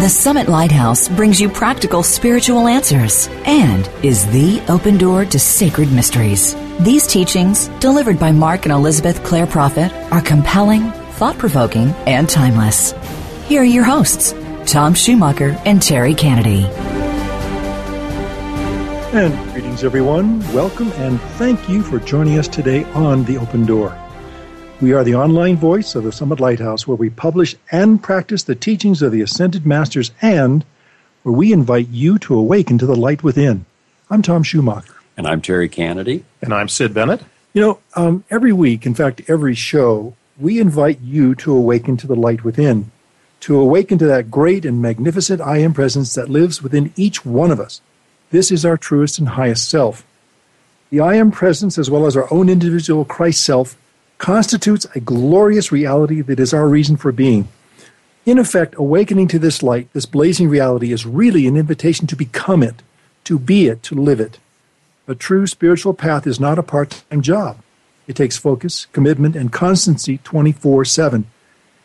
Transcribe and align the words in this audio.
The 0.00 0.08
Summit 0.08 0.48
Lighthouse 0.48 1.06
brings 1.10 1.38
you 1.38 1.50
practical 1.50 2.02
spiritual 2.02 2.66
answers 2.66 3.28
and 3.44 3.86
is 4.02 4.24
the 4.30 4.62
open 4.70 4.96
door 4.96 5.26
to 5.26 5.38
sacred 5.38 5.92
mysteries. 5.92 6.56
These 6.80 7.06
teachings, 7.06 7.68
delivered 7.80 8.18
by 8.18 8.32
Mark 8.32 8.64
and 8.64 8.72
Elizabeth 8.72 9.22
Clare 9.22 9.46
Prophet, 9.46 9.92
are 10.10 10.22
compelling, 10.22 10.90
thought 11.18 11.36
provoking, 11.36 11.88
and 12.06 12.26
timeless. 12.26 12.94
Here 13.48 13.60
are 13.60 13.64
your 13.64 13.84
hosts, 13.84 14.34
Tom 14.64 14.94
Schumacher 14.94 15.60
and 15.66 15.82
Terry 15.82 16.14
Kennedy. 16.14 16.64
And 19.12 19.34
greetings, 19.52 19.84
everyone. 19.84 20.40
Welcome 20.54 20.90
and 20.92 21.20
thank 21.36 21.68
you 21.68 21.82
for 21.82 21.98
joining 21.98 22.38
us 22.38 22.48
today 22.48 22.84
on 22.94 23.24
The 23.24 23.36
Open 23.36 23.66
Door. 23.66 23.98
We 24.80 24.92
are 24.92 25.02
the 25.02 25.16
online 25.16 25.56
voice 25.56 25.96
of 25.96 26.04
the 26.04 26.12
Summit 26.12 26.38
Lighthouse 26.38 26.86
where 26.86 26.96
we 26.96 27.10
publish 27.10 27.56
and 27.72 28.00
practice 28.00 28.44
the 28.44 28.54
teachings 28.54 29.02
of 29.02 29.10
the 29.10 29.22
Ascended 29.22 29.66
Masters 29.66 30.12
and 30.22 30.64
where 31.24 31.34
we 31.34 31.52
invite 31.52 31.88
you 31.88 32.16
to 32.20 32.36
awaken 32.36 32.78
to 32.78 32.86
the 32.86 32.94
light 32.94 33.24
within. 33.24 33.66
I'm 34.08 34.22
Tom 34.22 34.44
Schumacher. 34.44 34.94
And 35.16 35.26
I'm 35.26 35.40
Terry 35.40 35.68
Kennedy. 35.68 36.24
And 36.40 36.54
I'm 36.54 36.68
Sid 36.68 36.94
Bennett. 36.94 37.22
You 37.54 37.60
know, 37.60 37.78
um, 37.96 38.22
every 38.30 38.52
week, 38.52 38.86
in 38.86 38.94
fact, 38.94 39.22
every 39.28 39.56
show, 39.56 40.14
we 40.38 40.60
invite 40.60 41.00
you 41.00 41.34
to 41.34 41.52
awaken 41.52 41.96
to 41.96 42.06
the 42.06 42.14
light 42.14 42.44
within, 42.44 42.92
to 43.40 43.58
awaken 43.58 43.98
to 43.98 44.06
that 44.06 44.30
great 44.30 44.64
and 44.64 44.80
magnificent 44.80 45.40
I 45.40 45.58
Am 45.58 45.74
presence 45.74 46.14
that 46.14 46.30
lives 46.30 46.62
within 46.62 46.92
each 46.94 47.26
one 47.26 47.50
of 47.50 47.58
us. 47.58 47.80
This 48.30 48.52
is 48.52 48.64
our 48.64 48.76
truest 48.76 49.18
and 49.18 49.30
highest 49.30 49.68
self. 49.68 50.06
The 50.90 51.00
I 51.00 51.16
Am 51.16 51.32
presence, 51.32 51.78
as 51.78 51.90
well 51.90 52.06
as 52.06 52.16
our 52.16 52.32
own 52.32 52.48
individual 52.48 53.04
Christ 53.04 53.42
self, 53.42 53.76
constitutes 54.18 54.86
a 54.94 55.00
glorious 55.00 55.72
reality 55.72 56.20
that 56.20 56.40
is 56.40 56.52
our 56.52 56.68
reason 56.68 56.96
for 56.96 57.12
being. 57.12 57.48
In 58.26 58.38
effect, 58.38 58.74
awakening 58.76 59.28
to 59.28 59.38
this 59.38 59.62
light, 59.62 59.90
this 59.92 60.04
blazing 60.04 60.48
reality, 60.48 60.92
is 60.92 61.06
really 61.06 61.46
an 61.46 61.56
invitation 61.56 62.06
to 62.08 62.16
become 62.16 62.62
it, 62.62 62.82
to 63.24 63.38
be 63.38 63.68
it, 63.68 63.82
to 63.84 63.94
live 63.94 64.20
it. 64.20 64.38
A 65.06 65.14
true 65.14 65.46
spiritual 65.46 65.94
path 65.94 66.26
is 66.26 66.38
not 66.38 66.58
a 66.58 66.62
part 66.62 67.02
time 67.08 67.22
job. 67.22 67.62
It 68.06 68.16
takes 68.16 68.36
focus, 68.36 68.86
commitment, 68.92 69.36
and 69.36 69.52
constancy 69.52 70.18
24 70.18 70.84
7. 70.84 71.26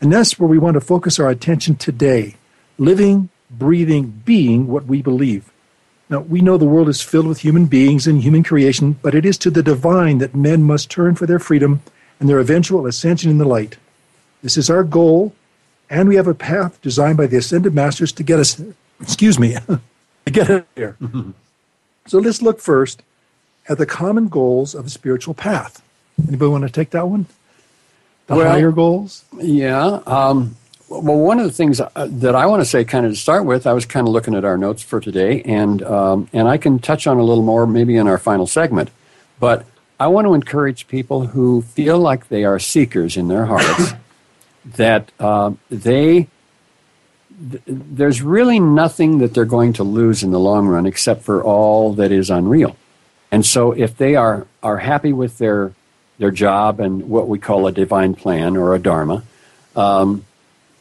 And 0.01 0.11
that's 0.11 0.37
where 0.37 0.49
we 0.49 0.57
want 0.57 0.73
to 0.73 0.81
focus 0.81 1.19
our 1.19 1.29
attention 1.29 1.77
today 1.77 2.35
living, 2.77 3.29
breathing, 3.49 4.21
being 4.25 4.67
what 4.67 4.85
we 4.85 5.01
believe. 5.01 5.51
Now, 6.09 6.19
we 6.19 6.41
know 6.41 6.57
the 6.57 6.65
world 6.65 6.89
is 6.89 7.01
filled 7.01 7.27
with 7.27 7.39
human 7.39 7.67
beings 7.67 8.05
and 8.07 8.21
human 8.21 8.43
creation, 8.43 8.97
but 9.01 9.15
it 9.15 9.25
is 9.25 9.37
to 9.39 9.49
the 9.49 9.63
divine 9.63 10.17
that 10.17 10.35
men 10.35 10.63
must 10.63 10.91
turn 10.91 11.15
for 11.15 11.25
their 11.25 11.39
freedom 11.39 11.81
and 12.19 12.29
their 12.29 12.39
eventual 12.39 12.85
ascension 12.85 13.29
in 13.29 13.37
the 13.37 13.45
light. 13.45 13.77
This 14.41 14.57
is 14.57 14.69
our 14.69 14.83
goal, 14.83 15.33
and 15.89 16.09
we 16.09 16.15
have 16.15 16.27
a 16.27 16.33
path 16.33 16.81
designed 16.81 17.17
by 17.17 17.27
the 17.27 17.37
ascended 17.37 17.73
masters 17.73 18.11
to 18.13 18.23
get 18.23 18.39
us, 18.39 18.61
excuse 19.01 19.39
me, 19.39 19.55
to 20.25 20.31
get 20.31 20.49
us 20.49 20.63
there. 20.75 20.97
so 22.07 22.19
let's 22.19 22.41
look 22.41 22.59
first 22.59 23.03
at 23.69 23.77
the 23.77 23.85
common 23.85 24.27
goals 24.27 24.75
of 24.75 24.85
a 24.85 24.89
spiritual 24.89 25.33
path. 25.33 25.81
Anybody 26.27 26.51
want 26.51 26.63
to 26.63 26.69
take 26.69 26.91
that 26.91 27.07
one? 27.07 27.25
The 28.27 28.35
well, 28.35 28.49
higher 28.49 28.71
goals? 28.71 29.25
Yeah. 29.37 30.01
Um, 30.05 30.55
well, 30.89 31.17
one 31.17 31.39
of 31.39 31.45
the 31.45 31.51
things 31.51 31.81
uh, 31.81 31.89
that 31.95 32.35
I 32.35 32.45
want 32.45 32.61
to 32.61 32.65
say, 32.65 32.85
kind 32.85 33.05
of 33.05 33.13
to 33.13 33.17
start 33.17 33.45
with, 33.45 33.65
I 33.65 33.73
was 33.73 33.85
kind 33.85 34.07
of 34.07 34.13
looking 34.13 34.35
at 34.35 34.45
our 34.45 34.57
notes 34.57 34.81
for 34.83 34.99
today, 34.99 35.41
and 35.43 35.81
um, 35.83 36.29
and 36.33 36.47
I 36.47 36.57
can 36.57 36.79
touch 36.79 37.07
on 37.07 37.17
a 37.17 37.23
little 37.23 37.43
more 37.43 37.65
maybe 37.65 37.95
in 37.95 38.07
our 38.07 38.17
final 38.17 38.47
segment. 38.47 38.89
But 39.39 39.65
I 39.99 40.07
want 40.07 40.25
to 40.25 40.33
encourage 40.33 40.87
people 40.87 41.27
who 41.27 41.61
feel 41.61 41.99
like 41.99 42.27
they 42.27 42.43
are 42.43 42.59
seekers 42.59 43.17
in 43.17 43.27
their 43.27 43.45
hearts 43.45 43.93
that 44.77 45.11
uh, 45.19 45.53
they 45.69 46.27
th- 47.51 47.63
there's 47.65 48.21
really 48.21 48.59
nothing 48.59 49.19
that 49.19 49.33
they're 49.33 49.45
going 49.45 49.73
to 49.73 49.83
lose 49.83 50.23
in 50.23 50.31
the 50.31 50.39
long 50.39 50.67
run 50.67 50.85
except 50.85 51.21
for 51.23 51.43
all 51.43 51.93
that 51.93 52.11
is 52.11 52.29
unreal. 52.29 52.75
And 53.31 53.45
so 53.45 53.71
if 53.71 53.97
they 53.97 54.15
are 54.15 54.47
are 54.61 54.77
happy 54.77 55.13
with 55.13 55.37
their 55.37 55.73
their 56.17 56.31
job 56.31 56.79
and 56.79 57.09
what 57.09 57.27
we 57.27 57.39
call 57.39 57.67
a 57.67 57.71
divine 57.71 58.13
plan 58.13 58.55
or 58.55 58.75
a 58.75 58.79
dharma, 58.79 59.23
um, 59.75 60.25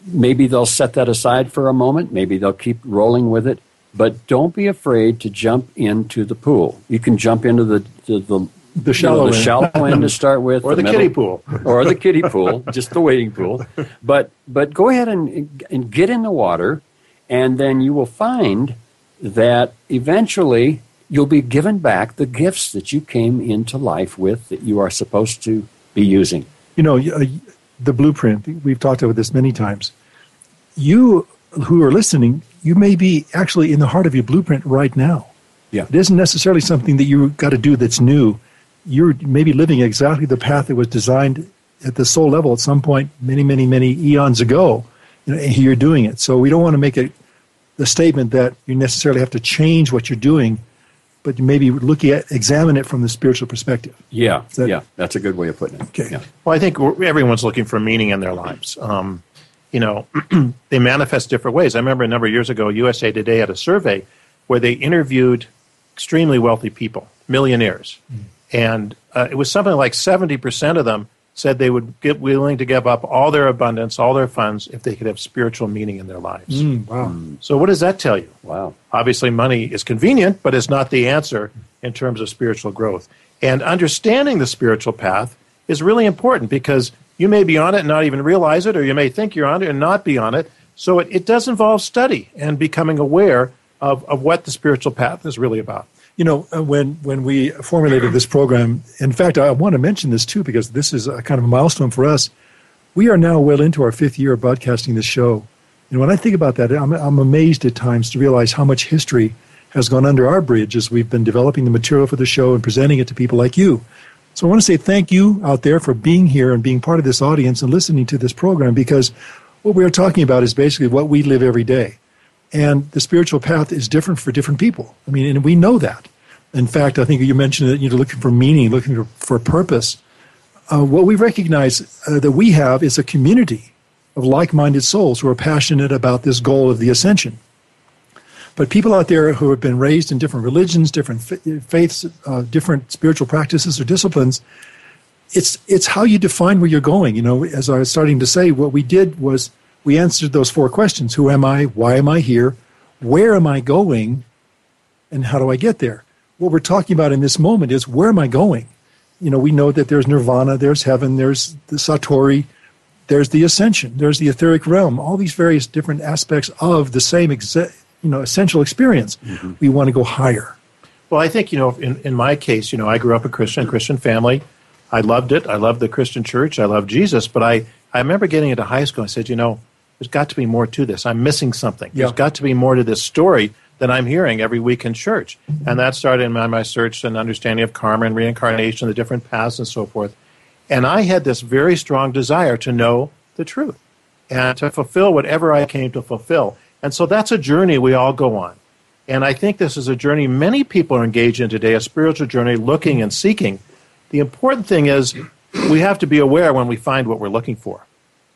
maybe 0.07 0.47
they'll 0.47 0.67
set 0.67 0.95
that 0.95 1.09
aside 1.09 1.53
for 1.53 1.69
a 1.69 1.75
moment. 1.75 2.13
Maybe 2.13 2.39
they'll 2.39 2.53
keep 2.53 2.79
rolling 2.85 3.31
with 3.31 3.47
it. 3.47 3.59
But 3.95 4.27
don't 4.27 4.55
be 4.55 4.67
afraid 4.67 5.21
to 5.21 5.31
jump 5.31 5.71
into 5.77 6.25
the 6.25 6.35
pool. 6.35 6.81
You 6.89 6.99
can 6.99 7.19
jump 7.19 7.45
into 7.45 7.65
the, 7.65 7.85
the, 8.07 8.19
the 8.19 8.49
the 8.75 8.95
shallow, 8.95 9.27
you 9.27 9.31
know, 9.31 9.37
the 9.37 9.43
shallow 9.43 9.85
end 9.87 10.03
to 10.03 10.09
start 10.09 10.43
with, 10.43 10.65
or 10.65 10.75
the, 10.75 10.83
the 10.83 10.91
kiddie 10.91 11.09
pool, 11.09 11.43
or 11.65 11.85
the 11.85 11.95
kiddie 11.95 12.23
pool, 12.23 12.65
just 12.73 12.91
the 12.91 13.01
wading 13.01 13.33
pool. 13.33 13.65
But 14.03 14.31
but 14.49 14.73
go 14.75 14.89
ahead 14.89 15.09
and 15.09 15.65
and 15.71 15.91
get 15.91 16.11
in 16.11 16.23
the 16.23 16.31
water, 16.31 16.83
and 17.29 17.59
then 17.59 17.81
you 17.81 17.93
will 17.93 18.07
find 18.07 18.75
that 19.21 19.75
eventually 19.89 20.81
you'll 21.09 21.27
be 21.27 21.43
given 21.43 21.79
back 21.79 22.17
the 22.17 22.27
gifts 22.27 22.73
that 22.73 22.93
you 22.93 23.01
came 23.01 23.41
into 23.41 23.77
life 23.79 24.19
with 24.19 24.49
that 24.49 24.63
you 24.63 24.81
are 24.81 24.91
supposed 24.91 25.43
to 25.45 25.69
be 25.95 26.05
using. 26.05 26.47
You 26.77 26.83
know, 26.83 26.99
uh, 26.99 27.25
the 27.79 27.93
blueprint. 27.93 28.65
We've 28.65 28.81
talked 28.81 29.03
about 29.03 29.17
this 29.17 29.35
many 29.35 29.53
times. 29.53 29.93
You 30.75 31.27
who 31.51 31.83
are 31.83 31.93
listening, 31.93 32.43
you 32.63 32.75
may 32.75 32.97
be 32.97 33.27
actually 33.35 33.73
in 33.73 33.81
the 33.81 33.89
heart 33.89 34.07
of 34.07 34.15
your 34.15 34.25
blueprint 34.25 34.65
right 34.65 34.95
now. 34.97 35.27
Yeah. 35.71 35.87
It 35.89 35.95
isn't 35.95 36.17
necessarily 36.17 36.61
something 36.61 36.97
that 36.97 37.05
you've 37.05 37.37
got 37.37 37.51
to 37.51 37.59
do 37.59 37.77
that's 37.77 38.01
new 38.01 38.39
you're 38.85 39.15
maybe 39.21 39.53
living 39.53 39.81
exactly 39.81 40.27
the 40.27 40.37
path 40.37 40.67
that 40.67 40.75
was 40.75 40.89
designed 40.89 41.51
at 41.85 41.97
the 41.97 42.05
soul 42.05 42.31
level 42.31 42.53
at 42.53 42.61
some 42.61 42.83
point 42.83 43.11
many, 43.21 43.43
many, 43.43 43.67
many 43.67 43.93
eons 43.93 44.41
ago. 44.41 44.85
You 45.27 45.35
know, 45.35 45.41
and 45.41 45.57
you're 45.57 45.77
doing 45.77 46.05
it. 46.05 46.19
So 46.19 46.39
we 46.39 46.51
don't 46.51 46.63
want 46.63 46.75
to 46.75 46.79
make 46.79 46.97
it 46.97 47.13
the 47.77 47.87
statement 47.87 48.33
that 48.33 48.55
you 48.67 48.75
necessarily 48.75 49.21
have 49.21 49.31
to 49.31 49.41
change 49.41 49.93
what 49.93 50.11
you're 50.11 50.19
doing, 50.19 50.59
but 51.23 51.39
you 51.39 51.45
maybe 51.45 51.71
look 51.71 52.05
at 52.05 52.31
examine 52.33 52.77
it 52.77 52.87
from 52.87 53.03
the 53.03 53.09
spiritual 53.09 53.47
perspective. 53.47 53.95
Yeah, 54.11 54.43
that, 54.57 54.69
yeah, 54.69 54.81
that's 54.97 55.15
a 55.15 55.21
good 55.21 55.37
way 55.37 55.49
of 55.49 55.59
putting 55.59 55.77
it. 55.81 55.83
Okay. 55.83 56.09
Yeah. 56.11 56.23
Well, 56.45 56.55
I 56.55 56.59
think 56.59 56.79
everyone's 56.81 57.45
looking 57.45 57.65
for 57.65 57.79
meaning 57.79 58.09
in 58.11 58.21
their 58.21 58.35
lives. 58.35 58.77
Um, 58.81 59.23
you 59.71 59.81
know, 59.81 60.07
they 60.69 60.79
manifest 60.79 61.31
different 61.31 61.55
ways. 61.55 61.77
I 61.77 61.79
remember 61.79 62.05
a 62.05 62.09
number 62.09 62.27
of 62.27 62.33
years 62.33 62.51
ago, 62.51 62.69
USA 62.69 63.13
Today 63.13 63.39
had 63.39 63.49
a 63.49 63.57
survey 63.57 64.05
where 64.49 64.61
they 64.61 64.73
interviewed 64.73 65.47
extremely 65.95 66.39
wealthy 66.39 66.69
people, 66.69 67.09
millionaires. 67.29 67.99
Mm 68.13 68.25
and 68.53 68.95
uh, 69.15 69.29
it 69.31 69.35
was 69.35 69.51
something 69.51 69.75
like 69.75 69.93
70% 69.93 70.79
of 70.79 70.85
them 70.85 71.09
said 71.35 71.59
they 71.59 71.71
would 71.71 71.99
get 72.01 72.21
willing 72.21 72.59
to 72.59 72.65
give 72.65 72.87
up 72.87 73.05
all 73.05 73.31
their 73.31 73.49
abundance, 73.49 73.99
all 73.99 74.13
their 74.13 74.29
funds, 74.29 74.69
if 74.69 74.83
they 74.83 74.95
could 74.95 75.07
have 75.07 75.19
spiritual 75.19 75.67
meaning 75.67 75.97
in 75.99 76.07
their 76.07 76.19
lives. 76.19 76.63
Mm, 76.63 76.87
wow. 76.87 77.07
Mm. 77.07 77.37
So, 77.41 77.57
what 77.57 77.67
does 77.67 77.81
that 77.81 77.99
tell 77.99 78.19
you? 78.19 78.29
Wow. 78.43 78.75
Obviously, 78.93 79.31
money 79.31 79.65
is 79.65 79.83
convenient, 79.83 80.43
but 80.43 80.55
it's 80.55 80.69
not 80.69 80.91
the 80.91 81.09
answer 81.09 81.51
in 81.83 81.95
terms 81.95 82.21
of 82.21 82.29
spiritual 82.29 82.71
growth. 82.71 83.09
And 83.41 83.63
understanding 83.63 84.39
the 84.39 84.47
spiritual 84.47 84.93
path 84.93 85.37
is 85.69 85.83
really 85.83 86.05
important 86.05 86.51
because 86.51 86.93
you 87.17 87.29
may 87.29 87.45
be 87.45 87.57
on 87.57 87.75
it 87.75 87.81
and 87.81 87.89
not 87.89 88.05
even 88.05 88.23
realize 88.23 88.67
it, 88.67 88.77
or 88.77 88.85
you 88.85 88.95
may 88.95 89.09
think 89.09 89.35
you're 89.35 89.47
on 89.47 89.63
it 89.63 89.69
and 89.69 89.81
not 89.81 90.05
be 90.05 90.19
on 90.19 90.35
it. 90.35 90.51
So, 90.77 90.99
it, 90.99 91.09
it 91.11 91.25
does 91.25 91.49
involve 91.49 91.81
study 91.81 92.31
and 92.37 92.59
becoming 92.59 92.99
aware 92.99 93.53
of, 93.81 94.05
of 94.05 94.23
what 94.23 94.45
the 94.45 94.51
spiritual 94.51 94.93
path 94.93 95.25
is 95.25 95.39
really 95.39 95.59
about. 95.59 95.87
You 96.17 96.25
know, 96.25 96.47
uh, 96.55 96.63
when 96.63 96.95
when 97.03 97.25
we 97.25 97.51
formulated 97.51 98.13
this 98.13 98.27
program, 98.27 98.83
in 99.01 99.13
fact, 99.13 99.39
I 99.39 99.51
want 99.51 99.73
to 99.73 99.79
mention 99.79 100.11
this 100.11 100.27
too 100.27 100.45
because 100.45 100.71
this 100.71 100.93
is 100.93 101.09
a 101.09 101.23
kind 101.23 101.39
of 101.39 101.45
a 101.45 101.49
milestone 101.49 101.91
for 101.91 102.05
us. 102.05 102.31
We 102.95 103.09
are 103.09 103.17
now 103.17 103.41
well 103.41 103.61
into 103.61 103.83
our 103.83 103.93
fifth 103.93 104.19
year 104.19 104.35
of 104.35 104.43
broadcasting 104.43 104.95
this 104.95 105.07
show. 105.07 105.47
And 105.91 106.01
when 106.01 106.11
I 106.11 106.17
think 106.17 106.35
about 106.35 106.57
that, 106.57 106.71
I'm, 106.71 106.93
I'm 106.93 107.19
amazed 107.19 107.65
at 107.65 107.75
times 107.75 108.11
to 108.11 108.19
realize 108.19 108.53
how 108.53 108.65
much 108.65 108.87
history 108.87 109.35
has 109.71 109.89
gone 109.89 110.05
under 110.05 110.29
our 110.29 110.43
bridge 110.43 110.77
as 110.77 110.91
we've 110.91 111.09
been 111.09 111.25
developing 111.25 111.65
the 111.65 111.71
material 111.71 112.07
for 112.07 112.17
the 112.17 112.27
show 112.27 112.55
and 112.55 112.63
presenting 112.63 112.99
it 112.99 113.09
to 113.09 113.15
people 113.15 113.39
like 113.39 113.57
you. 113.57 113.83
So 114.35 114.47
I 114.47 114.51
want 114.51 114.61
to 114.61 114.65
say 114.65 114.77
thank 114.77 115.11
you 115.11 115.41
out 115.45 115.63
there 115.63 115.81
for 115.81 115.95
being 115.95 116.27
here 116.27 116.53
and 116.53 116.63
being 116.63 116.81
part 116.81 116.99
of 116.99 117.05
this 117.05 117.23
audience 117.23 117.63
and 117.63 117.71
listening 117.71 118.07
to 118.07 118.19
this 118.19 118.33
program 118.33 118.75
because 118.75 119.13
what 119.63 119.75
we 119.75 119.85
are 119.85 119.91
talking 119.91 120.23
about 120.23 120.43
is 120.43 120.55
basically 120.55 120.89
what 120.89 121.09
we 121.09 121.23
live 121.23 121.43
every 121.43 121.65
day. 121.65 121.99
And 122.53 122.91
the 122.91 123.01
spiritual 123.01 123.41
path 123.41 123.73
is 123.73 123.89
different 123.89 124.21
for 124.21 124.31
different 124.31 124.61
people. 124.61 124.95
I 125.09 125.11
mean, 125.11 125.25
and 125.27 125.45
we 125.45 125.55
know 125.55 125.79
that. 125.79 126.09
In 126.53 126.67
fact, 126.67 126.99
I 126.99 127.05
think 127.05 127.23
you 127.23 127.35
mentioned 127.35 127.71
that 127.71 127.79
you're 127.79 127.93
looking 127.93 128.21
for 128.21 128.31
meaning, 128.31 128.71
looking 128.71 129.05
for, 129.05 129.39
purpose. 129.39 129.97
Uh, 130.71 130.85
what 130.85 131.07
we 131.07 131.15
recognize 131.15 132.03
uh, 132.07 132.21
that 132.21 132.33
we 132.33 132.53
have 132.53 132.83
is 132.83 132.99
a 132.99 133.03
community 133.03 133.73
of 134.17 134.25
like 134.25 134.53
minded 134.53 134.83
souls 134.83 135.21
who 135.21 135.29
are 135.29 135.35
passionate 135.35 135.91
about 135.91 136.23
this 136.23 136.41
goal 136.41 136.71
of 136.71 136.79
the 136.79 136.91
ascension. 136.91 137.39
But 138.55 138.69
people 138.69 138.93
out 138.93 139.09
there 139.09 139.33
who 139.33 139.49
have 139.51 139.61
been 139.61 139.79
raised 139.79 140.13
in 140.13 140.19
different 140.19 140.45
religions, 140.45 140.91
different 140.91 141.23
faiths, 141.23 142.05
uh, 142.27 142.43
different 142.43 142.93
spiritual 142.93 143.27
practices 143.27 143.81
or 143.81 143.85
disciplines, 143.85 144.43
it's 145.33 145.57
it's 145.67 145.87
how 145.87 146.03
you 146.05 146.19
define 146.19 146.61
where 146.61 146.69
you're 146.69 146.83
going. 146.83 147.17
You 147.17 147.23
know, 147.23 147.45
as 147.45 147.71
I 147.71 147.79
was 147.79 147.91
starting 147.91 148.19
to 148.21 148.27
say, 148.27 148.51
what 148.51 148.73
we 148.73 148.83
did 148.83 149.19
was 149.19 149.51
we 149.85 149.99
answered 149.99 150.33
those 150.33 150.51
four 150.51 150.69
questions: 150.69 151.15
Who 151.15 151.31
am 151.31 151.45
I? 151.45 151.65
Why 151.65 151.97
am 151.97 152.09
I 152.09 152.21
here? 152.21 152.57
Where 153.01 153.35
am 153.35 153.47
I 153.47 153.61
going? 153.61 154.25
And 155.11 155.27
how 155.27 155.39
do 155.39 155.51
I 155.51 155.57
get 155.57 155.79
there? 155.79 156.05
What 156.39 156.53
we're 156.53 156.61
talking 156.61 156.95
about 156.95 157.13
in 157.13 157.21
this 157.21 157.39
moment 157.39 157.73
is 157.73 157.87
where 157.87 158.09
am 158.09 158.19
I 158.19 158.29
going? 158.29 158.69
You 159.21 159.31
know, 159.31 159.39
we 159.39 159.53
know 159.53 159.71
that 159.73 159.89
there's 159.89 160.09
nirvana, 160.09 160.57
there's 160.57 160.85
heaven, 160.85 161.17
there's 161.17 161.55
the 161.69 161.77
satori, 161.77 162.45
there's 163.07 163.29
the 163.29 163.45
ascension, 163.45 163.97
there's 163.97 164.19
the 164.19 164.29
etheric 164.29 164.67
realm. 164.67 164.99
All 164.99 165.17
these 165.17 165.35
various 165.35 165.67
different 165.67 166.01
aspects 166.01 166.51
of 166.61 166.93
the 166.93 167.01
same, 167.01 167.31
exa- 167.31 167.77
you 168.03 168.11
know, 168.11 168.23
essential 168.23 168.63
experience. 168.63 169.17
Mm-hmm. 169.25 169.53
We 169.61 169.69
want 169.69 169.89
to 169.89 169.93
go 169.93 170.03
higher. 170.03 170.57
Well, 171.11 171.21
I 171.21 171.29
think 171.29 171.53
you 171.53 171.59
know, 171.59 171.71
in, 171.77 172.01
in 172.01 172.15
my 172.15 172.37
case, 172.37 172.73
you 172.73 172.79
know, 172.79 172.89
I 172.89 172.99
grew 172.99 173.15
up 173.15 173.25
a 173.25 173.29
Christian 173.29 173.67
Christian 173.67 173.99
family. 173.99 174.43
I 174.91 175.01
loved 175.01 175.33
it. 175.33 175.47
I 175.47 175.57
loved 175.57 175.81
the 175.81 175.89
Christian 175.89 176.23
church. 176.25 176.59
I 176.59 176.65
loved 176.65 176.89
Jesus. 176.89 177.29
But 177.29 177.43
I, 177.43 177.67
I 177.93 177.99
remember 177.99 178.27
getting 178.27 178.51
into 178.51 178.65
high 178.65 178.85
school. 178.85 179.05
I 179.05 179.09
said, 179.09 179.29
you 179.29 179.37
know, 179.37 179.61
there's 180.03 180.11
got 180.11 180.31
to 180.31 180.35
be 180.35 180.47
more 180.47 180.67
to 180.67 180.85
this. 180.85 181.07
I'm 181.07 181.23
missing 181.23 181.53
something. 181.53 181.89
Yeah. 181.95 182.07
There's 182.07 182.17
got 182.17 182.35
to 182.35 182.43
be 182.43 182.55
more 182.55 182.75
to 182.75 182.83
this 182.83 183.01
story 183.01 183.55
than 183.79 183.89
I'm 183.89 184.05
hearing 184.05 184.41
every 184.41 184.59
week 184.59 184.85
in 184.85 184.95
church. 184.95 185.39
And 185.65 185.79
that 185.79 185.95
started 185.95 186.25
in 186.25 186.33
my, 186.33 186.49
my 186.49 186.65
search 186.65 187.05
and 187.05 187.17
understanding 187.17 187.63
of 187.63 187.73
karma 187.73 188.07
and 188.07 188.17
reincarnation, 188.17 188.89
the 188.89 188.95
different 188.95 189.31
paths 189.31 189.61
and 189.61 189.69
so 189.69 189.87
forth. 189.87 190.17
And 190.69 190.85
I 190.85 191.03
had 191.03 191.23
this 191.23 191.41
very 191.41 191.77
strong 191.77 192.11
desire 192.11 192.57
to 192.57 192.73
know 192.73 193.13
the 193.37 193.45
truth 193.45 193.79
and 194.29 194.59
to 194.59 194.73
fulfill 194.73 195.15
whatever 195.15 195.53
I 195.53 195.67
came 195.67 195.93
to 195.93 196.03
fulfill. 196.03 196.57
And 196.83 196.93
so 196.93 197.07
that's 197.07 197.31
a 197.31 197.39
journey 197.39 197.79
we 197.79 197.95
all 197.95 198.13
go 198.13 198.37
on. 198.37 198.57
And 199.07 199.25
I 199.25 199.35
think 199.35 199.59
this 199.59 199.77
is 199.77 199.87
a 199.87 199.95
journey 199.95 200.27
many 200.27 200.65
people 200.65 200.97
are 200.97 201.05
engaged 201.05 201.41
in 201.41 201.49
today, 201.49 201.75
a 201.75 201.81
spiritual 201.81 202.27
journey 202.27 202.57
looking 202.57 203.01
and 203.01 203.13
seeking 203.13 203.61
the 204.11 204.19
important 204.19 204.67
thing 204.67 204.87
is 204.87 205.15
we 205.71 205.79
have 205.79 206.01
to 206.01 206.09
be 206.09 206.19
aware 206.19 206.53
when 206.53 206.67
we 206.67 206.75
find 206.75 207.07
what 207.07 207.21
we're 207.21 207.29
looking 207.29 207.55
for. 207.55 207.87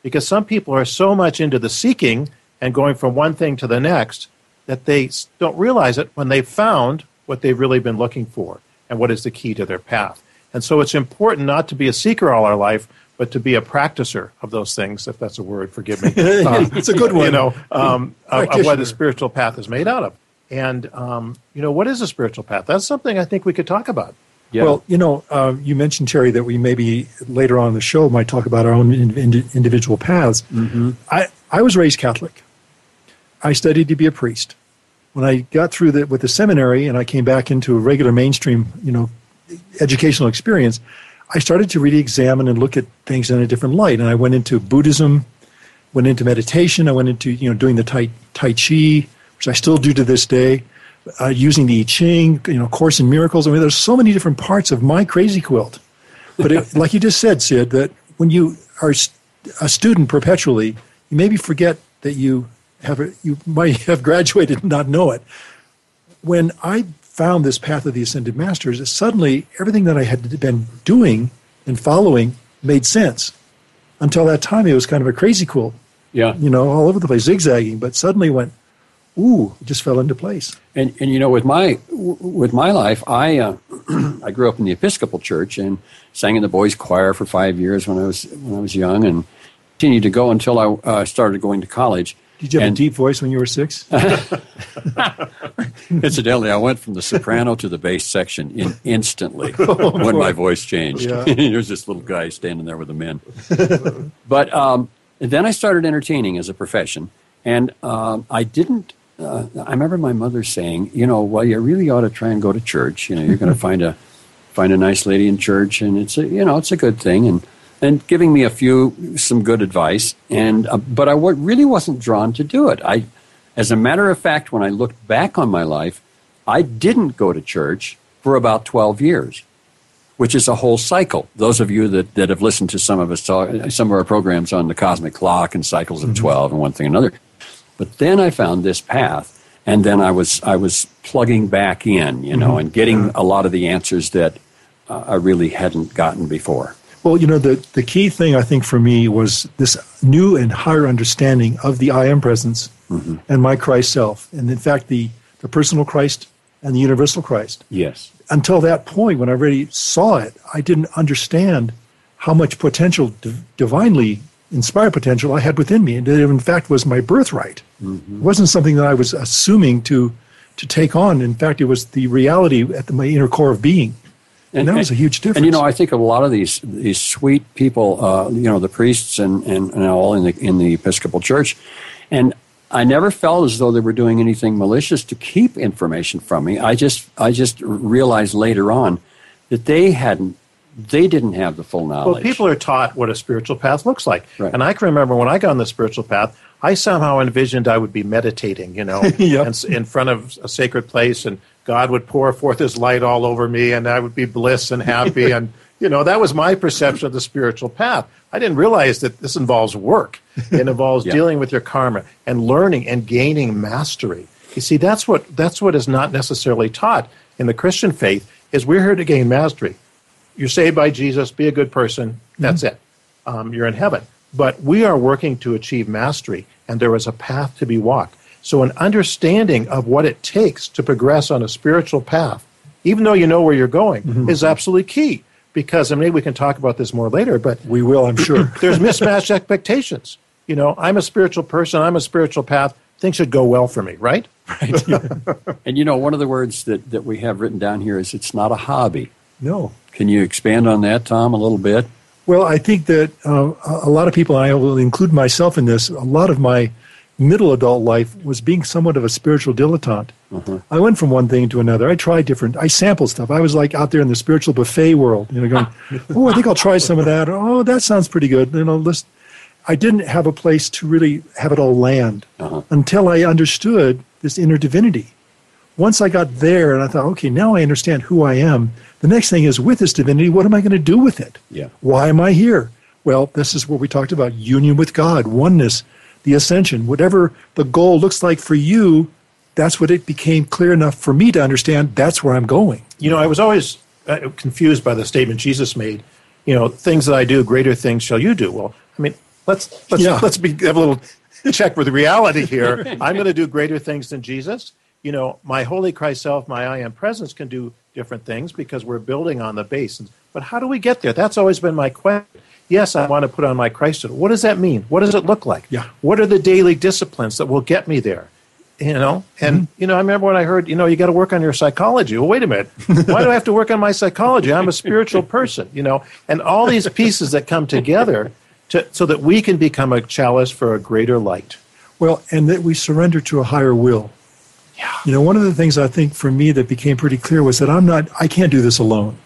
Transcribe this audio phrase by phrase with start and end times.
[0.07, 2.29] Because some people are so much into the seeking
[2.61, 4.29] and going from one thing to the next
[4.65, 8.99] that they don't realize it when they've found what they've really been looking for and
[8.99, 10.23] what is the key to their path.
[10.53, 12.87] And so it's important not to be a seeker all our life,
[13.17, 16.13] but to be a practicer of those things, if that's a word, forgive me.
[16.47, 17.25] Uh, it's a good one.
[17.25, 20.15] You know, um, of, of, what the spiritual path is made out of.
[20.49, 22.65] And, um, you know, what is a spiritual path?
[22.65, 24.15] That's something I think we could talk about.
[24.51, 24.63] Yeah.
[24.63, 28.09] Well, you know, uh, you mentioned Terry that we maybe later on in the show
[28.09, 30.43] might talk about our own in, in, individual paths.
[30.53, 30.91] Mm-hmm.
[31.11, 32.43] I I was raised Catholic.
[33.43, 34.55] I studied to be a priest.
[35.13, 38.11] When I got through the, with the seminary and I came back into a regular
[38.11, 39.09] mainstream, you know,
[39.79, 40.79] educational experience,
[41.33, 43.99] I started to really examine and look at things in a different light.
[43.99, 45.25] And I went into Buddhism,
[45.93, 46.87] went into meditation.
[46.87, 49.07] I went into you know doing the Tai Tai Chi,
[49.37, 50.63] which I still do to this day
[51.19, 53.47] uh, using the I Ching, you know, Course in Miracles.
[53.47, 55.79] I mean, there's so many different parts of my crazy quilt.
[56.37, 58.93] But it, like you just said, Sid, that when you are
[59.61, 60.75] a student perpetually,
[61.09, 62.47] you maybe forget that you
[62.83, 65.21] have a, you might have graduated and not know it.
[66.21, 70.67] When I found this path of the ascended masters, suddenly everything that I had been
[70.85, 71.31] doing
[71.65, 73.31] and following made sense.
[73.99, 75.73] Until that time, it was kind of a crazy quilt.
[76.13, 77.79] Yeah, you know, all over the place, zigzagging.
[77.79, 78.53] But suddenly went,
[79.17, 80.55] ooh, it just fell into place.
[80.75, 83.57] And and you know, with my with my life, I uh,
[84.23, 85.79] I grew up in the Episcopal Church and
[86.13, 89.05] sang in the boys' choir for five years when I was when I was young,
[89.05, 89.23] and
[89.77, 92.17] continued to go until I uh, started going to college.
[92.39, 93.91] Did you have and, a deep voice when you were six?
[95.89, 100.33] Incidentally, I went from the soprano to the bass section in instantly oh, when my
[100.33, 101.09] voice changed.
[101.09, 101.23] Yeah.
[101.27, 103.21] There's this little guy standing there with the men.
[104.27, 107.09] but um, then I started entertaining as a profession,
[107.43, 111.89] and um, I didn't uh, I remember my mother saying, you know, well, you really
[111.89, 113.09] ought to try and go to church.
[113.09, 113.93] You know, you're going to find a
[114.53, 117.27] find a nice lady in church, and it's a you know it's a good thing,
[117.27, 117.45] and
[117.81, 121.99] and giving me a few some good advice, and uh, but I w- really wasn't
[121.99, 122.79] drawn to do it.
[122.83, 123.05] I,
[123.55, 126.01] as a matter of fact, when I looked back on my life,
[126.47, 129.43] I didn't go to church for about twelve years
[130.17, 131.29] which is a whole cycle.
[131.35, 134.03] Those of you that, that have listened to some of us talk, some of our
[134.03, 136.21] programs on the cosmic clock and cycles of mm-hmm.
[136.23, 137.13] 12 and one thing another,
[137.77, 142.23] but then I found this path, and then I was I was plugging back in,
[142.23, 142.59] you know, mm-hmm.
[142.59, 144.37] and getting a lot of the answers that
[144.89, 146.75] uh, I really hadn't gotten before.
[147.03, 150.51] Well, you know, the, the key thing I think for me was this new and
[150.51, 153.17] higher understanding of the I am presence mm-hmm.
[153.29, 154.31] and my Christ self.
[154.33, 156.27] And in fact, the, the personal Christ
[156.61, 157.63] and the universal Christ.
[157.69, 158.11] Yes.
[158.29, 161.71] Until that point, when I really saw it, I didn't understand
[162.17, 164.19] how much potential div- divinely
[164.51, 167.61] inspired potential I had within me, and it in fact was my birthright.
[167.81, 168.17] Mm-hmm.
[168.17, 170.13] It wasn't something that I was assuming to
[170.57, 171.21] to take on.
[171.21, 173.95] In fact, it was the reality at the, my inner core of being.
[174.53, 175.37] And, and that was a huge difference.
[175.37, 178.41] And you know, I think of a lot of these these sweet people, uh, you
[178.41, 181.57] know, the priests and, and, and all in the in the Episcopal Church,
[182.09, 182.33] and
[182.69, 186.59] I never felt as though they were doing anything malicious to keep information from me.
[186.59, 188.99] I just I just realized later on
[189.49, 190.37] that they hadn't
[190.77, 192.13] they didn't have the full knowledge.
[192.13, 194.25] Well, people are taught what a spiritual path looks like.
[194.37, 194.53] Right.
[194.53, 197.79] And I can remember when I got on the spiritual path, I somehow envisioned I
[197.79, 199.53] would be meditating, you know, yep.
[199.67, 203.47] in front of a sacred place, and God would pour forth His light all over
[203.47, 205.31] me, and I would be bliss and happy.
[205.31, 208.07] and, you know, that was my perception of the spiritual path.
[208.31, 210.19] I didn't realize that this involves work.
[210.51, 211.13] It involves yeah.
[211.13, 214.27] dealing with your karma and learning and gaining mastery.
[214.53, 218.65] You see, that's what, that's what is not necessarily taught in the Christian faith is
[218.65, 219.75] we're here to gain mastery
[220.37, 222.75] you're saved by Jesus, be a good person, that's mm-hmm.
[222.75, 222.81] it.
[223.25, 224.03] Um, you're in heaven.
[224.33, 228.15] but we are working to achieve mastery, and there is a path to be walked.
[228.41, 232.45] So, an understanding of what it takes to progress on a spiritual path,
[232.83, 234.29] even though you know where you're going, mm-hmm.
[234.29, 235.23] is absolutely key.
[235.51, 238.43] Because, I mean, we can talk about this more later, but we will, I'm sure.
[238.61, 240.17] there's mismatched expectations.
[240.45, 242.77] You know, I'm a spiritual person, I'm a spiritual path.
[242.99, 244.25] Things should go well for me, right?
[244.47, 244.87] Right.
[245.65, 248.13] and you know, one of the words that, that we have written down here is
[248.13, 249.11] it's not a hobby.
[249.39, 249.71] No.
[249.91, 251.85] Can you expand on that, Tom, a little bit?
[252.25, 255.89] Well, I think that uh, a lot of people, I will include myself in this,
[255.89, 256.71] a lot of my
[257.17, 260.09] middle adult life was being somewhat of a spiritual dilettante.
[260.31, 260.59] Uh-huh.
[260.69, 261.89] I went from one thing to another.
[261.89, 263.31] I tried different, I sampled stuff.
[263.31, 265.67] I was like out there in the spiritual buffet world, you know, going,
[266.15, 267.29] oh, I think I'll try some of that.
[267.29, 268.53] oh, that sounds pretty good.
[268.53, 269.05] You know, list.
[269.69, 272.61] I didn't have a place to really have it all land uh-huh.
[272.69, 275.07] until I understood this inner divinity.
[275.77, 279.07] Once I got there and I thought, okay, now I understand who I am, the
[279.07, 281.37] next thing is with this divinity, what am I going to do with it?
[281.51, 281.69] Yeah.
[281.81, 282.71] Why am I here?
[283.03, 285.83] Well, this is what we talked about union with God, oneness,
[286.23, 286.87] the ascension.
[286.87, 289.11] Whatever the goal looks like for you,
[289.55, 292.83] that's what it became clear enough for me to understand that's where I'm going.
[292.99, 296.03] You know, I was always uh, confused by the statement Jesus made,
[296.45, 298.51] you know, things that I do, greater things shall you do.
[298.51, 299.13] Well, I mean,
[299.45, 300.19] let's let's yeah.
[300.21, 301.01] let's be, have a little
[301.51, 302.83] check with the reality here.
[303.01, 304.73] I'm going to do greater things than Jesus.
[305.07, 308.83] You know, my holy Christ self, my I am presence can do different things because
[308.83, 310.01] we're building on the base.
[310.33, 311.13] But how do we get there?
[311.13, 312.27] That's always been my question.
[312.67, 314.03] Yes, I want to put on my Christ.
[314.03, 314.81] What does that mean?
[314.89, 315.63] What does it look like?
[315.69, 315.87] Yeah.
[316.01, 318.27] What are the daily disciplines that will get me there?
[318.79, 319.81] You know, and mm-hmm.
[319.81, 321.53] you know, I remember when I heard, you know, you got to work on your
[321.53, 322.17] psychology.
[322.17, 324.51] Well, wait a minute, why do I have to work on my psychology?
[324.51, 328.33] I'm a spiritual person, you know, and all these pieces that come together
[328.71, 331.55] to, so that we can become a chalice for a greater light.
[331.97, 334.11] Well, and that we surrender to a higher will.
[334.77, 334.93] Yeah.
[335.05, 337.59] You know, one of the things I think for me that became pretty clear was
[337.59, 339.17] that I'm not, I can't do this alone.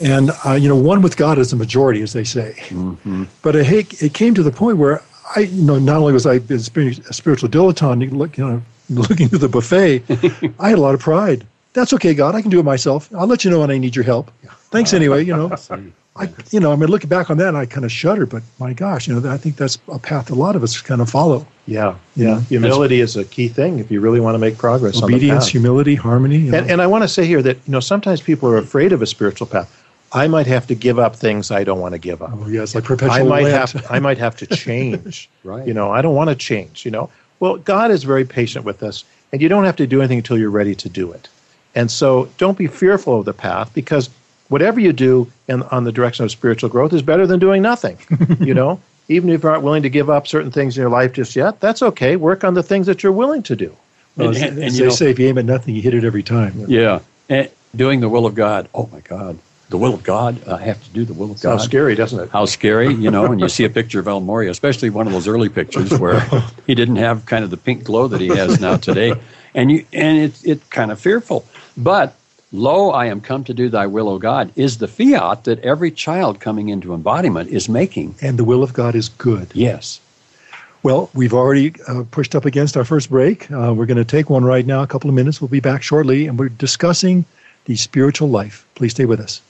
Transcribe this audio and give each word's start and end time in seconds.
And, 0.00 0.30
uh, 0.46 0.52
you 0.52 0.68
know, 0.68 0.76
one 0.76 1.02
with 1.02 1.16
God 1.16 1.38
is 1.38 1.52
a 1.52 1.56
majority, 1.56 2.02
as 2.02 2.12
they 2.12 2.24
say. 2.24 2.54
Mm-hmm. 2.68 3.24
But 3.42 3.56
it, 3.56 4.02
it 4.02 4.14
came 4.14 4.34
to 4.34 4.42
the 4.42 4.52
point 4.52 4.78
where 4.78 5.02
I, 5.34 5.40
you 5.40 5.62
know, 5.62 5.78
not 5.78 5.96
only 5.96 6.12
was 6.12 6.26
I 6.26 6.34
a 6.34 6.58
spiritual 6.58 7.48
dilettante, 7.48 8.10
look, 8.12 8.38
you 8.38 8.46
know, 8.46 8.62
looking 8.90 9.28
through 9.28 9.40
the 9.40 9.48
buffet, 9.48 10.04
I 10.58 10.70
had 10.70 10.78
a 10.78 10.80
lot 10.80 10.94
of 10.94 11.00
pride. 11.00 11.46
That's 11.72 11.92
okay, 11.92 12.14
God. 12.14 12.34
I 12.34 12.42
can 12.42 12.50
do 12.50 12.58
it 12.58 12.64
myself. 12.64 13.08
I'll 13.14 13.26
let 13.26 13.44
you 13.44 13.50
know 13.50 13.60
when 13.60 13.70
I 13.70 13.78
need 13.78 13.94
your 13.94 14.04
help. 14.04 14.30
Thanks 14.70 14.92
anyway. 14.92 15.24
You 15.24 15.36
know, 15.36 15.56
I, 16.16 16.28
you 16.50 16.58
know, 16.58 16.72
I 16.72 16.76
mean, 16.76 16.88
looking 16.88 17.08
back 17.08 17.30
on 17.30 17.36
that, 17.38 17.54
I 17.54 17.66
kind 17.66 17.84
of 17.84 17.92
shudder. 17.92 18.26
But 18.26 18.42
my 18.58 18.72
gosh, 18.72 19.06
you 19.06 19.18
know, 19.18 19.30
I 19.30 19.36
think 19.36 19.56
that's 19.56 19.78
a 19.88 19.98
path 19.98 20.30
a 20.30 20.34
lot 20.34 20.56
of 20.56 20.62
us 20.62 20.80
kind 20.80 21.00
of 21.00 21.08
follow. 21.08 21.46
Yeah, 21.66 21.96
yeah. 22.16 22.40
Humility 22.42 23.00
is 23.00 23.16
a 23.16 23.24
key 23.24 23.48
thing 23.48 23.78
if 23.78 23.90
you 23.90 24.00
really 24.00 24.20
want 24.20 24.34
to 24.34 24.38
make 24.38 24.58
progress. 24.58 25.02
Obedience, 25.02 25.46
humility, 25.46 25.94
harmony. 25.94 26.48
And, 26.48 26.70
and 26.70 26.82
I 26.82 26.86
want 26.86 27.04
to 27.04 27.08
say 27.08 27.26
here 27.26 27.42
that 27.42 27.56
you 27.66 27.72
know 27.72 27.80
sometimes 27.80 28.20
people 28.20 28.48
are 28.48 28.56
afraid 28.56 28.92
of 28.92 29.02
a 29.02 29.06
spiritual 29.06 29.46
path. 29.46 29.84
I 30.10 30.26
might 30.26 30.46
have 30.46 30.66
to 30.68 30.74
give 30.74 30.98
up 30.98 31.14
things 31.14 31.50
I 31.50 31.64
don't 31.64 31.80
want 31.80 31.92
to 31.92 31.98
give 31.98 32.22
up. 32.22 32.30
Oh 32.32 32.48
yes, 32.48 32.74
like 32.74 32.84
perpetual. 32.84 33.12
I 33.12 33.22
might 33.22 33.46
have 33.46 33.86
I 33.90 33.98
might 33.98 34.18
have 34.18 34.36
to 34.38 34.46
change. 34.56 35.28
right. 35.44 35.66
You 35.66 35.74
know, 35.74 35.90
I 35.90 36.02
don't 36.02 36.14
want 36.14 36.30
to 36.30 36.36
change. 36.36 36.84
You 36.84 36.90
know, 36.90 37.10
well, 37.40 37.58
God 37.58 37.90
is 37.90 38.02
very 38.04 38.24
patient 38.24 38.64
with 38.64 38.82
us, 38.82 39.04
and 39.32 39.40
you 39.40 39.48
don't 39.48 39.64
have 39.64 39.76
to 39.76 39.86
do 39.86 40.00
anything 40.00 40.18
until 40.18 40.38
you're 40.38 40.50
ready 40.50 40.74
to 40.74 40.88
do 40.88 41.12
it. 41.12 41.28
And 41.78 41.92
so, 41.92 42.28
don't 42.38 42.58
be 42.58 42.66
fearful 42.66 43.20
of 43.20 43.24
the 43.24 43.32
path 43.32 43.72
because 43.72 44.10
whatever 44.48 44.80
you 44.80 44.92
do 44.92 45.30
in, 45.46 45.62
on 45.62 45.84
the 45.84 45.92
direction 45.92 46.24
of 46.24 46.32
spiritual 46.32 46.68
growth 46.68 46.92
is 46.92 47.02
better 47.02 47.24
than 47.24 47.38
doing 47.38 47.62
nothing. 47.62 47.96
you 48.40 48.52
know, 48.52 48.80
even 49.08 49.30
if 49.30 49.44
you 49.44 49.48
aren't 49.48 49.62
willing 49.62 49.84
to 49.84 49.88
give 49.88 50.10
up 50.10 50.26
certain 50.26 50.50
things 50.50 50.76
in 50.76 50.80
your 50.80 50.90
life 50.90 51.12
just 51.12 51.36
yet, 51.36 51.60
that's 51.60 51.80
okay. 51.80 52.16
Work 52.16 52.42
on 52.42 52.54
the 52.54 52.64
things 52.64 52.88
that 52.88 53.04
you're 53.04 53.12
willing 53.12 53.44
to 53.44 53.54
do. 53.54 53.76
Well, 54.16 54.30
and, 54.30 54.36
and, 54.38 54.58
and 54.58 54.74
they 54.74 54.84
know, 54.86 54.90
say 54.90 55.10
if 55.10 55.20
you 55.20 55.28
aim 55.28 55.38
at 55.38 55.44
nothing, 55.44 55.76
you 55.76 55.80
hit 55.80 55.94
it 55.94 56.02
every 56.02 56.24
time. 56.24 56.52
Yeah, 56.66 56.98
and 57.28 57.48
doing 57.76 58.00
the 58.00 58.08
will 58.08 58.26
of 58.26 58.34
God. 58.34 58.68
Oh 58.74 58.88
my 58.92 58.98
God, 58.98 59.38
the 59.68 59.78
will 59.78 59.94
of 59.94 60.02
God. 60.02 60.48
I 60.48 60.60
have 60.60 60.82
to 60.82 60.90
do 60.90 61.04
the 61.04 61.14
will 61.14 61.30
of 61.30 61.40
God. 61.40 61.50
How 61.50 61.58
scary, 61.58 61.94
doesn't 61.94 62.18
it? 62.18 62.30
How 62.30 62.44
scary, 62.46 62.92
you 62.92 63.12
know. 63.12 63.26
and 63.26 63.40
you 63.40 63.48
see 63.48 63.62
a 63.62 63.70
picture 63.70 64.00
of 64.00 64.08
El 64.08 64.20
Morya, 64.20 64.50
especially 64.50 64.90
one 64.90 65.06
of 65.06 65.12
those 65.12 65.28
early 65.28 65.48
pictures 65.48 65.96
where 65.96 66.18
he 66.66 66.74
didn't 66.74 66.96
have 66.96 67.24
kind 67.26 67.44
of 67.44 67.50
the 67.50 67.56
pink 67.56 67.84
glow 67.84 68.08
that 68.08 68.20
he 68.20 68.28
has 68.28 68.60
now 68.60 68.76
today, 68.76 69.14
and 69.54 69.70
you 69.70 69.86
and 69.92 70.18
it's 70.18 70.42
it 70.44 70.68
kind 70.70 70.90
of 70.90 71.00
fearful. 71.00 71.44
But 71.78 72.14
Lo, 72.50 72.90
I 72.90 73.06
am 73.06 73.20
come 73.20 73.44
to 73.44 73.52
do 73.52 73.68
thy 73.68 73.86
will, 73.86 74.08
O 74.08 74.18
God, 74.18 74.50
is 74.56 74.78
the 74.78 74.88
fiat 74.88 75.44
that 75.44 75.60
every 75.60 75.90
child 75.90 76.40
coming 76.40 76.70
into 76.70 76.94
embodiment 76.94 77.50
is 77.50 77.68
making. 77.68 78.14
And 78.22 78.38
the 78.38 78.44
will 78.44 78.62
of 78.62 78.72
God 78.72 78.94
is 78.94 79.10
good. 79.10 79.50
Yes. 79.52 80.00
Well, 80.82 81.10
we've 81.12 81.34
already 81.34 81.74
uh, 81.86 82.04
pushed 82.10 82.34
up 82.34 82.46
against 82.46 82.76
our 82.76 82.84
first 82.84 83.10
break. 83.10 83.50
Uh, 83.50 83.74
we're 83.74 83.84
going 83.84 83.98
to 83.98 84.04
take 84.04 84.30
one 84.30 84.44
right 84.44 84.64
now, 84.64 84.82
a 84.82 84.86
couple 84.86 85.10
of 85.10 85.14
minutes. 85.14 85.42
We'll 85.42 85.48
be 85.48 85.60
back 85.60 85.82
shortly, 85.82 86.26
and 86.26 86.38
we're 86.38 86.48
discussing 86.48 87.26
the 87.66 87.76
spiritual 87.76 88.30
life. 88.30 88.64
Please 88.76 88.92
stay 88.92 89.04
with 89.04 89.20
us. 89.20 89.42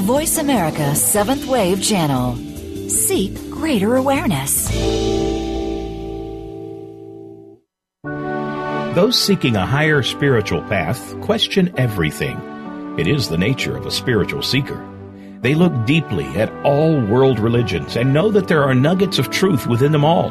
The 0.00 0.06
Voice 0.06 0.38
America 0.38 0.96
Seventh 0.96 1.44
Wave 1.44 1.82
Channel. 1.82 2.34
Seek 2.88 3.34
greater 3.50 3.96
awareness. 3.96 4.66
Those 8.94 9.20
seeking 9.20 9.56
a 9.56 9.66
higher 9.66 10.02
spiritual 10.02 10.62
path 10.62 11.20
question 11.20 11.74
everything. 11.76 12.38
It 12.98 13.08
is 13.08 13.28
the 13.28 13.36
nature 13.36 13.76
of 13.76 13.84
a 13.84 13.90
spiritual 13.90 14.40
seeker. 14.40 14.82
They 15.42 15.54
look 15.54 15.84
deeply 15.84 16.24
at 16.28 16.50
all 16.64 16.98
world 16.98 17.38
religions 17.38 17.98
and 17.98 18.14
know 18.14 18.30
that 18.30 18.48
there 18.48 18.62
are 18.62 18.74
nuggets 18.74 19.18
of 19.18 19.28
truth 19.28 19.66
within 19.66 19.92
them 19.92 20.06
all. 20.06 20.30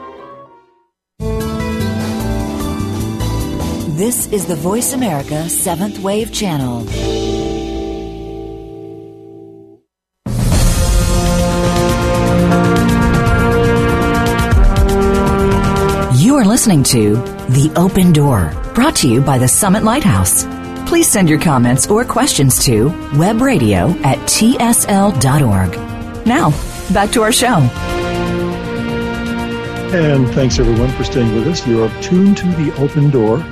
This 4.01 4.25
is 4.31 4.47
the 4.47 4.55
Voice 4.55 4.93
America 4.93 5.47
Seventh 5.47 5.99
Wave 5.99 6.33
Channel. 6.33 6.81
You 16.19 16.35
are 16.35 16.45
listening 16.45 16.81
to 16.85 17.17
The 17.49 17.71
Open 17.75 18.11
Door, 18.11 18.51
brought 18.73 18.95
to 18.95 19.07
you 19.07 19.21
by 19.21 19.37
the 19.37 19.47
Summit 19.47 19.83
Lighthouse. 19.83 20.45
Please 20.89 21.07
send 21.07 21.29
your 21.29 21.39
comments 21.39 21.85
or 21.85 22.03
questions 22.03 22.65
to 22.65 22.89
webradio 23.13 24.03
at 24.03 24.17
tsl.org. 24.27 26.25
Now, 26.25 26.49
back 26.91 27.11
to 27.11 27.21
our 27.21 27.31
show. 27.31 27.57
And 29.93 30.27
thanks 30.29 30.57
everyone 30.57 30.89
for 30.93 31.03
staying 31.03 31.35
with 31.35 31.47
us. 31.47 31.67
You 31.67 31.83
are 31.83 32.01
tuned 32.01 32.37
to 32.37 32.47
The 32.53 32.73
Open 32.79 33.11
Door, 33.11 33.45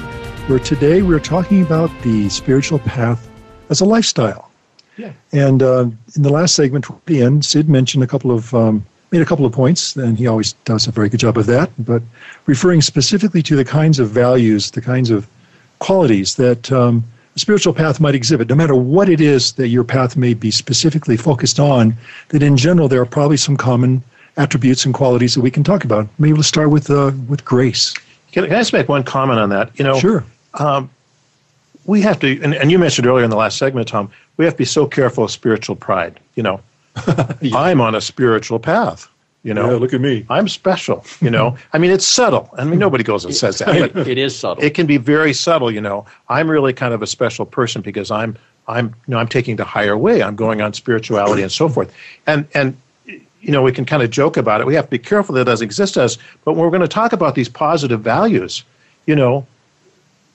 where 0.49 0.57
today 0.57 1.03
we're 1.03 1.19
talking 1.19 1.61
about 1.61 1.91
the 2.01 2.27
spiritual 2.27 2.79
path 2.79 3.29
as 3.69 3.81
a 3.81 3.85
lifestyle. 3.85 4.49
Yeah. 4.97 5.13
And 5.31 5.61
uh, 5.61 5.85
in 6.15 6.23
the 6.23 6.31
last 6.31 6.55
segment, 6.55 6.85
toward 6.85 7.05
the 7.05 7.21
end, 7.21 7.45
Sid 7.45 7.69
mentioned 7.69 8.03
a 8.03 8.07
couple 8.07 8.31
of 8.31 8.51
um, 8.55 8.83
made 9.11 9.21
a 9.21 9.25
couple 9.25 9.45
of 9.45 9.51
points, 9.51 9.95
and 9.95 10.17
he 10.17 10.25
always 10.25 10.53
does 10.65 10.87
a 10.87 10.91
very 10.91 11.07
good 11.07 11.19
job 11.19 11.37
of 11.37 11.45
that. 11.45 11.69
But 11.77 12.01
referring 12.47 12.81
specifically 12.81 13.43
to 13.43 13.55
the 13.55 13.63
kinds 13.63 13.99
of 13.99 14.09
values, 14.09 14.71
the 14.71 14.81
kinds 14.81 15.11
of 15.11 15.27
qualities 15.77 16.35
that 16.37 16.71
um, 16.71 17.03
a 17.35 17.39
spiritual 17.39 17.75
path 17.75 17.99
might 17.99 18.15
exhibit, 18.15 18.49
no 18.49 18.55
matter 18.55 18.73
what 18.73 19.07
it 19.07 19.21
is 19.21 19.51
that 19.53 19.67
your 19.67 19.83
path 19.83 20.17
may 20.17 20.33
be 20.33 20.49
specifically 20.49 21.15
focused 21.15 21.59
on. 21.59 21.95
That 22.29 22.41
in 22.41 22.57
general, 22.57 22.87
there 22.87 23.01
are 23.01 23.05
probably 23.05 23.37
some 23.37 23.55
common 23.55 24.03
attributes 24.37 24.83
and 24.83 24.95
qualities 24.95 25.35
that 25.35 25.41
we 25.41 25.51
can 25.51 25.63
talk 25.63 25.83
about. 25.83 26.07
Maybe 26.17 26.33
we'll 26.33 26.41
start 26.41 26.71
with 26.71 26.89
uh, 26.89 27.11
with 27.27 27.45
grace. 27.45 27.93
Can, 28.31 28.45
can 28.45 28.55
I 28.55 28.59
just 28.59 28.73
make 28.73 28.89
one 28.89 29.03
comment 29.03 29.39
on 29.39 29.49
that? 29.49 29.77
You 29.77 29.85
know, 29.85 29.99
Sure. 29.99 30.25
Um, 30.55 30.89
we 31.85 32.01
have 32.01 32.19
to, 32.19 32.41
and, 32.41 32.53
and 32.53 32.71
you 32.71 32.77
mentioned 32.79 33.07
earlier 33.07 33.23
in 33.23 33.29
the 33.29 33.35
last 33.37 33.57
segment, 33.57 33.87
Tom, 33.87 34.11
we 34.37 34.45
have 34.45 34.53
to 34.53 34.57
be 34.59 34.65
so 34.65 34.85
careful 34.85 35.23
of 35.23 35.31
spiritual 35.31 35.75
pride. 35.75 36.19
You 36.35 36.43
know, 36.43 36.61
I'm 37.53 37.81
on 37.81 37.95
a 37.95 38.01
spiritual 38.01 38.59
path. 38.59 39.07
You 39.41 39.53
know, 39.53 39.77
look 39.77 39.93
at 39.93 40.01
me. 40.01 40.25
I'm 40.29 40.49
special. 40.49 41.05
You 41.21 41.29
know, 41.29 41.57
I 41.71 41.77
mean, 41.77 41.91
it's 41.91 42.05
subtle. 42.05 42.49
I 42.57 42.65
mean, 42.65 42.77
nobody 42.77 43.05
goes 43.05 43.23
and 43.23 43.33
says 43.33 43.59
that, 43.59 43.93
but 43.93 44.05
It 44.07 44.17
is 44.17 44.37
subtle. 44.37 44.61
it 44.61 44.73
can 44.73 44.85
be 44.85 44.97
very 44.97 45.31
subtle. 45.33 45.71
You 45.71 45.79
know, 45.79 46.05
I'm 46.27 46.51
really 46.51 46.73
kind 46.73 46.93
of 46.93 47.01
a 47.01 47.07
special 47.07 47.45
person 47.45 47.81
because 47.81 48.11
I'm, 48.11 48.37
I'm, 48.67 48.87
you 48.87 48.93
know, 49.11 49.17
I'm 49.17 49.29
taking 49.29 49.55
the 49.55 49.63
higher 49.63 49.97
way. 49.97 50.21
I'm 50.21 50.35
going 50.35 50.61
on 50.61 50.73
spirituality 50.73 51.41
and 51.41 51.51
so 51.51 51.69
forth. 51.69 51.93
And 52.27 52.47
and 52.53 52.75
you 53.05 53.51
know, 53.53 53.61
we 53.61 53.71
can 53.71 53.85
kind 53.85 54.03
of 54.03 54.11
joke 54.11 54.35
about 54.35 54.59
it. 54.59 54.67
We 54.67 54.75
have 54.75 54.85
to 54.85 54.91
be 54.91 54.99
careful 54.99 55.33
that 55.35 55.41
it 55.41 55.45
doesn't 55.45 55.63
exist 55.65 55.95
as. 55.95 56.17
But 56.43 56.53
when 56.53 56.61
we're 56.63 56.69
going 56.69 56.81
to 56.81 56.87
talk 56.89 57.13
about 57.13 57.35
these 57.35 57.47
positive 57.47 58.01
values, 58.01 58.65
you 59.05 59.15
know, 59.15 59.47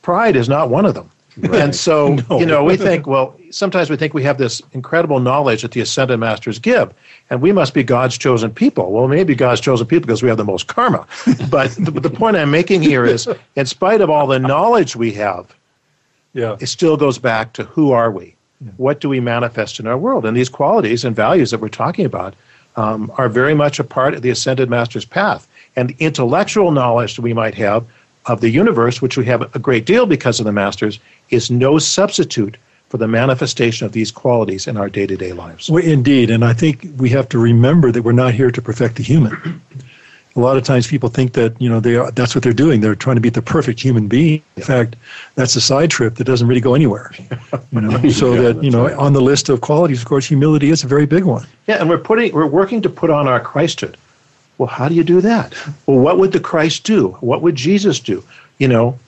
pride 0.04 0.36
is 0.36 0.48
not 0.48 0.68
one 0.70 0.84
of 0.86 0.94
them. 0.94 1.10
And 1.52 1.74
so, 1.74 2.14
No. 2.30 2.38
you 2.38 2.46
know, 2.46 2.62
we 2.62 2.76
think, 2.76 3.08
well, 3.08 3.34
sometimes 3.50 3.90
we 3.90 3.96
think 3.96 4.14
we 4.14 4.22
have 4.22 4.38
this 4.38 4.62
incredible 4.72 5.18
knowledge 5.18 5.62
that 5.62 5.72
the 5.72 5.80
ascended 5.80 6.18
masters 6.20 6.60
give, 6.60 6.94
and 7.30 7.40
we 7.42 7.50
must 7.50 7.74
be 7.74 7.82
God's 7.82 8.16
chosen 8.16 8.52
people. 8.52 8.92
Well, 8.92 9.08
maybe 9.08 9.34
God's 9.34 9.60
chosen 9.60 9.86
people 9.88 10.06
because 10.06 10.22
we 10.22 10.28
have 10.28 10.38
the 10.38 10.44
most 10.44 10.68
karma. 10.68 11.06
But 11.50 11.72
the, 11.72 11.90
the 11.90 12.10
point 12.10 12.36
I'm 12.36 12.52
making 12.52 12.82
here 12.82 13.04
is, 13.04 13.26
in 13.56 13.66
spite 13.66 14.00
of 14.00 14.10
all 14.10 14.28
the 14.28 14.38
knowledge 14.38 14.94
we 14.94 15.12
have, 15.14 15.52
Yeah. 16.34 16.56
it 16.60 16.66
still 16.66 16.96
goes 16.96 17.18
back 17.18 17.52
to 17.54 17.64
who 17.64 17.90
are 17.90 18.10
we? 18.12 18.36
What 18.76 19.00
do 19.00 19.08
we 19.08 19.18
manifest 19.20 19.80
in 19.80 19.86
our 19.88 19.98
world? 19.98 20.24
And 20.24 20.36
these 20.36 20.48
qualities 20.48 21.04
and 21.04 21.16
values 21.16 21.50
that 21.50 21.60
we're 21.60 21.68
talking 21.84 22.06
about 22.06 22.34
um, 22.76 23.10
are 23.18 23.28
very 23.28 23.54
much 23.54 23.80
a 23.80 23.84
part 23.84 24.14
of 24.14 24.22
the 24.22 24.30
ascended 24.30 24.70
master's 24.70 25.04
path. 25.04 25.48
And 25.76 25.88
the 25.88 25.96
intellectual 25.98 26.70
knowledge 26.70 27.16
that 27.16 27.22
we 27.22 27.34
might 27.34 27.54
have 27.56 27.84
of 28.26 28.40
the 28.40 28.50
universe, 28.50 29.02
which 29.02 29.16
we 29.16 29.24
have 29.26 29.42
a 29.54 29.58
great 29.58 29.84
deal 29.84 30.06
because 30.06 30.40
of 30.40 30.46
the 30.46 30.52
masters, 30.52 30.98
is 31.30 31.50
no 31.50 31.78
substitute 31.78 32.56
for 32.88 32.98
the 32.98 33.08
manifestation 33.08 33.86
of 33.86 33.92
these 33.92 34.10
qualities 34.10 34.66
in 34.66 34.76
our 34.76 34.88
day 34.88 35.06
to 35.06 35.16
day 35.16 35.32
lives. 35.32 35.68
Well, 35.70 35.82
indeed, 35.82 36.30
and 36.30 36.44
I 36.44 36.52
think 36.52 36.86
we 36.96 37.08
have 37.10 37.28
to 37.30 37.38
remember 37.38 37.90
that 37.90 38.02
we're 38.02 38.12
not 38.12 38.34
here 38.34 38.50
to 38.50 38.62
perfect 38.62 38.96
the 38.96 39.02
human. 39.02 39.60
A 40.36 40.40
lot 40.40 40.56
of 40.56 40.64
times, 40.64 40.88
people 40.88 41.08
think 41.08 41.32
that 41.34 41.60
you 41.60 41.68
know 41.68 41.78
they 41.80 41.94
are, 41.94 42.10
that's 42.10 42.34
what 42.34 42.42
they're 42.42 42.52
doing. 42.52 42.80
They're 42.80 42.96
trying 42.96 43.16
to 43.16 43.20
be 43.20 43.30
the 43.30 43.42
perfect 43.42 43.80
human 43.80 44.08
being. 44.08 44.42
In 44.56 44.64
fact, 44.64 44.96
that's 45.36 45.54
a 45.54 45.60
side 45.60 45.90
trip 45.90 46.16
that 46.16 46.24
doesn't 46.24 46.48
really 46.48 46.60
go 46.60 46.74
anywhere. 46.74 47.12
You 47.72 47.80
know, 47.80 48.08
so 48.10 48.34
Yeah, 48.34 48.52
that 48.52 48.62
you 48.62 48.70
know, 48.70 48.96
on 48.98 49.12
the 49.12 49.20
list 49.20 49.48
of 49.48 49.60
qualities, 49.60 50.00
of 50.00 50.06
course, 50.06 50.26
humility 50.26 50.70
is 50.70 50.82
a 50.82 50.88
very 50.88 51.06
big 51.06 51.24
one. 51.24 51.46
Yeah, 51.68 51.76
and 51.80 51.88
we're 51.88 51.98
putting 51.98 52.32
we're 52.32 52.46
working 52.46 52.82
to 52.82 52.90
put 52.90 53.10
on 53.10 53.28
our 53.28 53.40
Christhood. 53.40 53.94
Well, 54.58 54.68
how 54.68 54.88
do 54.88 54.94
you 54.94 55.04
do 55.04 55.20
that? 55.20 55.54
Well, 55.86 55.98
what 55.98 56.18
would 56.18 56.32
the 56.32 56.40
Christ 56.40 56.84
do? 56.84 57.08
What 57.20 57.42
would 57.42 57.56
Jesus 57.56 57.98
do? 57.98 58.22
You 58.58 58.68
know, 58.68 58.98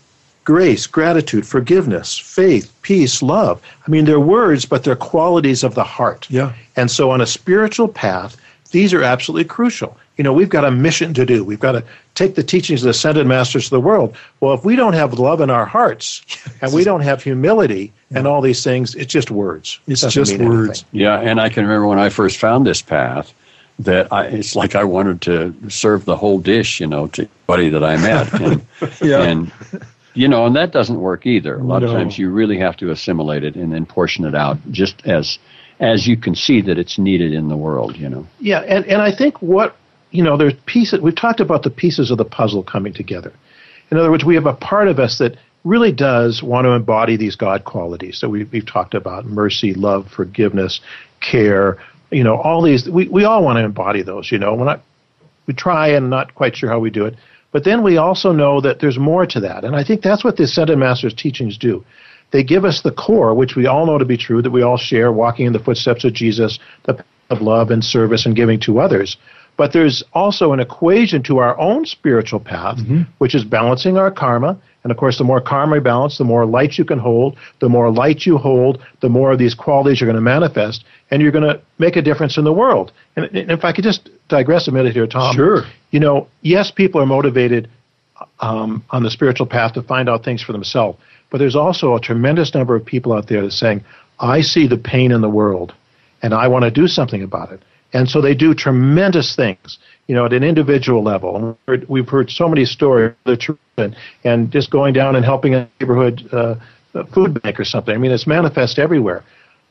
grace, 0.44 0.86
gratitude, 0.86 1.46
forgiveness, 1.46 2.16
faith, 2.16 2.72
peace, 2.82 3.20
love. 3.20 3.60
I 3.86 3.90
mean, 3.90 4.04
they're 4.04 4.20
words, 4.20 4.64
but 4.64 4.84
they're 4.84 4.96
qualities 4.96 5.62
of 5.62 5.74
the 5.74 5.84
heart. 5.84 6.26
Yeah. 6.30 6.52
And 6.76 6.90
so 6.90 7.10
on 7.10 7.20
a 7.20 7.26
spiritual 7.26 7.88
path, 7.88 8.36
these 8.70 8.94
are 8.94 9.02
absolutely 9.02 9.44
crucial. 9.44 9.96
You 10.16 10.24
know, 10.24 10.32
we've 10.32 10.48
got 10.48 10.64
a 10.64 10.70
mission 10.70 11.14
to 11.14 11.26
do. 11.26 11.44
We've 11.44 11.60
got 11.60 11.72
to 11.72 11.84
take 12.14 12.36
the 12.36 12.42
teachings 12.42 12.82
of 12.82 12.84
the 12.84 12.90
ascended 12.90 13.26
masters 13.26 13.66
of 13.66 13.70
the 13.70 13.80
world. 13.80 14.16
Well, 14.40 14.54
if 14.54 14.64
we 14.64 14.76
don't 14.76 14.94
have 14.94 15.18
love 15.18 15.40
in 15.40 15.50
our 15.50 15.66
hearts 15.66 16.22
and 16.62 16.72
we 16.72 16.84
don't 16.84 17.02
have 17.02 17.22
humility 17.22 17.92
and 18.10 18.26
all 18.26 18.40
these 18.40 18.64
things, 18.64 18.94
it's 18.94 19.12
just 19.12 19.30
words. 19.30 19.78
It's 19.86 20.00
doesn't 20.00 20.24
just 20.24 20.40
words. 20.40 20.68
anything. 20.68 20.88
Yeah, 20.92 21.20
and 21.20 21.40
I 21.40 21.48
can 21.48 21.64
remember 21.64 21.86
when 21.88 21.98
I 21.98 22.08
first 22.08 22.38
found 22.38 22.66
this 22.66 22.82
path 22.82 23.32
that 23.80 24.12
I, 24.12 24.26
it's 24.26 24.56
like 24.56 24.74
I 24.74 24.84
wanted 24.84 25.20
to 25.22 25.54
serve 25.70 26.04
the 26.04 26.16
whole 26.16 26.38
dish, 26.38 26.80
you 26.80 26.86
know, 26.86 27.08
to 27.08 27.28
everybody 27.48 27.68
that 27.70 27.84
I 27.84 27.96
met. 27.96 28.40
And, 28.40 28.66
Yeah. 29.02 29.22
and 29.22 29.52
you 30.14 30.28
know, 30.28 30.46
and 30.46 30.56
that 30.56 30.72
doesn't 30.72 30.98
work 30.98 31.26
either. 31.26 31.56
A 31.58 31.62
lot 31.62 31.82
of 31.82 31.90
times 31.90 32.18
you 32.18 32.30
really 32.30 32.58
have 32.58 32.76
to 32.78 32.90
assimilate 32.90 33.44
it 33.44 33.54
and 33.54 33.70
then 33.70 33.84
portion 33.84 34.24
it 34.24 34.34
out 34.34 34.58
just 34.70 35.06
as 35.06 35.38
as 35.78 36.06
you 36.06 36.16
can 36.16 36.34
see 36.34 36.62
that 36.62 36.78
it's 36.78 36.98
needed 36.98 37.34
in 37.34 37.48
the 37.48 37.56
world, 37.56 37.96
you 37.98 38.08
know. 38.08 38.26
Yeah, 38.40 38.60
and, 38.60 38.86
and 38.86 39.02
I 39.02 39.12
think 39.14 39.42
what, 39.42 39.76
you 40.10 40.22
know, 40.22 40.38
there's 40.38 40.54
pieces, 40.64 41.00
we've 41.00 41.14
talked 41.14 41.40
about 41.40 41.64
the 41.64 41.70
pieces 41.70 42.10
of 42.10 42.16
the 42.16 42.24
puzzle 42.24 42.62
coming 42.62 42.94
together. 42.94 43.30
In 43.90 43.98
other 43.98 44.10
words, 44.10 44.24
we 44.24 44.34
have 44.36 44.46
a 44.46 44.54
part 44.54 44.88
of 44.88 44.98
us 44.98 45.18
that 45.18 45.36
really 45.64 45.92
does 45.92 46.42
want 46.42 46.64
to 46.64 46.70
embody 46.70 47.16
these 47.16 47.36
God 47.36 47.64
qualities 47.64 48.20
that 48.20 48.30
we, 48.30 48.44
we've 48.44 48.64
talked 48.64 48.94
about 48.94 49.26
mercy, 49.26 49.74
love, 49.74 50.10
forgiveness, 50.10 50.80
care, 51.20 51.76
you 52.10 52.24
know, 52.24 52.36
all 52.36 52.62
these. 52.62 52.88
We, 52.88 53.08
we 53.08 53.24
all 53.24 53.44
want 53.44 53.58
to 53.58 53.64
embody 53.64 54.02
those, 54.02 54.30
you 54.30 54.38
know. 54.38 54.54
We're 54.54 54.64
not, 54.64 54.82
we 55.46 55.54
try 55.54 55.88
and 55.88 56.10
not 56.10 56.34
quite 56.34 56.56
sure 56.56 56.70
how 56.70 56.78
we 56.78 56.90
do 56.90 57.04
it. 57.04 57.14
But 57.52 57.64
then 57.64 57.82
we 57.82 57.96
also 57.96 58.32
know 58.32 58.60
that 58.60 58.80
there's 58.80 58.98
more 58.98 59.24
to 59.26 59.40
that. 59.40 59.64
And 59.64 59.74
I 59.74 59.84
think 59.84 60.02
that's 60.02 60.24
what 60.24 60.36
the 60.36 60.44
Ascended 60.44 60.78
Masters 60.78 61.14
teachings 61.14 61.56
do. 61.56 61.84
They 62.32 62.42
give 62.42 62.64
us 62.64 62.82
the 62.82 62.90
core, 62.90 63.34
which 63.34 63.56
we 63.56 63.66
all 63.66 63.86
know 63.86 63.98
to 63.98 64.04
be 64.04 64.16
true, 64.16 64.42
that 64.42 64.50
we 64.50 64.62
all 64.62 64.76
share, 64.76 65.12
walking 65.12 65.46
in 65.46 65.52
the 65.52 65.58
footsteps 65.58 66.04
of 66.04 66.12
Jesus, 66.12 66.58
the 66.84 66.94
path 66.94 67.06
of 67.30 67.40
love 67.40 67.70
and 67.70 67.84
service 67.84 68.26
and 68.26 68.36
giving 68.36 68.60
to 68.60 68.78
others. 68.78 69.16
But 69.56 69.72
there's 69.72 70.04
also 70.12 70.52
an 70.52 70.60
equation 70.60 71.22
to 71.24 71.38
our 71.38 71.58
own 71.58 71.86
spiritual 71.86 72.40
path, 72.40 72.78
mm-hmm. 72.78 73.02
which 73.18 73.34
is 73.34 73.44
balancing 73.44 73.96
our 73.96 74.10
karma. 74.10 74.58
And 74.86 74.92
of 74.92 74.98
course, 74.98 75.18
the 75.18 75.24
more 75.24 75.40
karma 75.40 75.80
balance, 75.80 76.16
the 76.16 76.22
more 76.22 76.46
light 76.46 76.78
you 76.78 76.84
can 76.84 77.00
hold. 77.00 77.36
The 77.58 77.68
more 77.68 77.90
light 77.90 78.24
you 78.24 78.38
hold, 78.38 78.80
the 79.00 79.08
more 79.08 79.32
of 79.32 79.38
these 79.40 79.52
qualities 79.52 80.00
are 80.00 80.04
going 80.04 80.14
to 80.14 80.20
manifest, 80.20 80.84
and 81.10 81.20
you're 81.20 81.32
going 81.32 81.42
to 81.42 81.60
make 81.80 81.96
a 81.96 82.02
difference 82.02 82.38
in 82.38 82.44
the 82.44 82.52
world. 82.52 82.92
And, 83.16 83.24
and 83.34 83.50
if 83.50 83.64
I 83.64 83.72
could 83.72 83.82
just 83.82 84.08
digress 84.28 84.68
a 84.68 84.70
minute 84.70 84.92
here, 84.92 85.08
Tom. 85.08 85.34
Sure. 85.34 85.64
You 85.90 85.98
know, 85.98 86.28
yes, 86.42 86.70
people 86.70 87.00
are 87.00 87.06
motivated 87.06 87.68
um, 88.38 88.84
on 88.90 89.02
the 89.02 89.10
spiritual 89.10 89.46
path 89.46 89.72
to 89.72 89.82
find 89.82 90.08
out 90.08 90.24
things 90.24 90.40
for 90.40 90.52
themselves. 90.52 91.00
But 91.30 91.38
there's 91.38 91.56
also 91.56 91.96
a 91.96 92.00
tremendous 92.00 92.54
number 92.54 92.76
of 92.76 92.86
people 92.86 93.12
out 93.12 93.26
there 93.26 93.40
that 93.40 93.48
are 93.48 93.50
saying, 93.50 93.84
I 94.20 94.42
see 94.42 94.68
the 94.68 94.78
pain 94.78 95.10
in 95.10 95.20
the 95.20 95.28
world 95.28 95.74
and 96.22 96.32
I 96.32 96.46
want 96.46 96.62
to 96.62 96.70
do 96.70 96.86
something 96.86 97.24
about 97.24 97.50
it. 97.50 97.60
And 97.92 98.08
so 98.08 98.20
they 98.20 98.36
do 98.36 98.54
tremendous 98.54 99.34
things, 99.34 99.78
you 100.06 100.14
know, 100.14 100.24
at 100.26 100.32
an 100.32 100.44
individual 100.44 101.02
level. 101.02 101.58
We've 101.88 102.08
heard 102.08 102.30
so 102.30 102.48
many 102.48 102.64
stories 102.64 103.14
of 103.24 103.94
and 104.24 104.50
just 104.50 104.70
going 104.70 104.94
down 104.94 105.16
and 105.16 105.24
helping 105.24 105.54
a 105.54 105.68
neighborhood 105.80 106.28
uh, 106.32 106.54
food 107.12 107.42
bank 107.42 107.58
or 107.58 107.64
something. 107.64 107.94
I 107.94 107.98
mean, 107.98 108.12
it's 108.12 108.26
manifest 108.26 108.78
everywhere. 108.78 109.24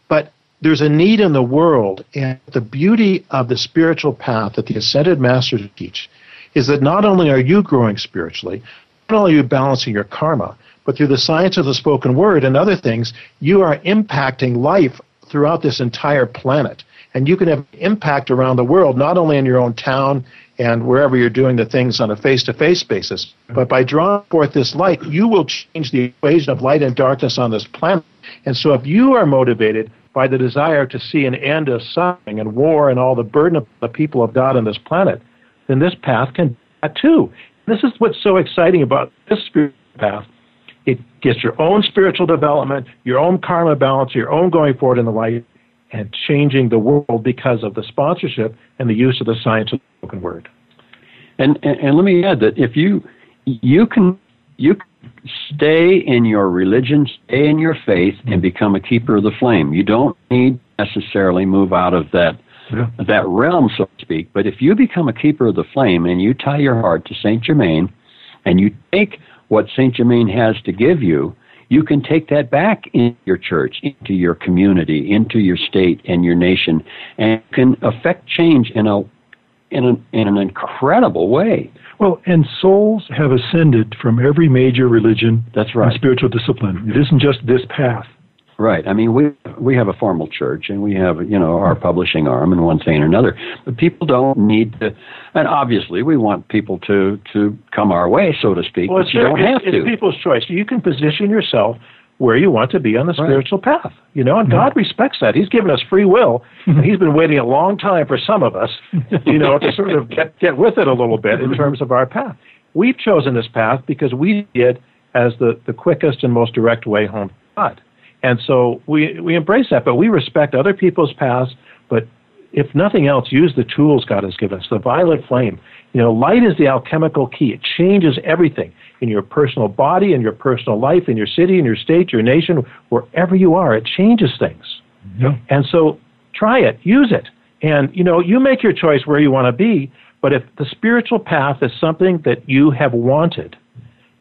But 0.08 0.32
there's 0.62 0.82
a 0.82 0.89
need 0.89 1.19
in 1.19 1.34
the 1.34 1.43
world, 1.43 2.06
and 2.13 2.39
the 2.54 2.62
beauty 2.62 3.26
of 3.30 3.50
the 3.50 3.58
spiritual 3.58 4.13
path 4.13 4.54
that 4.56 4.67
the 4.67 4.78
ascended 4.78 5.19
masters 5.19 5.62
teach 5.76 6.10
is 6.54 6.67
that 6.67 6.82
not 6.82 7.06
only 7.06 7.30
are 7.30 7.39
you 7.39 7.62
growing 7.62 7.98
spiritually, 7.98 8.63
not 9.10 9.19
only 9.19 9.34
are 9.34 9.38
you 9.38 9.43
balancing 9.43 9.93
your 9.93 10.06
karma, 10.06 10.58
but 10.86 10.95
through 10.95 11.08
the 11.08 11.17
science 11.17 11.58
of 11.58 11.65
the 11.65 11.74
spoken 11.74 12.15
word 12.15 12.43
and 12.43 12.56
other 12.56 12.76
things, 12.76 13.13
you 13.39 13.62
are 13.62 13.80
impacting 13.80 14.58
life 14.58 15.02
throughout 15.30 15.62
this 15.62 15.80
entire 15.80 16.26
planet. 16.26 16.84
And 17.15 17.30
you 17.30 17.38
can 17.38 17.47
have 17.47 17.65
impact 17.73 18.30
around 18.30 18.58
the 18.58 18.63
world, 18.65 18.97
not 18.97 19.17
only 19.17 19.38
in 19.38 19.45
your 19.45 19.58
own 19.58 19.73
town 19.73 20.25
and 20.60 20.86
wherever 20.86 21.15
you're 21.15 21.30
doing 21.30 21.56
the 21.56 21.65
things 21.65 22.01
on 22.01 22.12
a 22.12 22.15
face 22.15 22.43
to 22.43 22.54
face 22.54 22.84
basis, 22.84 23.25
mm-hmm. 23.25 23.56
but 23.56 23.69
by 23.69 23.84
drawing 23.84 24.23
forth 24.30 24.54
this 24.54 24.75
light, 24.75 25.01
you 25.04 25.28
will 25.28 25.45
change 25.45 25.91
the 25.91 26.01
equation 26.01 26.51
of 26.51 26.62
light 26.62 26.84
and 26.84 26.95
darkness 26.95 27.38
on 27.38 27.51
this 27.51 27.65
planet. 27.65 28.04
And 28.45 28.56
so 28.56 28.73
if 28.73 28.86
you 28.86 29.13
are 29.13 29.25
motivated 29.25 29.91
by 30.13 30.28
the 30.28 30.38
desire 30.38 30.86
to 30.86 30.99
see 30.99 31.25
an 31.25 31.36
end 31.36 31.69
of 31.69 31.82
suffering 31.82 32.39
and 32.39 32.54
war 32.54 32.89
and 32.89 32.99
all 32.99 33.15
the 33.15 33.23
burden 33.23 33.58
of 33.58 33.67
the 33.82 33.88
people 33.88 34.21
of 34.21 34.34
God 34.34 34.58
on 34.58 34.65
this 34.65 34.78
planet, 34.78 35.21
then 35.67 35.80
this 35.80 35.95
path 36.04 36.34
can 36.34 36.49
do 36.49 36.58
that 36.82 36.95
too. 36.95 37.32
This 37.65 37.84
is 37.84 37.91
what's 37.97 38.21
so 38.21 38.38
exciting 38.38 38.82
about 38.82 39.12
this 39.30 39.39
spiritual 39.45 39.78
path. 39.97 40.25
It 40.86 40.99
gets 41.21 41.43
your 41.43 41.60
own 41.60 41.82
spiritual 41.82 42.28
development, 42.28 42.88
your 43.06 43.19
own 43.19 43.39
karma 43.39 43.75
balance, 43.75 44.13
your 44.13 44.32
own 44.32 44.49
going 44.51 44.78
forward 44.78 44.99
in 44.99 45.06
the 45.06 45.12
light, 45.12 45.45
and 45.95 46.13
changing 46.27 46.67
the 46.67 46.77
world 46.77 47.23
because 47.23 47.63
of 47.63 47.73
the 47.73 47.84
sponsorship 47.88 48.53
and 48.79 48.89
the 48.89 48.93
use 48.93 49.19
of 49.21 49.27
the 49.27 49.36
science 49.41 49.71
of 49.71 49.79
the 49.79 49.86
spoken 49.99 50.21
word. 50.21 50.49
And, 51.39 51.58
and, 51.63 51.79
and 51.79 51.95
let 51.95 52.03
me 52.03 52.25
add 52.25 52.41
that 52.41 52.58
if 52.58 52.75
you 52.75 53.01
you 53.45 53.86
can 53.88 54.19
you 54.58 54.75
stay 55.53 55.97
in 55.97 56.25
your 56.25 56.49
religion, 56.49 57.08
stay 57.25 57.47
in 57.47 57.60
your 57.60 57.77
faith, 57.86 58.15
and 58.25 58.41
become 58.41 58.75
a 58.75 58.79
keeper 58.79 59.17
of 59.17 59.23
the 59.23 59.31
flame. 59.39 59.73
You 59.73 59.84
don't 59.84 60.17
need 60.29 60.60
necessarily 60.77 61.45
move 61.45 61.71
out 61.71 61.93
of 61.93 62.12
that 62.12 62.39
yeah. 62.73 62.89
that 63.08 63.25
realm, 63.27 63.69
so 63.77 63.86
to 63.86 63.91
speak. 64.01 64.34
But 64.34 64.45
if 64.45 64.62
you 64.62 64.75
become 64.75 65.08
a 65.08 65.13
keeper 65.13 65.47
of 65.47 65.55
the 65.55 65.63
flame 65.73 66.05
and 66.05 66.21
you 66.21 66.34
tie 66.34 66.58
your 66.58 66.81
heart 66.81 67.05
to 67.05 67.15
Saint 67.23 67.43
Germain, 67.43 67.93
and 68.45 68.60
you 68.60 68.75
take 68.93 69.19
what 69.47 69.67
Saint 69.75 69.95
Germain 69.95 70.27
has 70.27 70.55
to 70.65 70.73
give 70.73 71.01
you, 71.01 71.36
you 71.69 71.84
can 71.84 72.01
take 72.01 72.30
that 72.30 72.49
back 72.51 72.84
in 72.93 73.15
your 73.25 73.38
church, 73.38 73.78
into 73.84 74.13
your 74.13 74.36
community, 74.36 75.12
into 75.12 75.39
your 75.39 75.58
state 75.58 76.01
and 76.06 76.23
your 76.23 76.36
nation, 76.36 76.84
and 77.17 77.41
can 77.54 77.75
affect 77.82 78.28
change 78.28 78.71
in 78.71 78.88
a 78.88 79.01
in, 79.71 79.84
a, 79.84 80.17
in 80.17 80.28
an 80.28 80.38
incredible 80.38 81.30
way. 81.30 81.71
Well, 81.99 82.21
and 82.25 82.45
souls 82.62 83.04
have 83.10 83.32
ascended 83.32 83.95
from 84.01 84.25
every 84.25 84.47
major 84.47 84.88
religion. 84.88 85.43
That's 85.56 85.75
right. 85.75 85.91
And 85.91 85.95
spiritual 85.95 86.30
discipline. 86.30 86.89
It 86.89 86.97
isn't 86.97 87.19
just 87.19 87.45
this 87.45 87.62
path. 87.69 88.06
Right. 88.58 88.88
I 88.88 88.94
mean, 88.94 89.13
we 89.13 89.32
we 89.60 89.76
have 89.76 89.89
a 89.89 89.94
formal 89.94 90.28
church, 90.30 90.70
and 90.70 90.82
we 90.82 90.96
have 90.96 91.18
you 91.30 91.38
know 91.38 91.58
our 91.58 91.76
publishing 91.76 92.28
arm, 92.28 92.54
and 92.54 92.63
one 92.63 92.80
thing 92.80 92.96
and 92.96 93.04
another. 93.04 93.38
But 93.65 93.76
people 93.76 94.08
don't 94.08 94.38
need 94.38 94.80
to, 94.80 94.96
and 95.34 95.48
obviously 95.48 96.04
we 96.04 96.15
want 96.15 96.48
people 96.48 96.80
to 96.80 97.20
to 97.34 97.58
come 97.76 97.91
our 97.91 98.08
way, 98.08 98.36
so 98.41 98.54
to 98.54 98.63
speak. 98.63 98.89
Well, 98.89 99.04
but 99.04 99.13
you 99.13 99.22
don't 99.22 99.39
have 99.39 99.62
it's, 99.63 99.72
to. 99.72 99.78
It's 99.80 99.89
people's 99.89 100.18
choice. 100.24 100.44
You 100.48 100.63
can 100.63 100.80
position 100.80 101.30
yourself 101.30 101.78
where 102.18 102.38
you 102.38 102.50
want 102.50 102.72
to 102.72 102.80
be 102.80 102.96
on 102.96 103.08
the 103.08 103.13
spiritual 103.13 103.60
right. 103.65 103.82
path. 103.82 103.94
You 104.13 104.24
know, 104.24 104.39
and 104.39 104.50
God 104.50 104.74
respects 104.74 105.18
that. 105.20 105.36
He's 105.36 105.50
given 105.50 105.70
us 105.70 105.82
free 105.89 106.06
will, 106.06 106.41
and 106.65 106.84
He's 106.86 106.98
been 106.98 107.13
waiting 107.13 107.38
a 107.38 107.46
long 107.46 107.78
time 107.78 108.08
for 108.08 108.18
some 108.18 108.41
of 108.41 108.56
us, 108.56 108.70
you 109.26 109.38
know, 109.38 109.60
to 109.60 109.72
sort 109.74 109.91
of 109.91 110.10
get 110.10 110.39
get 110.39 110.56
with 110.56 110.78
it 110.78 110.88
a 110.88 110.94
little 110.94 111.18
bit 111.18 111.41
in 111.41 111.54
terms 111.56 111.82
of 111.82 111.91
our 111.91 112.06
path. 112.06 112.38
We've 112.74 112.98
chosen 112.98 113.36
this 113.36 113.48
path 113.54 113.82
because 113.86 114.13
we 114.13 114.48
see 114.54 114.62
it 114.62 114.82
as 115.13 115.34
the, 115.39 115.60
the 115.65 115.74
quickest 115.74 116.24
and 116.24 116.34
most 116.34 116.54
direct 116.54 116.86
way 116.86 117.06
home 117.06 117.30
to 117.30 117.36
God. 117.56 117.82
And 118.23 118.39
so 118.45 118.82
we, 118.88 119.19
we 119.19 119.36
embrace 119.36 119.67
that, 119.71 119.86
but 119.86 119.95
we 119.95 120.08
respect 120.08 120.56
other 120.56 120.73
people's 120.73 121.13
paths. 121.13 121.51
But 121.89 122.08
if 122.54 122.73
nothing 122.73 123.08
else, 123.08 123.32
use 123.32 123.54
the 123.56 123.63
tools 123.63 124.06
God 124.06 124.23
has 124.23 124.36
given 124.38 124.60
us. 124.60 124.65
The 124.69 124.80
violet 124.80 125.21
flame. 125.28 125.60
You 125.93 126.01
know, 126.01 126.12
light 126.12 126.43
is 126.43 126.58
the 126.58 126.67
alchemical 126.67 127.28
key. 127.28 127.51
It 127.51 127.62
changes 127.78 128.17
everything 128.23 128.73
in 129.01 129.10
your 129.10 129.21
personal 129.21 129.67
body, 129.67 130.13
in 130.13 130.21
your 130.21 130.32
personal 130.32 130.80
life, 130.80 131.04
in 131.08 131.17
your 131.17 131.28
city, 131.28 131.60
in 131.60 131.65
your 131.65 131.75
state, 131.75 132.12
your 132.12 132.21
nation, 132.21 132.63
wherever 132.89 133.36
you 133.36 133.56
are. 133.56 133.75
It 133.75 133.86
changes 133.86 134.32
things. 134.39 134.63
Yeah. 135.19 135.38
And 135.49 135.65
so 135.69 135.99
try 136.34 136.60
it, 136.60 136.80
use 136.84 137.12
it. 137.12 137.28
And, 137.62 137.95
you 137.95 138.04
know, 138.04 138.19
you 138.19 138.39
make 138.39 138.63
your 138.63 138.73
choice 138.73 139.06
where 139.06 139.19
you 139.19 139.32
want 139.32 139.47
to 139.47 139.51
be. 139.51 139.91
But 140.21 140.34
if 140.34 140.43
the 140.58 140.65
spiritual 140.71 141.19
path 141.19 141.58
is 141.62 141.71
something 141.80 142.21
that 142.25 142.49
you 142.49 142.71
have 142.71 142.93
wanted, 142.93 143.56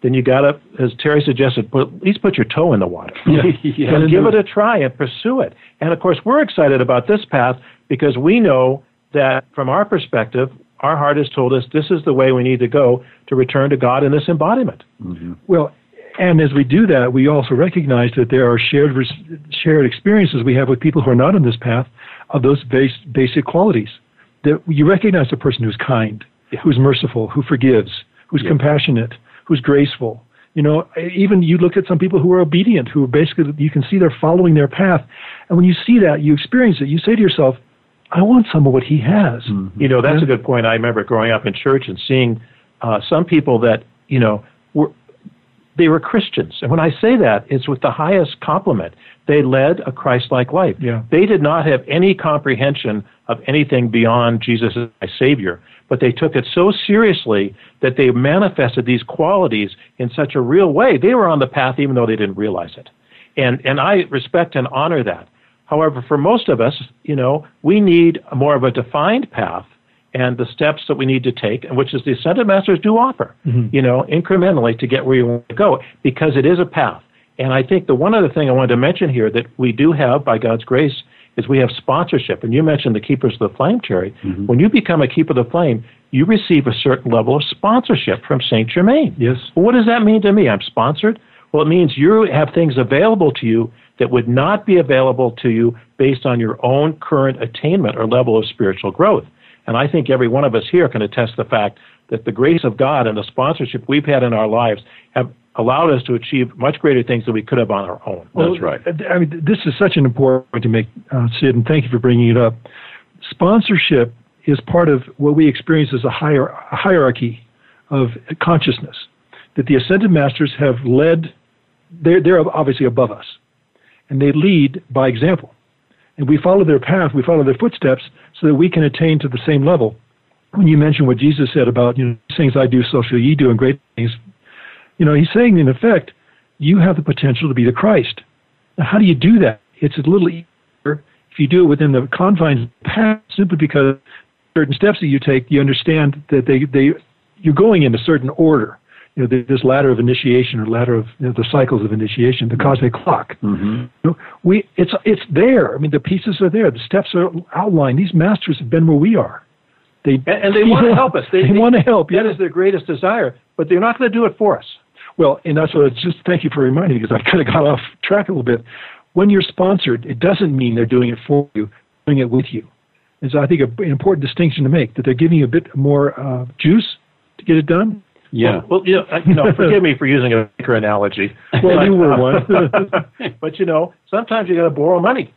then 0.05 0.13
you 0.13 0.23
got 0.23 0.43
to, 0.43 0.61
as 0.79 0.91
Terry 0.99 1.23
suggested, 1.25 1.71
put, 1.71 1.89
at 1.89 2.03
least 2.03 2.21
put 2.21 2.37
your 2.37 2.45
toe 2.45 2.75
in 2.75 2.81
the 2.81 2.87
water. 2.87 3.15
yeah, 3.27 3.95
and 3.95 4.11
give 4.11 4.27
it 4.27 4.35
a 4.35 4.43
try 4.43 4.77
and 4.77 4.95
pursue 4.95 5.41
it. 5.41 5.55
And 5.81 5.95
of 5.95 6.01
course, 6.01 6.19
we're 6.27 6.43
excited 6.43 6.83
about 6.83 7.09
this 7.09 7.25
path 7.25 7.57
because 7.89 8.19
we 8.19 8.39
know 8.39 8.85
that 9.15 9.47
from 9.55 9.71
our 9.71 9.87
perspective, 9.87 10.51
our 10.81 10.95
heart 10.95 11.17
has 11.17 11.31
told 11.31 11.55
us 11.55 11.65
this 11.73 11.87
is 11.91 12.05
the 12.05 12.13
way 12.13 12.33
we 12.33 12.43
need 12.43 12.61
to 12.61 12.69
go 12.69 13.03
to 13.29 13.35
return 13.35 13.71
to 13.71 13.79
God 13.79 14.05
in 14.05 14.13
this 14.13 14.29
embodiment. 14.29 14.85
Mm-hmm. 15.03 15.33
Well, 15.47 15.73
and 16.19 16.39
as 16.39 16.53
we 16.53 16.65
do 16.65 16.87
that, 16.89 17.15
we 17.15 17.27
also 17.27 17.55
recognize 17.55 18.11
that 18.19 18.29
there 18.29 18.53
are 18.53 18.59
shared 18.59 18.95
shared 19.51 19.87
experiences 19.87 20.43
we 20.45 20.55
have 20.55 20.69
with 20.69 20.81
people 20.81 21.01
who 21.01 21.13
are 21.13 21.15
not 21.15 21.35
on 21.35 21.45
this 21.45 21.57
path 21.57 21.87
of 22.29 22.43
those 22.43 22.63
base, 22.65 22.93
basic 23.11 23.47
qualities. 23.47 23.89
That 24.43 24.63
you 24.67 24.87
recognize 24.87 25.29
a 25.33 25.39
person 25.39 25.65
who's 25.65 25.79
kind, 25.79 26.23
yeah. 26.53 26.61
who's 26.61 26.79
merciful, 26.79 27.29
who 27.29 27.43
forgives, 27.43 27.91
who's 28.29 28.43
yeah. 28.43 28.51
compassionate, 28.51 29.15
who's 29.45 29.61
graceful. 29.61 30.23
You 30.55 30.63
know, 30.63 30.89
even 30.97 31.43
you 31.43 31.59
look 31.59 31.77
at 31.77 31.87
some 31.87 31.99
people 31.99 32.21
who 32.21 32.33
are 32.33 32.41
obedient, 32.41 32.89
who 32.89 33.05
are 33.05 33.09
basically, 33.09 33.53
you 33.59 33.71
can 33.71 33.85
see 33.91 33.99
they're 33.99 34.17
following 34.21 34.55
their 34.55 34.69
path. 34.69 35.05
And 35.49 35.57
when 35.57 35.67
you 35.67 35.75
see 35.87 35.99
that, 35.99 36.23
you 36.23 36.33
experience 36.33 36.79
it, 36.81 36.87
you 36.87 36.99
say 36.99 37.17
to 37.17 37.21
yourself, 37.21 37.57
I 38.13 38.23
want 38.23 38.47
some 38.53 38.67
of 38.67 38.73
what 38.73 38.85
he 38.85 39.01
has. 39.01 39.43
Mm-hmm. 39.43 39.81
You 39.81 39.89
know, 39.89 40.01
that's 40.01 40.19
yeah. 40.19 40.23
a 40.23 40.27
good 40.27 40.45
point. 40.45 40.65
I 40.67 40.75
remember 40.75 41.03
growing 41.03 41.33
up 41.33 41.45
in 41.45 41.55
church 41.55 41.89
and 41.89 42.01
seeing 42.07 42.41
uh, 42.83 43.01
some 43.09 43.25
people 43.25 43.59
that, 43.61 43.83
you 44.07 44.21
know, 44.21 44.45
were, 44.75 44.93
they 45.77 45.89
were 45.89 45.99
Christians. 45.99 46.55
And 46.63 46.71
when 46.71 46.79
I 46.79 46.91
say 47.01 47.17
that, 47.17 47.47
it's 47.49 47.67
with 47.67 47.81
the 47.81 47.91
highest 47.91 48.39
compliment. 48.41 48.95
They 49.27 49.43
led 49.43 49.81
a 49.87 49.91
Christ 49.91 50.31
like 50.31 50.53
life. 50.53 50.77
Yeah. 50.79 51.03
They 51.11 51.27
did 51.27 51.43
not 51.43 51.67
have 51.67 51.83
any 51.89 52.15
comprehension 52.15 53.05
of 53.27 53.41
anything 53.49 53.89
beyond 53.89 54.41
Jesus 54.41 54.77
as 54.77 54.89
my 55.01 55.09
Savior 55.19 55.61
but 55.89 56.01
they 56.01 56.13
took 56.13 56.35
it 56.35 56.47
so 56.53 56.73
seriously 56.87 57.55
that 57.81 57.97
they 57.97 58.11
manifested 58.11 58.87
these 58.87 59.03
qualities 59.03 59.71
in 59.99 60.11
such 60.11 60.35
a 60.35 60.41
real 60.41 60.73
way. 60.73 60.97
They 60.97 61.15
were 61.15 61.29
on 61.29 61.39
the 61.39 61.47
path 61.47 61.79
even 61.79 61.95
though 61.95 62.07
they 62.07 62.17
didn't 62.17 62.37
realize 62.37 62.73
it. 62.77 62.89
And, 63.37 63.61
and 63.65 63.81
I 63.81 64.05
respect 64.11 64.55
and 64.55 64.67
honor 64.69 65.03
that. 65.05 65.29
However, 65.67 66.05
for 66.07 66.19
most 66.19 66.49
of 66.49 66.61
us, 66.61 66.75
you 67.03 67.17
know, 67.17 67.47
we 67.63 67.81
need 67.81 68.21
more 68.35 68.55
of 68.55 68.65
a 68.65 68.71
defined 68.71 69.31
path 69.31 69.67
and 70.13 70.39
the 70.39 70.47
steps 70.47 70.83
that 70.89 70.95
we 70.97 71.07
need 71.07 71.25
to 71.25 71.33
take, 71.33 71.65
which 71.71 71.93
is 71.93 72.03
the 72.05 72.13
Ascended 72.13 72.47
Masters 72.47 72.79
do 72.81 72.97
offer, 72.97 73.35
mm-hmm. 73.45 73.75
you 73.75 73.83
know, 73.83 74.05
incrementally 74.09 74.79
to 74.79 74.87
get 74.87 75.05
where 75.05 75.17
you 75.17 75.27
want 75.27 75.49
to 75.49 75.55
go, 75.55 75.81
because 76.03 76.37
it 76.37 76.47
is 76.47 76.59
a 76.61 76.67
path. 76.67 77.03
And 77.39 77.53
I 77.53 77.65
think 77.65 77.89
the 77.89 77.97
one 77.97 78.15
other 78.15 78.29
thing 78.29 78.49
I 78.49 78.53
wanted 78.53 78.69
to 78.69 78.77
mention 78.77 79.11
here 79.11 79.29
that 79.31 79.47
we 79.57 79.73
do 79.73 79.91
have, 79.91 80.25
by 80.25 80.39
God's 80.39 80.63
grace, 80.63 81.03
is 81.37 81.49
we 81.49 81.59
have 81.59 81.71
sponsorship. 81.77 82.45
And 82.45 82.53
you 82.53 82.63
mentioned 82.63 82.95
the 82.95 83.01
Keepers 83.01 83.37
of 83.41 83.51
the 83.51 83.57
Flame, 83.57 83.81
Terry. 83.81 84.15
Mm-hmm. 84.23 84.47
When 84.47 84.59
you 84.59 84.69
become 84.69 85.03
a 85.03 85.09
Keeper 85.09 85.39
of 85.39 85.45
the 85.45 85.51
Flame, 85.51 85.85
you 86.11 86.25
receive 86.25 86.67
a 86.67 86.75
certain 86.75 87.11
level 87.11 87.37
of 87.37 87.43
sponsorship 87.51 88.25
from 88.25 88.41
Saint 88.41 88.71
Germain. 88.71 89.15
Yes. 89.19 89.37
Well, 89.55 89.65
what 89.65 89.75
does 89.75 89.87
that 89.87 90.03
mean 90.03 90.23
to 90.23 90.33
me? 90.33 90.49
I'm 90.49 90.63
sponsored. 90.63 91.19
Well, 91.53 91.63
it 91.63 91.69
means 91.69 91.97
you 91.97 92.29
have 92.33 92.49
things 92.55 92.79
available 92.79 93.33
to 93.33 93.47
you 93.47 93.73
that 93.99 94.11
would 94.11 94.29
not 94.29 94.67
be 94.67 94.77
available 94.77 95.33
to 95.43 95.49
you 95.49 95.77
based 95.99 96.27
on 96.27 96.41
your 96.41 96.65
own 96.65 96.99
current 97.01 97.43
attainment 97.43 97.97
or 97.97 98.07
level 98.07 98.39
of 98.39 98.47
spiritual 98.47 98.91
growth. 98.91 99.25
And 99.67 99.77
I 99.77 99.89
think 99.89 100.11
every 100.11 100.29
one 100.29 100.45
of 100.45 100.55
us 100.55 100.65
here 100.71 100.89
can 100.89 101.03
attest 101.03 101.33
the 101.37 101.45
fact 101.45 101.79
that 102.11 102.25
the 102.25 102.33
grace 102.33 102.65
of 102.65 102.77
God 102.77 103.07
and 103.07 103.17
the 103.17 103.25
sponsorship 103.25 103.85
we've 103.89 104.05
had 104.05 104.23
in 104.23 104.33
our 104.33 104.49
lives 104.49 104.83
have 105.15 105.33
allowed 105.57 105.91
us 105.91 106.03
to 106.05 106.15
achieve 106.15 106.57
much 106.57 106.79
greater 106.81 107.03
things 107.03 107.25
than 107.25 107.35
we 107.35 107.43
could 107.43 107.59
have 107.59 107.71
on 107.71 107.89
our 107.89 108.01
own. 108.07 108.29
Well, 108.33 108.51
That's 108.53 108.63
right. 108.63 108.81
I 109.09 109.19
mean, 109.19 109.43
this 109.45 109.59
is 109.65 109.75
such 109.79 109.97
an 109.97 110.05
important 110.05 110.51
point 110.51 110.63
to 110.65 110.69
make, 110.69 110.87
uh, 111.13 111.29
Sid, 111.41 111.55
and 111.55 111.65
thank 111.65 111.85
you 111.85 111.91
for 111.91 111.99
bringing 111.99 112.29
it 112.31 112.37
up. 112.37 112.55
Sponsorship 113.31 114.13
is 114.47 114.59
part 114.67 114.89
of 114.89 115.03
what 115.17 115.35
we 115.37 115.49
experience 115.49 115.91
as 115.95 116.05
a, 116.05 116.11
hier- 116.11 116.49
a 116.49 116.77
hierarchy 116.77 117.47
of 117.91 118.09
consciousness 118.41 118.97
that 119.57 119.67
the 119.67 119.77
ascended 119.77 120.11
masters 120.11 120.53
have 120.59 120.77
led. 120.85 121.33
They're, 122.03 122.23
they're 122.23 122.41
obviously 122.41 122.87
above 122.87 123.13
us, 123.13 123.25
and 124.11 124.21
they 124.21 124.33
lead 124.33 124.83
by 124.91 125.09
example. 125.09 125.55
And 126.17 126.29
we 126.29 126.39
follow 126.39 126.65
their 126.65 126.81
path, 126.81 127.13
we 127.15 127.23
follow 127.23 127.45
their 127.45 127.55
footsteps, 127.55 128.03
so 128.41 128.49
that 128.49 128.55
we 128.55 128.69
can 128.69 128.83
attain 128.83 129.19
to 129.21 129.29
the 129.29 129.39
same 129.47 129.65
level. 129.65 129.97
When 130.53 130.69
you 130.69 130.79
mention 130.79 131.07
what 131.07 131.17
Jesus 131.17 131.49
said 131.53 131.67
about, 131.67 131.99
you 131.99 132.05
know, 132.05 132.17
things 132.37 132.57
I 132.57 132.67
do, 132.67 132.83
so 132.85 133.03
shall 133.03 133.19
ye 133.19 133.35
do, 133.35 133.51
and 133.51 133.59
great 133.59 133.81
things 133.97 134.11
you 134.99 135.05
know, 135.05 135.15
he's 135.15 135.29
saying 135.35 135.59
in 135.59 135.69
effect, 135.69 136.13
you 136.59 136.79
have 136.79 136.97
the 136.97 137.03
potential 137.03 137.49
to 137.49 137.55
be 137.55 137.65
the 137.65 137.73
Christ. 137.73 138.21
Now, 138.79 138.85
how 138.85 138.99
do 138.99 139.05
you 139.05 139.15
do 139.15 139.39
that? 139.41 139.61
It's 139.81 139.97
a 139.99 140.09
little 140.09 140.29
easier 140.29 140.47
if 141.35 141.39
you 141.39 141.49
do 141.49 141.65
it 141.65 141.67
within 141.67 141.91
the 141.93 142.09
confines 142.13 142.63
of 142.63 142.69
the 142.83 142.89
path, 142.89 143.21
simply 143.37 143.57
because 143.57 143.97
certain 144.57 144.73
steps 144.73 145.01
that 145.01 145.09
you 145.09 145.19
take, 145.19 145.51
you 145.51 145.61
understand 145.61 146.23
that 146.31 146.47
they, 146.47 146.65
they 146.65 146.95
you're 147.39 147.55
going 147.55 147.83
in 147.83 147.95
a 147.95 147.99
certain 147.99 148.31
order. 148.31 148.79
You 149.17 149.27
know, 149.27 149.45
this 149.49 149.63
ladder 149.63 149.91
of 149.91 150.01
initiation 150.01 150.59
or 150.59 150.67
ladder 150.67 150.95
of 150.95 151.07
you 151.21 151.27
know, 151.27 151.33
the 151.37 151.45
cycles 151.51 151.85
of 151.85 151.93
initiation, 151.93 152.49
the 152.49 152.57
cosmic 152.57 152.93
clock. 152.93 153.37
Mm-hmm. 153.43 153.83
You 154.03 154.11
know, 154.11 154.17
we 154.43 154.69
it's 154.77 154.93
it's 155.05 155.23
there. 155.31 155.75
I 155.75 155.79
mean, 155.79 155.91
the 155.91 156.01
pieces 156.01 156.41
are 156.41 156.51
there. 156.51 156.71
The 156.71 156.81
steps 156.85 157.11
are 157.15 157.31
outlined. 157.55 157.99
These 157.99 158.15
masters 158.15 158.59
have 158.59 158.71
been 158.71 158.87
where 158.87 158.97
we 158.97 159.15
are. 159.15 159.45
They 160.05 160.15
and, 160.15 160.29
and 160.29 160.57
they 160.57 160.65
want 160.65 160.87
to 160.87 160.95
help 160.95 161.15
us. 161.15 161.25
They, 161.31 161.43
they, 161.43 161.53
they 161.53 161.59
want 161.59 161.75
to 161.75 161.81
help. 161.81 162.11
That 162.11 162.27
is 162.27 162.39
their 162.39 162.49
greatest 162.49 162.87
desire, 162.87 163.37
but 163.57 163.69
they're 163.69 163.81
not 163.81 163.99
going 163.99 164.11
to 164.11 164.17
do 164.17 164.25
it 164.25 164.37
for 164.37 164.59
us. 164.59 164.67
Well, 165.17 165.41
and 165.45 165.57
that's 165.57 165.75
what. 165.75 165.95
Just 165.95 166.19
thank 166.27 166.45
you 166.45 166.51
for 166.53 166.63
reminding 166.63 166.99
me 166.99 167.03
because 167.03 167.17
I 167.21 167.31
kind 167.31 167.41
of 167.41 167.53
got 167.53 167.67
off 167.67 167.81
track 168.03 168.29
a 168.29 168.33
little 168.33 168.45
bit. 168.45 168.65
When 169.13 169.31
you're 169.31 169.43
sponsored, 169.43 170.05
it 170.07 170.19
doesn't 170.19 170.57
mean 170.57 170.75
they're 170.75 170.87
doing 170.87 171.11
it 171.11 171.19
for 171.27 171.49
you, 171.55 171.71
doing 172.07 172.19
it 172.19 172.31
with 172.31 172.47
you. 172.51 172.67
And 173.23 173.31
so 173.31 173.39
I 173.39 173.47
think 173.47 173.61
an 173.61 173.85
important 173.85 174.25
distinction 174.25 174.65
to 174.65 174.69
make 174.69 174.95
that 174.97 175.05
they're 175.05 175.15
giving 175.15 175.39
you 175.39 175.45
a 175.45 175.49
bit 175.49 175.75
more 175.75 176.19
uh, 176.19 176.47
juice 176.59 176.97
to 177.39 177.45
get 177.45 177.57
it 177.57 177.67
done. 177.67 178.03
Yeah. 178.33 178.57
Well, 178.57 178.81
well 178.81 178.83
you, 178.85 178.97
know, 178.97 179.05
you 179.25 179.35
know, 179.35 179.53
forgive 179.57 179.83
me 179.83 179.95
for 179.97 180.07
using 180.07 180.33
a 180.33 180.51
baker 180.59 180.75
analogy. 180.75 181.35
Well, 181.63 181.85
you 181.85 181.95
were 181.95 182.19
one. 182.19 182.45
but 183.41 183.59
you 183.59 183.65
know, 183.65 183.95
sometimes 184.11 184.49
you 184.49 184.57
got 184.57 184.65
to 184.65 184.71
borrow 184.71 185.01
money 185.01 185.33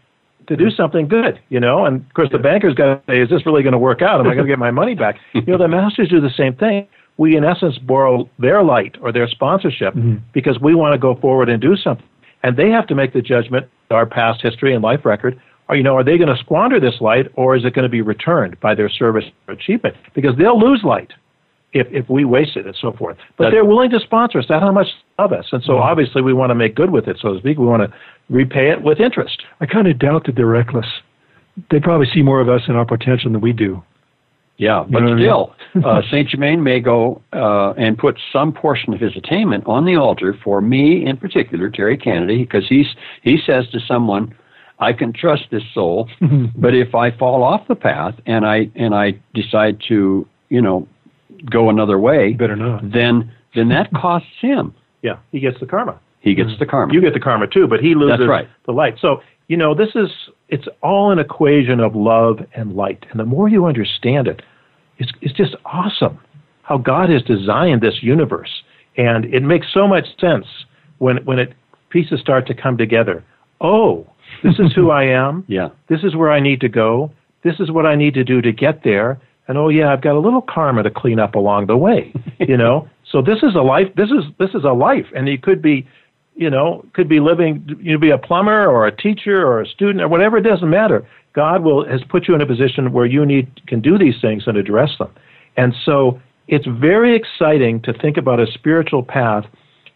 to 0.47 0.55
do 0.55 0.69
something 0.71 1.07
good, 1.07 1.39
you 1.49 1.59
know. 1.59 1.85
And 1.85 2.05
of 2.05 2.13
course, 2.13 2.29
the 2.31 2.39
banker's 2.39 2.73
got 2.73 2.85
to 2.85 3.01
say, 3.07 3.21
"Is 3.21 3.29
this 3.29 3.45
really 3.45 3.61
going 3.61 3.73
to 3.73 3.77
work 3.77 4.01
out? 4.01 4.19
Am 4.19 4.27
I 4.27 4.33
going 4.33 4.45
to 4.45 4.51
get 4.51 4.59
my 4.59 4.71
money 4.71 4.95
back?" 4.95 5.17
You 5.33 5.43
know, 5.43 5.57
the 5.57 5.67
masters 5.67 6.09
do 6.09 6.19
the 6.19 6.31
same 6.35 6.55
thing. 6.55 6.87
We, 7.17 7.35
in 7.35 7.43
essence, 7.43 7.77
borrow 7.79 8.29
their 8.39 8.63
light 8.63 8.95
or 9.01 9.11
their 9.11 9.27
sponsorship 9.27 9.93
Mm-hmm. 9.95 10.17
because 10.33 10.59
we 10.59 10.75
want 10.75 10.93
to 10.93 10.99
go 10.99 11.15
forward 11.15 11.49
and 11.49 11.61
do 11.61 11.75
something, 11.75 12.05
and 12.43 12.55
they 12.57 12.69
have 12.69 12.87
to 12.87 12.95
make 12.95 13.13
the 13.13 13.21
judgment, 13.21 13.67
our 13.89 14.05
past 14.05 14.41
history 14.41 14.73
and 14.73 14.83
life 14.83 15.03
record. 15.05 15.39
Or 15.69 15.75
you 15.75 15.83
know, 15.83 15.95
are 15.97 16.03
they 16.03 16.17
going 16.17 16.33
to 16.33 16.37
squander 16.41 16.79
this 16.79 17.01
light, 17.01 17.27
or 17.35 17.55
is 17.55 17.65
it 17.65 17.73
going 17.73 17.83
to 17.83 17.89
be 17.89 18.01
returned 18.01 18.59
by 18.59 18.73
their 18.75 18.89
service 18.89 19.25
or 19.47 19.53
achievement? 19.53 19.95
Because 20.13 20.37
they'll 20.37 20.59
lose 20.59 20.81
light 20.83 21.11
if 21.73 21.87
if 21.91 22.09
we 22.09 22.23
waste 22.23 22.55
it 22.55 22.65
and 22.65 22.75
so 22.79 22.93
forth. 22.93 23.17
But 23.37 23.45
they're 23.51 23.65
willing 23.65 23.89
to 23.91 23.99
sponsor 23.99 24.39
us. 24.39 24.45
That's 24.47 24.61
how 24.63 24.71
much 24.71 24.87
of 25.17 25.33
us, 25.33 25.45
and 25.51 25.61
so 25.63 25.73
Mm-hmm. 25.73 25.81
obviously 25.89 26.21
we 26.21 26.33
want 26.33 26.51
to 26.51 26.55
make 26.55 26.75
good 26.75 26.91
with 26.91 27.07
it, 27.07 27.17
so 27.21 27.33
to 27.33 27.39
speak. 27.39 27.57
We 27.57 27.65
want 27.65 27.83
to 27.83 27.97
repay 28.29 28.69
it 28.69 28.81
with 28.83 28.99
interest. 28.99 29.41
I 29.59 29.65
kind 29.65 29.87
of 29.87 29.97
doubt 29.99 30.25
that 30.27 30.35
they're 30.35 30.45
reckless. 30.45 30.85
They 31.71 31.79
probably 31.79 32.07
see 32.13 32.21
more 32.21 32.39
of 32.39 32.47
us 32.49 32.61
and 32.67 32.77
our 32.77 32.85
potential 32.85 33.31
than 33.31 33.41
we 33.41 33.51
do. 33.51 33.83
Yeah, 34.57 34.85
but 34.89 35.01
know 35.01 35.11
I 35.11 35.15
mean? 35.15 35.23
still, 35.23 35.55
uh, 35.85 36.01
Saint 36.09 36.29
Germain 36.29 36.63
may 36.63 36.79
go 36.79 37.21
uh, 37.31 37.71
and 37.73 37.97
put 37.97 38.19
some 38.33 38.51
portion 38.51 38.93
of 38.93 38.99
his 38.99 39.15
attainment 39.15 39.65
on 39.67 39.85
the 39.85 39.95
altar 39.95 40.35
for 40.43 40.61
me, 40.61 41.05
in 41.05 41.17
particular, 41.17 41.69
Terry 41.69 41.97
Kennedy, 41.97 42.43
because 42.43 42.67
he's 42.67 42.87
he 43.21 43.37
says 43.45 43.69
to 43.69 43.79
someone, 43.79 44.33
"I 44.79 44.93
can 44.93 45.13
trust 45.13 45.43
this 45.51 45.63
soul, 45.73 46.09
but 46.55 46.73
if 46.73 46.95
I 46.95 47.11
fall 47.11 47.43
off 47.43 47.67
the 47.67 47.75
path 47.75 48.15
and 48.25 48.45
I 48.45 48.69
and 48.75 48.95
I 48.95 49.19
decide 49.35 49.79
to, 49.89 50.27
you 50.49 50.61
know, 50.61 50.87
go 51.49 51.69
another 51.69 51.99
way, 51.99 52.33
Better 52.33 52.55
not. 52.55 52.91
then 52.91 53.31
then 53.53 53.69
that 53.69 53.91
costs 53.95 54.27
him. 54.41 54.73
Yeah, 55.03 55.17
he 55.31 55.39
gets 55.39 55.59
the 55.59 55.67
karma. 55.67 55.99
He 56.19 56.33
gets 56.33 56.57
the 56.59 56.65
karma. 56.65 56.93
You 56.93 56.99
get 56.99 57.13
the 57.13 57.19
karma 57.19 57.47
too, 57.47 57.67
but 57.67 57.79
he 57.79 57.93
loses 57.93 58.17
That's 58.17 58.27
right. 58.27 58.49
the 58.65 58.73
light. 58.73 58.95
So, 58.99 59.21
you 59.47 59.55
know, 59.55 59.75
this 59.75 59.89
is 59.95 60.09
it's 60.49 60.67
all 60.81 61.11
an 61.11 61.19
equation 61.19 61.79
of 61.79 61.95
love 61.95 62.39
and 62.55 62.75
light. 62.75 63.05
And 63.11 63.19
the 63.19 63.25
more 63.25 63.49
you 63.49 63.65
understand 63.65 64.27
it, 64.27 64.41
it's 64.97 65.11
it's 65.21 65.33
just 65.33 65.55
awesome 65.65 66.19
how 66.63 66.77
God 66.77 67.09
has 67.09 67.21
designed 67.23 67.81
this 67.81 68.01
universe. 68.01 68.51
And 68.97 69.25
it 69.25 69.43
makes 69.43 69.67
so 69.73 69.87
much 69.87 70.05
sense 70.19 70.45
when 70.97 71.17
when 71.25 71.39
it 71.39 71.53
pieces 71.89 72.19
start 72.19 72.47
to 72.47 72.53
come 72.53 72.77
together. 72.77 73.23
Oh, 73.61 74.07
this 74.43 74.55
is 74.59 74.73
who 74.73 74.91
I 74.91 75.03
am. 75.03 75.45
yeah. 75.47 75.69
This 75.87 76.03
is 76.03 76.15
where 76.15 76.31
I 76.31 76.39
need 76.39 76.61
to 76.61 76.69
go. 76.69 77.11
This 77.43 77.59
is 77.59 77.71
what 77.71 77.85
I 77.85 77.95
need 77.95 78.13
to 78.15 78.23
do 78.23 78.41
to 78.41 78.51
get 78.51 78.83
there. 78.83 79.19
And 79.47 79.57
oh 79.57 79.69
yeah, 79.69 79.93
I've 79.93 80.01
got 80.01 80.15
a 80.15 80.19
little 80.19 80.41
karma 80.41 80.83
to 80.83 80.91
clean 80.91 81.19
up 81.19 81.35
along 81.35 81.67
the 81.67 81.77
way. 81.77 82.13
you 82.39 82.57
know, 82.57 82.89
so 83.11 83.21
this 83.21 83.37
is 83.43 83.55
a 83.55 83.61
life. 83.61 83.87
This 83.95 84.09
is 84.09 84.25
this 84.39 84.49
is 84.49 84.63
a 84.63 84.73
life, 84.73 85.05
and 85.15 85.29
it 85.29 85.41
could 85.41 85.61
be, 85.61 85.87
you 86.37 86.49
know, 86.49 86.85
could 86.93 87.09
be 87.09 87.19
living. 87.19 87.77
You 87.81 87.97
be 87.97 88.11
a 88.11 88.17
plumber 88.17 88.67
or 88.67 88.85
a 88.85 88.95
teacher 88.95 89.45
or 89.45 89.61
a 89.61 89.67
student 89.67 90.01
or 90.01 90.07
whatever. 90.07 90.37
It 90.37 90.43
doesn't 90.43 90.69
matter. 90.69 91.07
God 91.33 91.63
will 91.63 91.87
has 91.87 92.01
put 92.09 92.27
you 92.27 92.35
in 92.35 92.41
a 92.41 92.45
position 92.45 92.93
where 92.93 93.05
you 93.05 93.25
need 93.25 93.65
can 93.67 93.81
do 93.81 93.97
these 93.97 94.15
things 94.21 94.43
and 94.47 94.57
address 94.57 94.91
them. 94.99 95.11
And 95.57 95.73
so 95.83 96.21
it's 96.47 96.65
very 96.65 97.15
exciting 97.15 97.81
to 97.81 97.93
think 97.93 98.17
about 98.17 98.39
a 98.39 98.47
spiritual 98.53 99.03
path, 99.03 99.45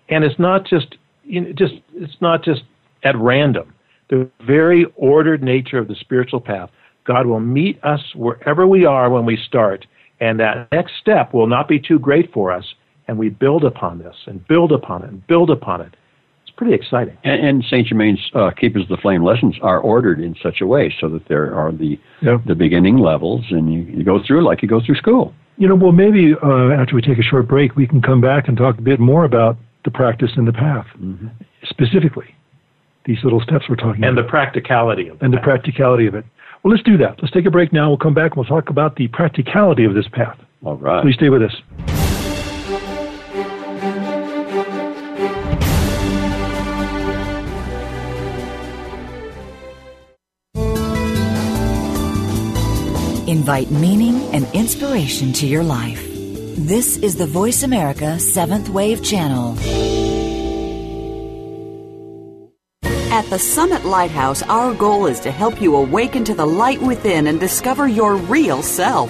and 0.09 0.23
it's 0.23 0.39
not 0.39 0.65
just 0.65 0.97
you 1.23 1.41
know, 1.41 1.53
just 1.53 1.75
it's 1.93 2.19
not 2.21 2.43
just 2.43 2.63
at 3.03 3.15
random. 3.17 3.73
The 4.09 4.29
very 4.45 4.85
ordered 4.95 5.41
nature 5.41 5.77
of 5.77 5.87
the 5.87 5.95
spiritual 5.95 6.41
path. 6.41 6.69
God 7.05 7.25
will 7.25 7.39
meet 7.39 7.83
us 7.83 8.01
wherever 8.15 8.67
we 8.67 8.85
are 8.85 9.09
when 9.09 9.25
we 9.25 9.37
start, 9.47 9.85
and 10.19 10.39
that 10.39 10.71
next 10.71 10.93
step 10.99 11.33
will 11.33 11.47
not 11.47 11.67
be 11.67 11.79
too 11.79 11.97
great 11.97 12.31
for 12.33 12.51
us, 12.51 12.65
and 13.07 13.17
we 13.17 13.29
build 13.29 13.63
upon 13.63 13.99
this 13.99 14.15
and 14.25 14.45
build 14.47 14.71
upon 14.71 15.03
it 15.03 15.09
and 15.09 15.25
build 15.27 15.49
upon 15.49 15.81
it. 15.81 15.95
It's 16.61 16.67
pretty 16.67 16.75
exciting. 16.75 17.17
And, 17.23 17.43
and 17.47 17.65
Saint 17.69 17.87
Germain's 17.87 18.19
uh, 18.35 18.51
Keepers 18.51 18.83
of 18.83 18.89
the 18.89 18.97
Flame 18.97 19.23
lessons 19.23 19.55
are 19.63 19.79
ordered 19.79 20.19
in 20.19 20.35
such 20.43 20.61
a 20.61 20.67
way 20.67 20.93
so 21.01 21.09
that 21.09 21.27
there 21.27 21.55
are 21.55 21.71
the 21.71 21.99
Yep. 22.21 22.41
the 22.45 22.53
beginning 22.53 22.97
levels, 22.99 23.43
and 23.49 23.73
you, 23.73 23.79
you 23.81 24.03
go 24.03 24.21
through 24.23 24.43
like 24.45 24.61
you 24.61 24.67
go 24.67 24.79
through 24.85 24.93
school. 24.95 25.33
You 25.57 25.67
know, 25.67 25.73
well, 25.75 25.91
maybe 25.91 26.35
uh, 26.35 26.69
after 26.79 26.93
we 26.95 27.01
take 27.01 27.17
a 27.17 27.23
short 27.23 27.47
break, 27.47 27.75
we 27.75 27.87
can 27.87 27.99
come 27.99 28.21
back 28.21 28.47
and 28.47 28.55
talk 28.55 28.77
a 28.77 28.81
bit 28.81 28.99
more 28.99 29.25
about 29.25 29.57
the 29.85 29.89
practice 29.91 30.29
and 30.35 30.47
the 30.47 30.53
path, 30.53 30.85
specifically 31.63 32.35
these 33.05 33.17
little 33.23 33.41
steps 33.41 33.65
we're 33.67 33.75
talking 33.75 34.03
And 34.03 34.15
the 34.15 34.21
about, 34.21 34.29
practicality 34.29 35.07
of 35.07 35.19
and 35.23 35.33
the 35.33 35.39
practicality 35.39 36.05
of 36.05 36.13
it. 36.13 36.23
Well, 36.61 36.71
let's 36.71 36.83
do 36.83 36.95
that. 36.97 37.15
Let's 37.23 37.33
take 37.33 37.47
a 37.47 37.51
break 37.51 37.73
now. 37.73 37.89
We'll 37.89 37.97
come 37.97 38.13
back 38.13 38.33
and 38.33 38.35
we'll 38.35 38.45
talk 38.45 38.69
about 38.69 38.95
the 38.97 39.07
practicality 39.07 39.83
of 39.85 39.95
this 39.95 40.07
path. 40.11 40.37
All 40.63 40.77
right. 40.77 41.01
Please 41.01 41.15
stay 41.15 41.29
with 41.29 41.41
us. 41.41 42.00
Invite 53.31 53.71
meaning 53.71 54.23
and 54.35 54.45
inspiration 54.53 55.31
to 55.31 55.47
your 55.47 55.63
life. 55.63 56.05
This 56.57 56.97
is 56.97 57.15
the 57.15 57.25
Voice 57.25 57.63
America 57.63 58.19
Seventh 58.19 58.67
Wave 58.67 59.01
Channel. 59.01 59.57
At 63.09 63.25
the 63.29 63.39
Summit 63.39 63.85
Lighthouse, 63.85 64.43
our 64.43 64.73
goal 64.73 65.05
is 65.05 65.21
to 65.21 65.31
help 65.31 65.61
you 65.61 65.77
awaken 65.77 66.25
to 66.25 66.33
the 66.33 66.45
light 66.45 66.81
within 66.81 67.27
and 67.27 67.39
discover 67.39 67.87
your 67.87 68.17
real 68.17 68.61
self. 68.61 69.09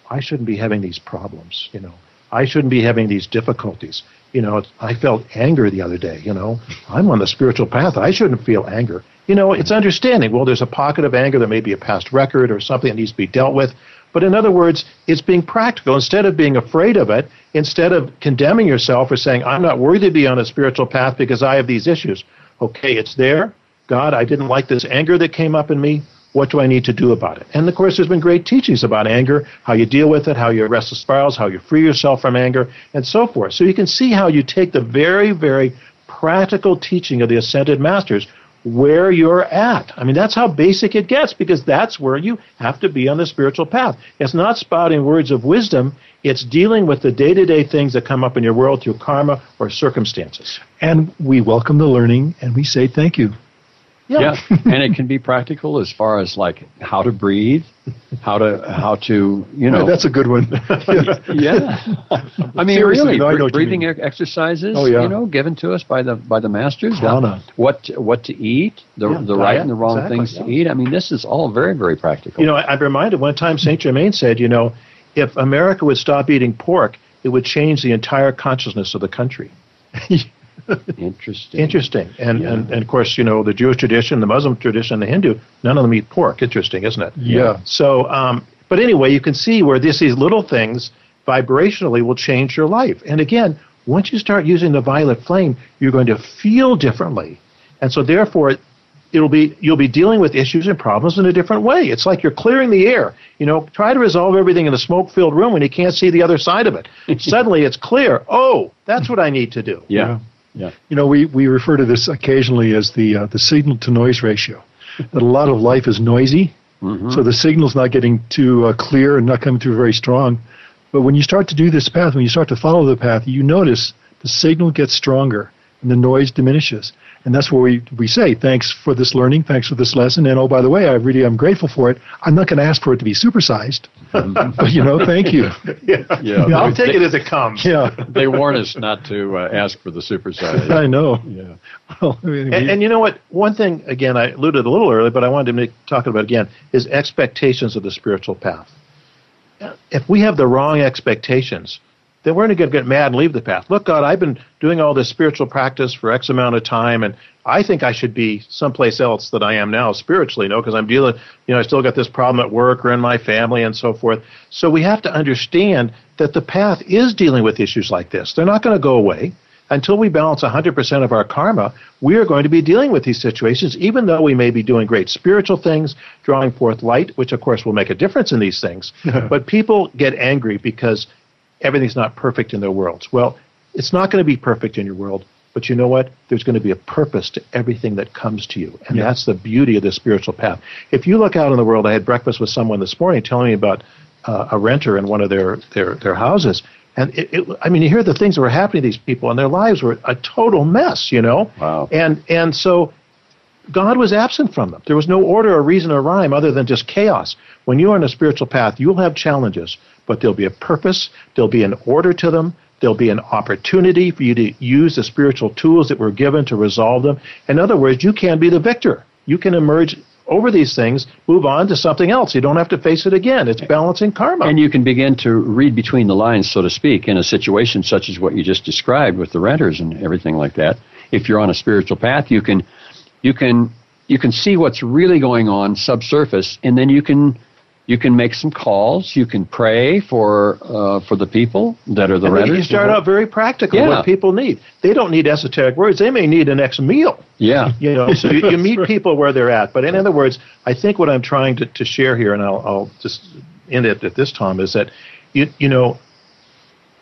I 0.09 0.19
shouldn't 0.21 0.47
be 0.47 0.57
having 0.57 0.81
these 0.81 0.97
problems, 0.97 1.69
you 1.71 1.81
know. 1.81 1.93
I 2.31 2.45
shouldn't 2.45 2.71
be 2.71 2.81
having 2.81 3.07
these 3.07 3.27
difficulties. 3.27 4.03
You 4.31 4.41
know, 4.41 4.63
I 4.79 4.93
felt 4.93 5.23
anger 5.35 5.69
the 5.69 5.81
other 5.81 5.97
day, 5.97 6.21
you 6.23 6.33
know. 6.33 6.59
I'm 6.87 7.09
on 7.09 7.19
the 7.19 7.27
spiritual 7.27 7.67
path. 7.67 7.97
I 7.97 8.11
shouldn't 8.11 8.43
feel 8.43 8.65
anger. 8.67 9.03
You 9.27 9.35
know, 9.35 9.53
it's 9.53 9.71
understanding. 9.71 10.31
Well, 10.31 10.45
there's 10.45 10.61
a 10.61 10.67
pocket 10.67 11.03
of 11.03 11.13
anger. 11.13 11.37
There 11.39 11.47
may 11.47 11.61
be 11.61 11.73
a 11.73 11.77
past 11.77 12.13
record 12.13 12.51
or 12.51 12.59
something 12.59 12.89
that 12.89 12.95
needs 12.95 13.11
to 13.11 13.17
be 13.17 13.27
dealt 13.27 13.53
with. 13.53 13.71
But 14.13 14.23
in 14.23 14.33
other 14.33 14.51
words, 14.51 14.85
it's 15.07 15.21
being 15.21 15.41
practical. 15.41 15.95
Instead 15.95 16.25
of 16.25 16.35
being 16.35 16.57
afraid 16.57 16.97
of 16.97 17.09
it, 17.09 17.27
instead 17.53 17.91
of 17.91 18.11
condemning 18.19 18.67
yourself 18.67 19.11
or 19.11 19.17
saying, 19.17 19.43
I'm 19.43 19.61
not 19.61 19.79
worthy 19.79 20.07
to 20.07 20.13
be 20.13 20.27
on 20.27 20.39
a 20.39 20.45
spiritual 20.45 20.85
path 20.85 21.17
because 21.17 21.43
I 21.43 21.55
have 21.55 21.67
these 21.67 21.87
issues. 21.87 22.23
Okay, 22.61 22.93
it's 22.93 23.15
there. 23.15 23.53
God, 23.87 24.13
I 24.13 24.25
didn't 24.25 24.47
like 24.47 24.67
this 24.67 24.85
anger 24.85 25.17
that 25.17 25.33
came 25.33 25.55
up 25.55 25.71
in 25.71 25.79
me. 25.79 26.01
What 26.33 26.49
do 26.49 26.61
I 26.61 26.67
need 26.67 26.85
to 26.85 26.93
do 26.93 27.11
about 27.11 27.39
it? 27.39 27.47
And 27.53 27.67
of 27.67 27.75
course, 27.75 27.97
there's 27.97 28.07
been 28.07 28.21
great 28.21 28.45
teachings 28.45 28.83
about 28.83 29.05
anger, 29.05 29.45
how 29.63 29.73
you 29.73 29.85
deal 29.85 30.09
with 30.09 30.27
it, 30.27 30.37
how 30.37 30.49
you 30.49 30.65
arrest 30.65 30.89
the 30.89 30.95
spirals, 30.95 31.35
how 31.37 31.47
you 31.47 31.59
free 31.59 31.83
yourself 31.83 32.21
from 32.21 32.35
anger, 32.35 32.71
and 32.93 33.05
so 33.05 33.27
forth. 33.27 33.53
So 33.53 33.63
you 33.65 33.73
can 33.73 33.87
see 33.87 34.11
how 34.11 34.27
you 34.27 34.41
take 34.43 34.71
the 34.71 34.81
very, 34.81 35.31
very 35.31 35.73
practical 36.07 36.77
teaching 36.77 37.21
of 37.21 37.29
the 37.29 37.37
ascended 37.37 37.79
masters 37.79 38.27
where 38.63 39.11
you're 39.11 39.43
at. 39.45 39.91
I 39.97 40.03
mean, 40.03 40.15
that's 40.15 40.35
how 40.35 40.47
basic 40.47 40.95
it 40.95 41.07
gets 41.07 41.33
because 41.33 41.65
that's 41.65 41.99
where 41.99 42.17
you 42.17 42.37
have 42.59 42.79
to 42.81 42.89
be 42.89 43.07
on 43.07 43.17
the 43.17 43.25
spiritual 43.25 43.65
path. 43.65 43.97
It's 44.19 44.33
not 44.33 44.57
spouting 44.57 45.03
words 45.03 45.31
of 45.31 45.43
wisdom, 45.43 45.95
it's 46.23 46.45
dealing 46.45 46.85
with 46.85 47.01
the 47.01 47.11
day 47.11 47.33
to 47.33 47.45
day 47.45 47.63
things 47.63 47.93
that 47.93 48.05
come 48.05 48.23
up 48.23 48.37
in 48.37 48.43
your 48.43 48.53
world 48.53 48.83
through 48.83 48.99
karma 48.99 49.41
or 49.59 49.69
circumstances. 49.69 50.59
And 50.79 51.13
we 51.19 51.41
welcome 51.41 51.79
the 51.79 51.87
learning 51.87 52.35
and 52.41 52.55
we 52.55 52.63
say 52.63 52.87
thank 52.87 53.17
you. 53.17 53.33
Yeah, 54.19 54.35
and 54.65 54.83
it 54.83 54.95
can 54.95 55.07
be 55.07 55.17
practical 55.19 55.79
as 55.79 55.91
far 55.91 56.19
as 56.19 56.35
like 56.35 56.67
how 56.81 57.01
to 57.01 57.11
breathe, 57.11 57.63
how 58.21 58.37
to 58.37 58.61
how 58.67 58.95
to 59.07 59.45
you 59.55 59.71
know. 59.71 59.85
That's 59.85 60.03
a 60.05 60.09
good 60.09 60.27
one. 60.27 60.47
yeah, 61.33 61.79
I 62.57 62.63
mean, 62.65 62.77
Seriously, 62.77 63.05
really, 63.05 63.17
no, 63.17 63.27
I 63.27 63.31
know 63.31 63.37
bre- 63.37 63.43
what 63.43 63.53
you 63.53 63.59
breathing 63.67 63.85
exercises. 63.85 64.75
Oh, 64.77 64.85
yeah. 64.85 65.03
you 65.03 65.07
know, 65.09 65.25
given 65.25 65.55
to 65.57 65.71
us 65.73 65.83
by 65.83 66.03
the 66.03 66.15
by 66.15 66.39
the 66.41 66.49
masters. 66.49 66.99
Prana. 66.99 67.41
What 67.55 67.89
what 67.95 68.23
to 68.25 68.33
eat, 68.35 68.81
the 68.97 69.09
Yeah, 69.09 69.21
the 69.25 69.35
right 69.35 69.53
diet, 69.53 69.61
and 69.61 69.69
the 69.69 69.75
wrong 69.75 69.97
exactly, 69.97 70.17
things 70.17 70.35
yeah. 70.35 70.43
to 70.43 70.49
eat. 70.51 70.67
I 70.67 70.73
mean, 70.73 70.91
this 70.91 71.11
is 71.11 71.23
all 71.23 71.49
very 71.51 71.73
very 71.75 71.95
practical. 71.95 72.41
You 72.41 72.47
know, 72.47 72.55
I- 72.55 72.67
I'm 72.73 72.79
reminded 72.79 73.19
one 73.21 73.35
time 73.35 73.57
St. 73.57 73.79
Germain 73.79 74.11
said, 74.11 74.39
you 74.39 74.49
know, 74.49 74.73
if 75.15 75.35
America 75.37 75.85
would 75.85 75.97
stop 75.97 76.29
eating 76.29 76.53
pork, 76.53 76.97
it 77.23 77.29
would 77.29 77.45
change 77.45 77.81
the 77.81 77.91
entire 77.93 78.31
consciousness 78.31 78.93
of 78.95 79.01
the 79.01 79.07
country. 79.07 79.51
Interesting. 80.97 81.59
Interesting. 81.59 82.09
And, 82.19 82.39
Yeah. 82.41 82.53
and, 82.53 82.71
and 82.71 82.81
of 82.83 82.87
course, 82.87 83.17
you 83.17 83.23
know, 83.23 83.43
the 83.43 83.53
Jewish 83.53 83.77
tradition, 83.77 84.19
the 84.19 84.27
Muslim 84.27 84.55
tradition, 84.57 84.99
the 84.99 85.05
Hindu, 85.05 85.39
none 85.63 85.77
of 85.77 85.83
them 85.83 85.93
eat 85.93 86.09
pork. 86.09 86.41
Interesting, 86.41 86.83
isn't 86.83 87.01
it? 87.01 87.13
Yeah. 87.17 87.59
So, 87.65 88.09
um, 88.09 88.45
but 88.69 88.79
anyway, 88.79 89.11
you 89.11 89.19
can 89.21 89.33
see 89.33 89.63
where 89.63 89.79
this, 89.79 89.99
these 89.99 90.15
little 90.17 90.43
things 90.43 90.91
vibrationally 91.27 92.01
will 92.05 92.15
change 92.15 92.57
your 92.57 92.67
life. 92.67 93.01
And 93.05 93.19
again, 93.21 93.59
once 93.85 94.11
you 94.11 94.19
start 94.19 94.45
using 94.45 94.71
the 94.71 94.81
violet 94.81 95.21
flame, 95.23 95.57
you're 95.79 95.91
going 95.91 96.07
to 96.07 96.17
feel 96.17 96.75
differently. 96.75 97.39
And 97.81 97.91
so 97.91 98.03
therefore, 98.03 98.53
it'll 99.11 99.29
be 99.29 99.57
you'll 99.59 99.75
be 99.75 99.87
dealing 99.89 100.19
with 100.21 100.35
issues 100.35 100.67
and 100.67 100.79
problems 100.79 101.17
in 101.19 101.25
a 101.25 101.33
different 101.33 101.63
way. 101.63 101.81
It's 101.93 102.05
like 102.05 102.23
you're 102.23 102.31
clearing 102.31 102.69
the 102.69 102.87
air. 102.87 103.13
You 103.39 103.45
know, 103.45 103.67
try 103.73 103.93
to 103.93 103.99
resolve 103.99 104.35
everything 104.35 104.67
in 104.67 104.73
a 104.73 104.77
smoke-filled 104.77 105.35
room 105.35 105.51
when 105.53 105.61
you 105.61 105.69
can't 105.69 105.93
see 105.93 106.09
the 106.11 106.21
other 106.23 106.37
side 106.37 106.65
of 106.67 106.75
it. 106.75 106.87
Suddenly, 107.21 107.63
it's 107.63 107.75
clear. 107.77 108.23
Oh, 108.29 108.71
that's 108.85 109.09
what 109.09 109.19
I 109.19 109.29
need 109.29 109.51
to 109.53 109.63
do. 109.63 109.83
yeah. 109.87 110.19
Yeah. 110.53 110.71
You 110.89 110.95
know, 110.95 111.07
we, 111.07 111.25
we 111.25 111.47
refer 111.47 111.77
to 111.77 111.85
this 111.85 112.07
occasionally 112.07 112.75
as 112.75 112.91
the 112.91 113.15
uh, 113.15 113.25
the 113.27 113.39
signal 113.39 113.77
to 113.79 113.91
noise 113.91 114.21
ratio. 114.23 114.63
That 115.13 115.21
a 115.21 115.25
lot 115.25 115.47
of 115.47 115.57
life 115.57 115.87
is 115.87 115.99
noisy, 116.01 116.53
so 117.11 117.23
the 117.23 117.31
signal's 117.31 117.75
not 117.75 117.91
getting 117.91 118.19
too 118.29 118.65
uh, 118.65 118.73
clear 118.73 119.17
and 119.17 119.25
not 119.25 119.39
coming 119.41 119.59
through 119.59 119.77
very 119.77 119.93
strong. 119.93 120.39
But 120.91 121.03
when 121.03 121.15
you 121.15 121.23
start 121.23 121.47
to 121.49 121.55
do 121.55 121.69
this 121.71 121.87
path, 121.87 122.13
when 122.13 122.23
you 122.23 122.29
start 122.29 122.49
to 122.49 122.55
follow 122.55 122.85
the 122.85 122.97
path, 122.97 123.25
you 123.25 123.43
notice 123.43 123.93
the 124.21 124.27
signal 124.27 124.71
gets 124.71 124.93
stronger, 124.93 125.51
and 125.81 125.89
the 125.89 125.95
noise 125.95 126.31
diminishes. 126.31 126.91
And 127.23 127.33
that's 127.33 127.51
where 127.51 127.61
we, 127.61 127.83
we 127.97 128.07
say, 128.07 128.33
thanks 128.35 128.71
for 128.71 128.95
this 128.95 129.13
learning, 129.13 129.43
thanks 129.43 129.67
for 129.67 129.75
this 129.75 129.95
lesson, 129.95 130.25
and 130.25 130.39
oh, 130.39 130.47
by 130.47 130.61
the 130.61 130.69
way, 130.69 130.89
I 130.89 130.93
really 130.93 131.23
am 131.23 131.37
grateful 131.37 131.67
for 131.67 131.89
it. 131.91 131.99
I'm 132.23 132.35
not 132.35 132.47
going 132.47 132.57
to 132.57 132.65
ask 132.65 132.81
for 132.81 132.93
it 132.93 132.97
to 132.97 133.05
be 133.05 133.13
supersized, 133.13 133.87
you 134.69 134.83
know, 134.83 135.05
thank 135.05 135.31
you. 135.33 135.43
yeah. 135.83 136.03
Yeah, 136.21 136.57
I'll 136.57 136.69
they- 136.73 136.85
take 136.85 136.95
it 136.95 137.01
as 137.01 137.13
it 137.13 137.25
comes. 137.25 137.63
Yeah, 137.65 137.95
they 138.09 138.27
warn 138.27 138.55
us 138.55 138.75
not 138.77 139.05
to 139.05 139.37
uh, 139.37 139.49
ask 139.53 139.79
for 139.81 139.91
the 139.91 140.01
supersize. 140.01 140.69
I 140.83 140.87
know. 140.87 141.19
Yeah. 141.25 141.55
Well, 142.01 142.19
I 142.23 142.25
mean, 142.25 142.53
And, 142.53 142.65
we- 142.65 142.71
and 142.71 142.81
you 142.81 142.89
know 142.89 142.99
what? 142.99 143.19
One 143.29 143.53
thing, 143.55 143.83
again, 143.87 144.17
I 144.17 144.31
alluded 144.31 144.65
a 144.65 144.69
little 144.69 144.91
earlier, 144.91 145.11
but 145.11 145.23
I 145.23 145.29
wanted 145.29 145.47
to 145.47 145.53
make, 145.53 145.71
talk 145.87 146.07
about 146.07 146.23
again, 146.23 146.49
is 146.73 146.87
expectations 146.87 147.75
of 147.75 147.83
the 147.83 147.91
spiritual 147.91 148.35
path. 148.35 148.69
If 149.91 150.09
we 150.09 150.21
have 150.21 150.37
the 150.37 150.47
wrong 150.47 150.81
expectations, 150.81 151.79
then 152.23 152.35
we're 152.35 152.47
going 152.47 152.57
to 152.57 152.67
get 152.67 152.85
mad 152.85 153.07
and 153.07 153.15
leave 153.15 153.33
the 153.33 153.41
path. 153.41 153.69
Look, 153.69 153.85
God, 153.85 154.03
I've 154.03 154.19
been 154.19 154.39
doing 154.59 154.79
all 154.79 154.93
this 154.93 155.09
spiritual 155.09 155.47
practice 155.47 155.93
for 155.93 156.11
X 156.11 156.29
amount 156.29 156.55
of 156.55 156.63
time, 156.63 157.03
and 157.03 157.15
I 157.45 157.63
think 157.63 157.81
I 157.81 157.91
should 157.91 158.13
be 158.13 158.43
someplace 158.47 158.99
else 158.99 159.31
that 159.31 159.41
I 159.41 159.55
am 159.55 159.71
now 159.71 159.91
spiritually, 159.91 160.47
no, 160.47 160.61
because 160.61 160.75
I'm 160.75 160.87
dealing, 160.87 161.15
you 161.47 161.53
know, 161.53 161.59
I 161.59 161.63
still 161.63 161.81
got 161.81 161.95
this 161.95 162.07
problem 162.07 162.45
at 162.45 162.51
work 162.51 162.85
or 162.85 162.93
in 162.93 162.99
my 162.99 163.17
family 163.17 163.63
and 163.63 163.75
so 163.75 163.93
forth. 163.93 164.23
So 164.49 164.69
we 164.69 164.83
have 164.83 165.01
to 165.03 165.13
understand 165.13 165.93
that 166.17 166.33
the 166.33 166.41
path 166.41 166.83
is 166.87 167.13
dealing 167.13 167.43
with 167.43 167.59
issues 167.59 167.89
like 167.89 168.11
this. 168.11 168.33
They're 168.33 168.45
not 168.45 168.61
going 168.61 168.75
to 168.75 168.81
go 168.81 168.95
away 168.95 169.33
until 169.71 169.97
we 169.97 170.09
balance 170.09 170.43
100% 170.43 171.03
of 171.03 171.11
our 171.13 171.23
karma, 171.23 171.73
we 172.01 172.15
are 172.15 172.25
going 172.25 172.43
to 172.43 172.49
be 172.49 172.61
dealing 172.61 172.91
with 172.91 173.05
these 173.05 173.21
situations, 173.21 173.75
even 173.77 174.05
though 174.05 174.21
we 174.21 174.35
may 174.35 174.51
be 174.51 174.61
doing 174.61 174.85
great 174.85 175.09
spiritual 175.09 175.55
things, 175.55 175.95
drawing 176.23 176.51
forth 176.51 176.83
light, 176.83 177.11
which 177.15 177.31
of 177.31 177.39
course 177.39 177.65
will 177.65 177.73
make 177.73 177.89
a 177.89 177.95
difference 177.95 178.33
in 178.33 178.39
these 178.39 178.59
things. 178.59 178.91
but 179.29 179.47
people 179.47 179.89
get 179.95 180.13
angry 180.15 180.57
because 180.57 181.07
everything's 181.61 181.95
not 181.95 182.15
perfect 182.15 182.53
in 182.53 182.59
their 182.59 182.71
worlds. 182.71 183.11
Well, 183.11 183.37
it's 183.73 183.93
not 183.93 184.11
going 184.11 184.23
to 184.23 184.25
be 184.25 184.37
perfect 184.37 184.77
in 184.77 184.85
your 184.85 184.95
world, 184.95 185.25
but 185.53 185.69
you 185.69 185.75
know 185.75 185.87
what? 185.87 186.11
There's 186.29 186.43
going 186.43 186.55
to 186.55 186.61
be 186.61 186.71
a 186.71 186.75
purpose 186.75 187.29
to 187.31 187.41
everything 187.53 187.95
that 187.95 188.13
comes 188.13 188.45
to 188.47 188.59
you. 188.59 188.77
And 188.87 188.97
Yeah. 188.97 189.05
that's 189.05 189.25
the 189.25 189.33
beauty 189.33 189.77
of 189.77 189.83
the 189.83 189.91
spiritual 189.91 190.33
path. 190.33 190.61
If 190.91 191.07
you 191.07 191.17
look 191.17 191.35
out 191.35 191.51
in 191.51 191.57
the 191.57 191.65
world, 191.65 191.85
I 191.85 191.93
had 191.93 192.05
breakfast 192.05 192.39
with 192.39 192.49
someone 192.49 192.79
this 192.79 192.99
morning 192.99 193.21
telling 193.23 193.47
me 193.47 193.53
about 193.53 193.83
uh, 194.25 194.49
a 194.51 194.57
renter 194.57 194.97
in 194.97 195.07
one 195.07 195.21
of 195.21 195.29
their, 195.29 195.57
their, 195.73 195.95
their 195.95 196.15
houses. 196.15 196.63
And 196.97 197.13
it, 197.17 197.29
it, 197.33 197.57
I 197.61 197.69
mean, 197.69 197.81
you 197.81 197.89
hear 197.89 198.03
the 198.03 198.13
things 198.13 198.35
that 198.35 198.41
were 198.41 198.49
happening 198.49 198.83
to 198.83 198.87
these 198.89 198.97
people, 198.97 199.29
and 199.29 199.39
their 199.39 199.47
lives 199.47 199.81
were 199.81 199.97
a 200.05 200.15
total 200.15 200.65
mess, 200.65 201.11
you 201.11 201.21
know? 201.21 201.49
Wow. 201.59 201.87
And, 201.91 202.23
and 202.27 202.53
so 202.55 202.93
God 203.71 203.97
was 203.97 204.11
absent 204.11 204.53
from 204.53 204.71
them. 204.71 204.81
There 204.85 204.95
was 204.95 205.07
no 205.07 205.23
order 205.23 205.53
or 205.53 205.63
reason 205.63 205.91
or 205.91 206.01
rhyme 206.01 206.33
other 206.33 206.51
than 206.51 206.65
just 206.65 206.87
chaos. 206.87 207.35
When 207.65 207.79
you 207.79 207.91
are 207.91 207.95
on 207.95 208.03
a 208.03 208.09
spiritual 208.09 208.47
path, 208.47 208.79
you'll 208.79 208.97
have 208.97 209.15
challenges, 209.15 209.77
but 210.11 210.19
there'll 210.19 210.35
be 210.35 210.43
a 210.43 210.49
purpose, 210.49 211.09
there'll 211.35 211.47
be 211.47 211.63
an 211.63 211.73
order 211.85 212.11
to 212.11 212.29
them, 212.29 212.53
there'll 212.81 212.93
be 212.93 213.07
an 213.07 213.21
opportunity 213.21 214.11
for 214.11 214.23
you 214.23 214.35
to 214.35 214.51
use 214.59 214.97
the 214.97 215.03
spiritual 215.05 215.51
tools 215.51 215.87
that 215.87 215.97
were 215.97 216.11
given 216.11 216.43
to 216.43 216.57
resolve 216.57 217.01
them. 217.01 217.17
In 217.47 217.57
other 217.57 217.77
words, 217.77 218.03
you 218.03 218.11
can 218.11 218.37
be 218.37 218.49
the 218.49 218.59
victor. 218.59 219.05
You 219.25 219.37
can 219.37 219.53
emerge 219.53 219.95
over 220.27 220.51
these 220.51 220.75
things, 220.75 221.07
move 221.27 221.45
on 221.45 221.65
to 221.69 221.77
something 221.77 222.11
else. 222.11 222.35
You 222.35 222.41
don't 222.41 222.57
have 222.57 222.67
to 222.69 222.77
face 222.77 223.05
it 223.05 223.13
again. 223.13 223.47
It's 223.47 223.61
balancing 223.61 224.11
karma. 224.11 224.47
And 224.47 224.59
you 224.59 224.69
can 224.69 224.83
begin 224.83 225.15
to 225.19 225.31
read 225.31 225.77
between 225.77 226.07
the 226.07 226.15
lines, 226.15 226.51
so 226.51 226.61
to 226.61 226.69
speak, 226.69 227.07
in 227.07 227.15
a 227.15 227.23
situation 227.23 227.81
such 227.81 228.09
as 228.09 228.19
what 228.19 228.35
you 228.35 228.43
just 228.43 228.65
described 228.65 229.17
with 229.17 229.31
the 229.31 229.39
renters 229.39 229.79
and 229.79 230.03
everything 230.03 230.35
like 230.35 230.55
that. 230.55 230.75
If 231.13 231.29
you're 231.29 231.39
on 231.39 231.49
a 231.49 231.53
spiritual 231.53 231.95
path, 231.95 232.29
you 232.29 232.41
can, 232.41 232.65
you 233.21 233.33
can, 233.33 233.71
you 234.07 234.19
can 234.19 234.33
see 234.33 234.57
what's 234.57 234.83
really 234.83 235.21
going 235.21 235.47
on 235.47 235.77
subsurface, 235.77 236.59
and 236.63 236.77
then 236.77 236.89
you 236.89 237.01
can, 237.01 237.39
you 237.91 237.97
can 237.97 238.15
make 238.15 238.33
some 238.33 238.51
calls. 238.51 239.17
You 239.17 239.25
can 239.25 239.43
pray 239.45 239.99
for, 239.99 240.57
uh, 240.61 241.01
for 241.07 241.17
the 241.17 241.27
people 241.27 241.77
that 241.87 242.09
are 242.09 242.19
the 242.19 242.27
And 242.27 242.35
renters. 242.35 242.57
you 242.57 242.63
start 242.63 242.89
out 242.89 243.03
very 243.03 243.27
practical. 243.27 243.77
Yeah. 243.79 243.89
What 243.89 244.05
people 244.05 244.31
need. 244.31 244.61
They 244.81 244.93
don't 244.93 245.11
need 245.11 245.27
esoteric 245.27 245.75
words. 245.75 245.99
They 245.99 246.09
may 246.09 246.25
need 246.25 246.47
an 246.47 246.59
next 246.59 246.79
meal. 246.79 247.21
Yeah. 247.37 247.73
You 247.79 247.93
know, 247.93 248.13
so 248.13 248.31
you, 248.31 248.49
you 248.49 248.57
meet 248.69 248.79
people 248.85 249.17
where 249.17 249.33
they're 249.33 249.51
at. 249.51 249.73
But 249.73 249.83
in 249.83 249.93
other 249.97 250.13
words, 250.21 250.39
I 250.65 250.73
think 250.73 250.99
what 250.99 251.09
I'm 251.09 251.21
trying 251.21 251.57
to, 251.57 251.65
to 251.65 251.83
share 251.83 252.15
here, 252.15 252.33
and 252.33 252.41
I'll, 252.41 252.61
I'll 252.65 252.89
just 253.01 253.27
end 253.69 253.85
it 253.85 254.01
at 254.05 254.15
this 254.15 254.31
time, 254.31 254.61
is 254.61 254.71
that 254.71 254.89
you 255.33 255.47
you 255.59 255.67
know, 255.67 255.97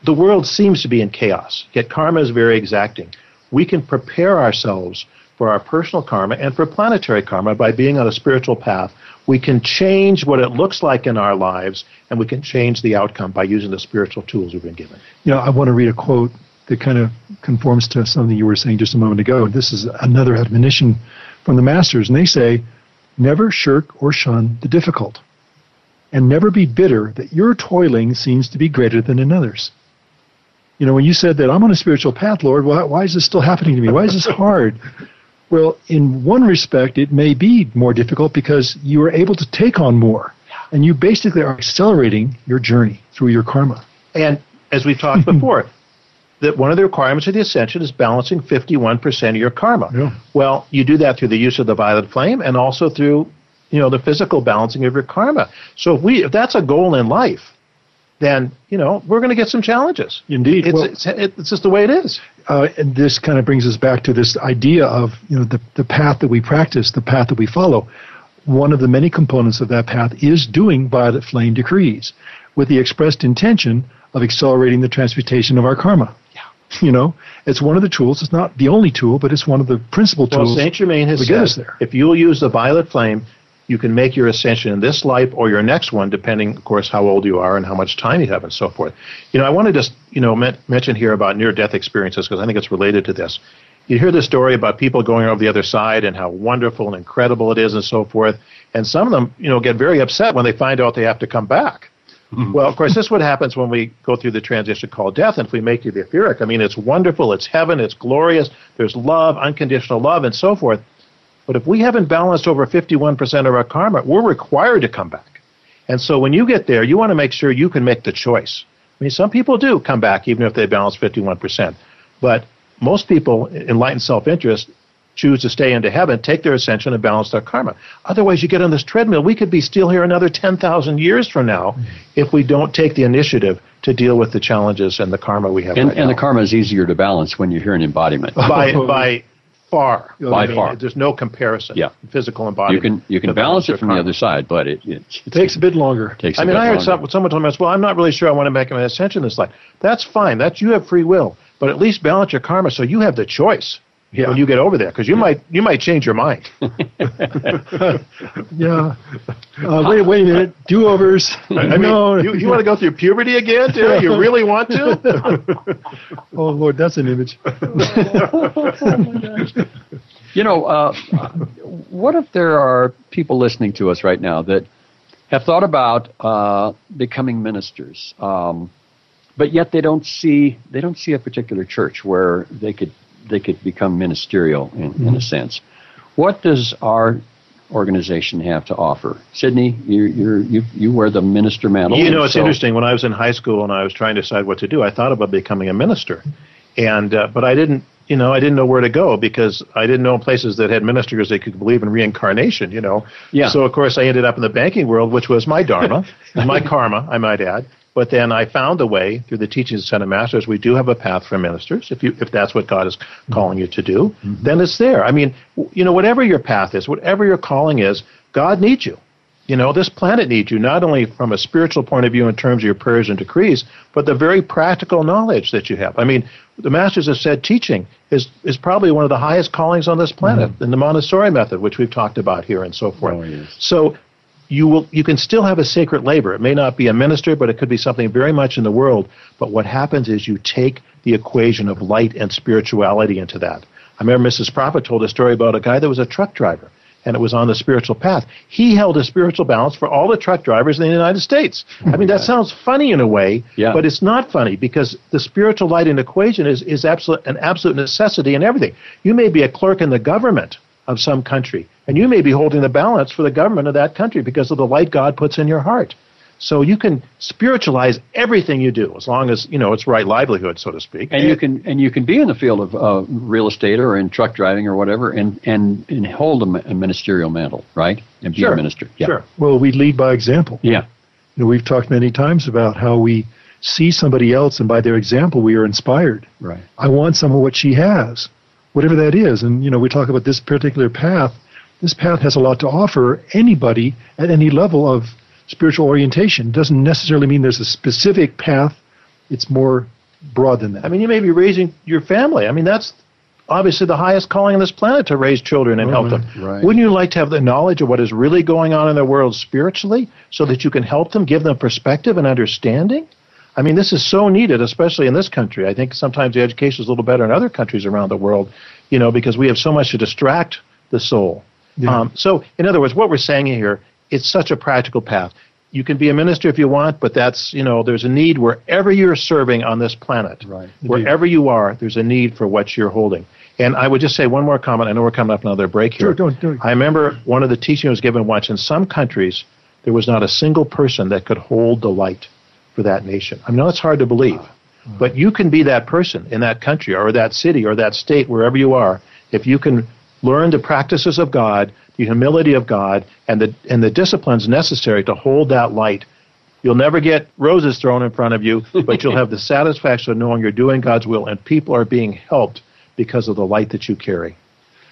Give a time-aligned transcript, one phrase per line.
[0.05, 1.67] the world seems to be in chaos.
[1.73, 3.13] Yet karma is very exacting.
[3.51, 5.05] We can prepare ourselves
[5.37, 8.91] for our personal karma and for planetary karma by being on a spiritual path.
[9.25, 12.95] We can change what it looks like in our lives, and we can change the
[12.95, 14.99] outcome by using the spiritual tools we've been given.
[15.23, 16.31] You know, I want to read a quote
[16.67, 17.09] that kind of
[17.41, 19.47] conforms to something you were saying just a moment ago.
[19.47, 20.95] This is another admonition
[21.45, 22.63] from the masters, and they say,
[23.17, 25.19] Never shirk or shun the difficult,
[26.11, 29.71] and never be bitter that your toiling seems to be greater than another's.
[30.79, 33.13] You know, when you said that I'm on a spiritual path, Lord, why, why is
[33.13, 33.91] this still happening to me?
[33.91, 34.79] Why is this hard?
[35.51, 39.79] Well, in one respect, it may be more difficult because you are able to take
[39.79, 40.31] on more,
[40.71, 43.83] and you basically are accelerating your journey through your karma.
[44.13, 44.39] And
[44.71, 45.65] as we've talked before,
[46.41, 49.89] that one of the requirements of the ascension is balancing 51% of your karma.
[49.93, 50.19] Yeah.
[50.33, 53.27] Well, you do that through the use of the violet flame and also through,
[53.71, 55.49] you know, the physical balancing of your karma.
[55.75, 57.41] So if we if that's a goal in life,
[58.19, 60.23] then, you know, we're going to get some challenges.
[60.27, 60.67] Indeed.
[60.67, 62.19] It's, Well- it's, it's just the way it is.
[62.47, 65.59] uh, and this kind of brings us back to this idea of you know the,
[65.75, 67.87] the path that we practice, the path that we follow.
[68.45, 72.13] One of the many components of that path is doing violet flame decrees
[72.55, 76.15] with the expressed intention of accelerating the transmutation of our karma.
[76.33, 76.41] Yeah.
[76.81, 77.13] You know,
[77.45, 78.21] it's one of the tools.
[78.21, 80.37] It's not the only tool, but it's one of the principal tools.
[80.37, 80.57] Well, tools.
[80.57, 81.75] Saint Germain has said, there.
[81.79, 83.25] if you'll use the violet flame,
[83.69, 86.89] you can make your ascension in this life or your next one, depending, of course,
[86.89, 88.93] how old you are and how much time you have and so forth.
[89.31, 92.41] You know, I want to just, you know, men- mention here about near-death experiences because
[92.41, 93.39] I think it's related to this.
[93.85, 96.95] You hear the story about people going over the other side and how wonderful and
[96.95, 98.37] incredible it is and so forth.
[98.73, 101.19] And some of them, you know, get very upset when they find out they have
[101.19, 101.91] to come back.
[102.31, 102.53] Mm-hmm.
[102.53, 105.37] Well, of course, this is what happens when we go through the transition called death,
[105.37, 106.41] and if we make it the etheric.
[106.41, 110.79] I mean, it's wonderful, it's heaven, it's glorious, there's love, unconditional love, and so forth.
[111.49, 115.41] But if we haven't balanced over 51% of our karma, we're required to come back.
[115.87, 118.11] And so when you get there, you want to make sure you can make the
[118.11, 118.65] choice.
[119.01, 121.75] I mean, some people do come back even if they balance 51%.
[122.21, 122.45] But
[122.81, 124.69] most people, enlightened self interest,
[125.15, 127.75] choose to stay into heaven, take their ascension, and balance their karma.
[128.05, 129.23] Otherwise, you get on this treadmill.
[129.23, 131.75] We could be still here another 10,000 years from now
[132.15, 135.63] if we don't take the initiative to deal with the challenges and the karma we
[135.63, 138.35] have And, right and the karma is easier to balance when you're here in embodiment.
[138.35, 139.23] by, by
[139.69, 140.15] far.
[140.19, 140.75] By I mean, far.
[140.75, 141.77] There's no comparison.
[141.77, 141.89] Yeah.
[142.11, 145.33] Physical You can you can balance it from the other side, but it, it, it
[145.33, 146.15] takes a bit longer.
[146.19, 146.39] takes.
[146.39, 148.31] I a mean, I heard some, someone told me, well, I'm not really sure I
[148.31, 149.51] want to make an ascension this life.
[149.79, 150.37] That's fine.
[150.37, 151.37] That's you have free will.
[151.59, 153.79] But at least balance your karma so you have the choice.
[154.11, 156.47] When you get over there because you might you might change your mind.
[158.51, 158.95] Yeah.
[159.63, 160.53] Uh, wait, wait a minute.
[160.67, 161.31] Do overs.
[161.49, 162.17] I mean, no.
[162.17, 166.15] you, you want to go through puberty again, Do You really want to?
[166.35, 167.39] oh Lord, that's an image.
[170.35, 170.93] You know, uh,
[171.89, 174.67] what if there are people listening to us right now that
[175.31, 178.69] have thought about uh, becoming ministers, um,
[179.35, 182.91] but yet they don't see they don't see a particular church where they could
[183.29, 185.61] they could become ministerial in, in a sense.
[186.15, 187.21] What does our
[187.71, 189.21] organization have to offer?
[189.33, 191.97] Sydney, you you're, you you wear the minister mantle.
[191.97, 192.73] You know, it's so- interesting.
[192.73, 194.83] When I was in high school and I was trying to decide what to do,
[194.83, 196.23] I thought about becoming a minister,
[196.77, 197.83] and uh, but I didn't.
[198.07, 200.81] You know, I didn't know where to go because I didn't know places that had
[200.81, 202.71] ministers that could believe in reincarnation.
[202.71, 203.49] You know, Yeah.
[203.49, 206.03] So of course, I ended up in the banking world, which was my dharma,
[206.35, 207.67] my karma, I might add.
[207.93, 210.47] But then I found a way through the teachings of of Masters.
[210.47, 213.33] We do have a path for ministers, if you if that's what God is mm-hmm.
[213.33, 214.09] calling you to do.
[214.09, 214.43] Mm-hmm.
[214.43, 215.03] Then it's there.
[215.03, 215.33] I mean,
[215.73, 218.97] you know, whatever your path is, whatever your calling is, God needs you.
[219.47, 222.35] You know, this planet needs you not only from a spiritual point of view in
[222.35, 223.65] terms of your prayers and decrees,
[223.95, 225.97] but the very practical knowledge that you have.
[225.97, 226.29] I mean,
[226.59, 230.11] the masters have said teaching is, is probably one of the highest callings on this
[230.11, 230.65] planet mm-hmm.
[230.65, 233.15] in the Montessori method, which we've talked about here and so forth.
[233.15, 233.55] Oh, yes.
[233.57, 233.97] So
[234.49, 236.33] you will you can still have a sacred labor.
[236.33, 238.71] It may not be a minister, but it could be something very much in the
[238.71, 239.07] world.
[239.39, 243.65] But what happens is you take the equation of light and spirituality into that.
[243.99, 244.53] I remember Mrs.
[244.53, 246.69] Prophet told a story about a guy that was a truck driver
[247.05, 248.25] and it was on the spiritual path.
[248.49, 251.63] He held a spiritual balance for all the truck drivers in the United States.
[251.85, 253.71] I mean, that sounds funny in a way, Yeah.
[253.71, 257.77] but it's not funny because the spiritual light and equation is, is absolute, an absolute
[257.77, 258.73] necessity in everything.
[259.03, 260.57] You may be a clerk in the government
[260.89, 263.95] of some country, and you may be holding the balance for the government of that
[263.95, 265.95] country because of the light God puts in your heart.
[266.39, 270.57] So you can spiritualize everything you do as long as, you know, it's right livelihood,
[270.57, 271.09] so to speak.
[271.11, 273.97] and you can and you can be in the field of uh, real estate or
[273.97, 278.01] in truck driving or whatever, and and, and hold a, a ministerial mantle, right?
[278.23, 278.53] And be sure.
[278.53, 278.87] a minister.
[278.97, 279.07] Yeah.
[279.07, 279.23] Sure.
[279.37, 280.59] Well, we lead by example.
[280.63, 280.85] Yeah.
[281.35, 283.25] You know, we've talked many times about how we
[283.61, 286.25] see somebody else, and by their example, we are inspired.
[286.39, 286.63] Right.
[286.77, 288.29] I want some of what she has,
[288.73, 289.43] whatever that is.
[289.43, 291.33] And you know, we talk about this particular path.
[291.81, 295.05] This path has a lot to offer anybody at any level of
[295.47, 296.49] spiritual orientation.
[296.49, 298.75] It doesn't necessarily mean there's a specific path.
[299.29, 299.87] It's more
[300.33, 300.85] broad than that.
[300.85, 302.47] I mean, you may be raising your family.
[302.47, 302.93] I mean, that's
[303.47, 306.23] obviously the highest calling on this planet to raise children and help them.
[306.37, 306.63] Right.
[306.63, 309.05] Wouldn't you like to have the knowledge of what is really going on in the
[309.05, 313.07] world spiritually so that you can help them, give them perspective and understanding?
[313.59, 315.67] I mean, this is so needed, especially in this country.
[315.67, 318.53] I think sometimes the education is a little better in other countries around the world,
[318.89, 320.59] you know, because we have so much to distract
[320.91, 321.43] the soul.
[321.85, 323.81] Um, so, in other words, what we're saying here,
[324.11, 325.33] it's such a practical path.
[325.71, 328.37] You can be a minister if you want, but that's, you know, there's a need
[328.37, 330.45] wherever you're serving on this planet.
[330.47, 330.69] Right.
[330.81, 333.25] Wherever you are, there's a need for what you're holding.
[333.59, 334.89] And I would just say one more comment.
[334.89, 336.07] I know we're coming up another break here.
[336.07, 336.63] Sure, don't- don't.
[336.63, 339.43] I remember one of the teaching was given once in some countries,
[339.83, 342.27] there was not a single person that could hold the light
[342.79, 343.41] for that nation.
[343.45, 344.39] I know it's hard to believe,
[344.97, 348.29] but you can be that person in that country or that city or that state,
[348.29, 349.01] wherever you are,
[349.33, 349.85] if you can
[350.21, 355.03] learn the practices of God, the humility of God, and the and the disciplines necessary
[355.03, 356.05] to hold that light.
[356.63, 360.17] You'll never get roses thrown in front of you, but you'll have the satisfaction of
[360.17, 362.61] knowing you're doing God's will and people are being helped
[362.95, 364.37] because of the light that you carry.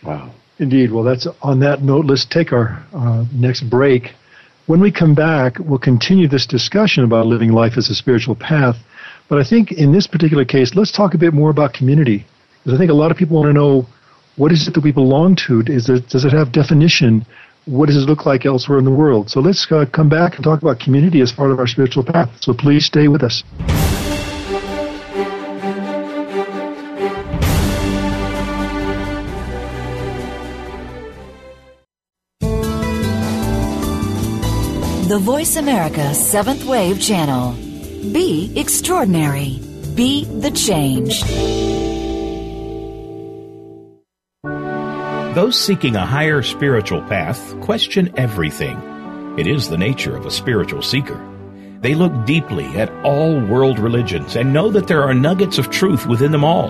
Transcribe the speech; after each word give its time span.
Wow. 0.03 0.33
Indeed. 0.59 0.91
Well, 0.91 1.05
that's 1.05 1.25
on 1.41 1.61
that 1.61 1.81
note. 1.81 2.05
Let's 2.05 2.25
take 2.25 2.51
our 2.51 2.83
uh, 2.93 3.23
next 3.31 3.69
break. 3.69 4.11
When 4.68 4.82
we 4.82 4.91
come 4.91 5.15
back, 5.15 5.59
we'll 5.59 5.80
continue 5.80 6.28
this 6.28 6.45
discussion 6.45 7.05
about 7.05 7.26
living 7.26 7.53
life 7.53 7.78
as 7.78 7.89
a 7.89 7.95
spiritual 7.95 8.36
path. 8.36 8.76
But 9.30 9.39
I 9.39 9.45
think 9.45 9.72
in 9.72 9.93
this 9.93 10.07
particular 10.07 10.43
case, 10.43 10.76
let's 10.76 10.91
talk 10.91 11.13
a 11.13 11.18
bit 11.18 11.34
more 11.34 11.49
about 11.49 11.74
community. 11.74 12.26
Because 12.63 12.78
I 12.78 12.78
think 12.78 12.91
a 12.91 12.93
lot 12.93 13.09
of 13.09 13.15
people 13.15 13.38
want 13.38 13.47
to 13.47 13.53
know 13.53 13.86
what 14.36 14.51
is 14.51 14.68
it 14.68 14.74
that 14.74 14.84
we 14.84 14.91
belong 14.91 15.38
to? 15.47 15.63
Is 15.68 15.88
it, 15.88 16.09
does 16.09 16.26
it 16.26 16.34
have 16.34 16.51
definition? 16.51 17.26
What 17.63 17.86
does 17.86 17.95
it 17.95 18.07
look 18.07 18.26
like 18.26 18.45
elsewhere 18.45 18.78
in 18.78 18.84
the 18.84 18.91
world? 18.91 19.30
So 19.30 19.39
let's 19.39 19.65
uh, 19.72 19.86
come 19.86 20.09
back 20.09 20.36
and 20.36 20.43
talk 20.43 20.61
about 20.61 20.82
community 20.82 21.22
as 21.22 21.32
part 21.32 21.51
of 21.51 21.59
our 21.59 21.68
spiritual 21.68 22.03
path. 22.03 22.30
So 22.41 22.53
please 22.53 22.84
stay 22.86 23.07
with 23.07 23.24
us. 23.24 23.43
The 35.18 35.24
Voice 35.24 35.55
America 35.55 36.13
Seventh 36.13 36.63
Wave 36.65 37.01
Channel. 37.01 37.53
Be 38.13 38.53
extraordinary. 38.55 39.59
Be 39.95 40.26
the 40.26 40.51
change. 40.51 41.24
Those 45.34 45.59
seeking 45.59 45.95
a 45.95 46.05
higher 46.05 46.43
spiritual 46.43 47.01
path 47.01 47.59
question 47.61 48.13
everything. 48.15 48.78
It 49.39 49.47
is 49.47 49.70
the 49.70 49.78
nature 49.80 50.15
of 50.15 50.28
a 50.28 50.30
spiritual 50.30 50.84
seeker. 50.84 51.20
They 51.82 51.95
look 51.95 52.28
deeply 52.28 52.68
at 52.78 52.91
all 53.03 53.39
world 53.39 53.80
religions 53.80 54.36
and 54.36 54.53
know 54.53 54.70
that 54.70 54.86
there 54.86 55.01
are 55.01 55.15
nuggets 55.15 55.57
of 55.57 55.72
truth 55.72 56.05
within 56.05 56.32
them 56.32 56.43
all. 56.43 56.70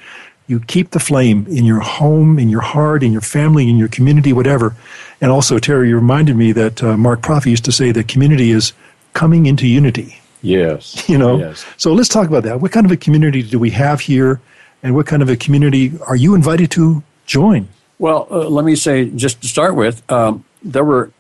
You 0.46 0.60
keep 0.60 0.90
the 0.90 1.00
flame 1.00 1.46
in 1.48 1.64
your 1.64 1.80
home, 1.80 2.38
in 2.38 2.48
your 2.48 2.62
heart, 2.62 3.02
in 3.02 3.12
your 3.12 3.20
family, 3.20 3.68
in 3.68 3.76
your 3.76 3.88
community, 3.88 4.32
whatever. 4.32 4.74
And 5.20 5.30
also, 5.30 5.58
Terry, 5.58 5.90
you 5.90 5.96
reminded 5.96 6.36
me 6.36 6.52
that 6.52 6.82
uh, 6.82 6.96
Mark 6.96 7.22
Prophet 7.22 7.50
used 7.50 7.66
to 7.66 7.72
say 7.72 7.92
that 7.92 8.08
community 8.08 8.50
is 8.50 8.72
coming 9.12 9.46
into 9.46 9.66
unity. 9.66 10.20
Yes. 10.42 11.04
You 11.08 11.18
know? 11.18 11.38
Yes. 11.38 11.66
So 11.76 11.92
let's 11.92 12.08
talk 12.08 12.28
about 12.28 12.44
that. 12.44 12.60
What 12.60 12.72
kind 12.72 12.86
of 12.86 12.92
a 12.92 12.96
community 12.96 13.42
do 13.42 13.58
we 13.58 13.70
have 13.70 14.00
here? 14.00 14.40
And 14.82 14.94
what 14.94 15.06
kind 15.06 15.22
of 15.22 15.28
a 15.28 15.36
community 15.36 15.92
are 16.06 16.16
you 16.16 16.34
invited 16.34 16.70
to 16.72 17.02
join? 17.26 17.68
Well, 17.98 18.28
uh, 18.30 18.48
let 18.48 18.64
me 18.64 18.76
say, 18.76 19.10
just 19.10 19.42
to 19.42 19.48
start 19.48 19.74
with, 19.74 20.08
um, 20.10 20.44
there 20.62 20.84
were 20.84 21.10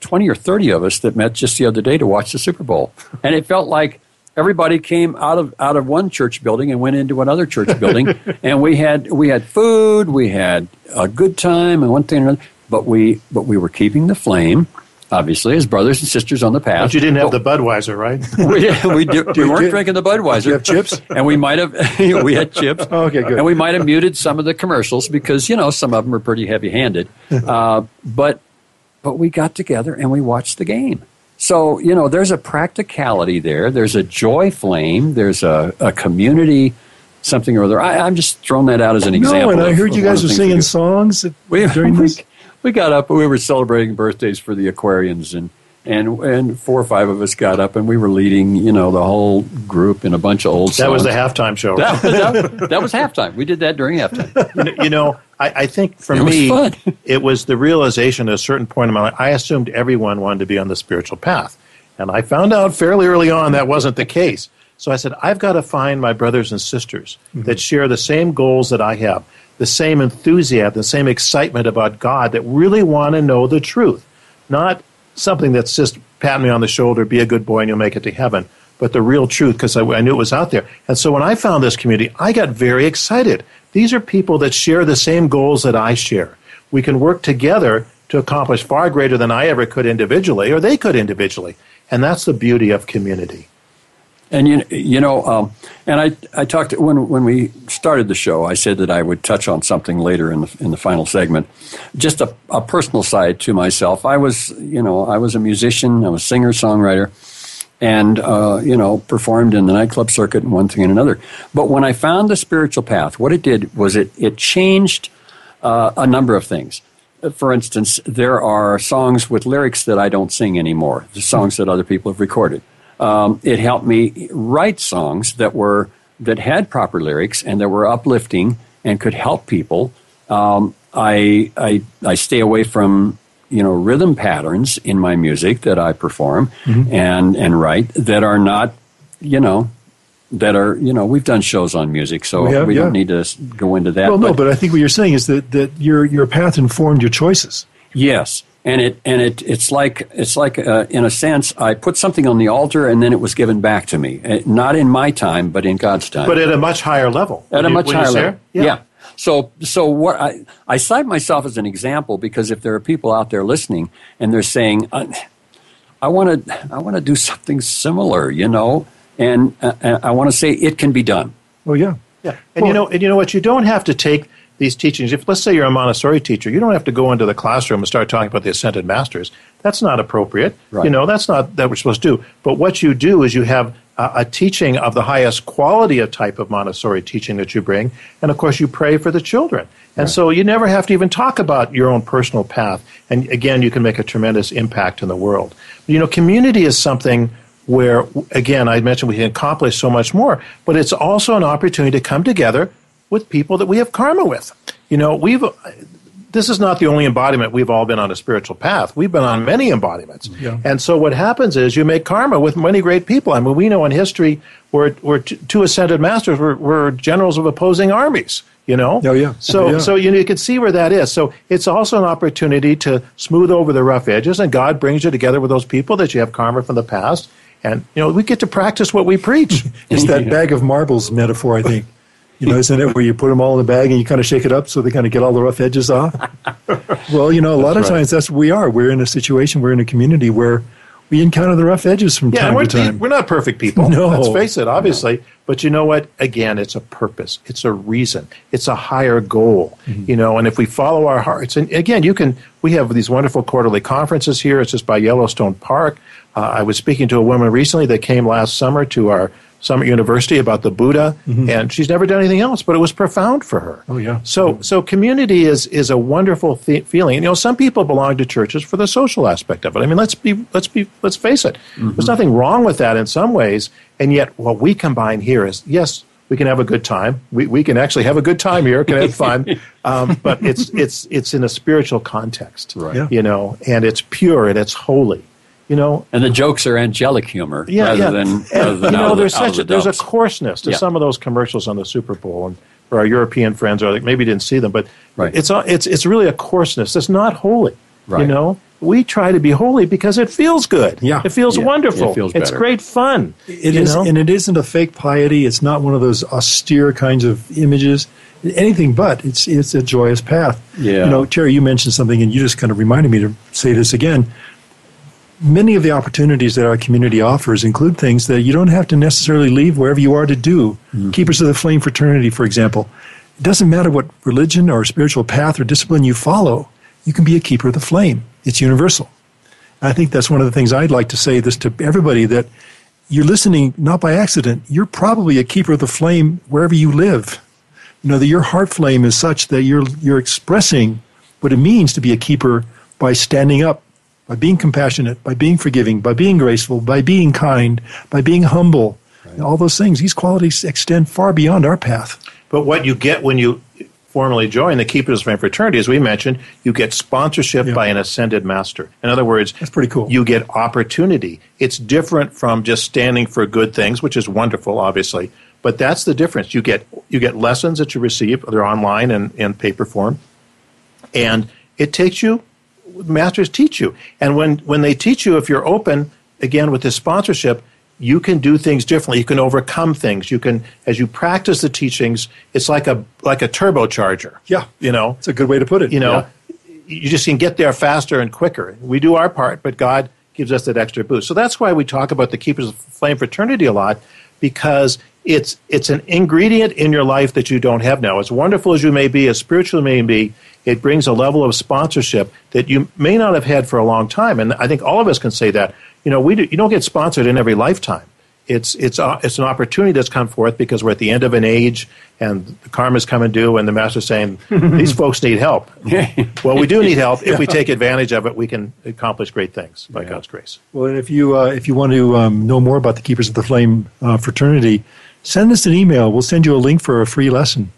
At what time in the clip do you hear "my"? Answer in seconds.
58.94-59.02, 66.00-66.14, 134.98-135.14, 154.90-155.12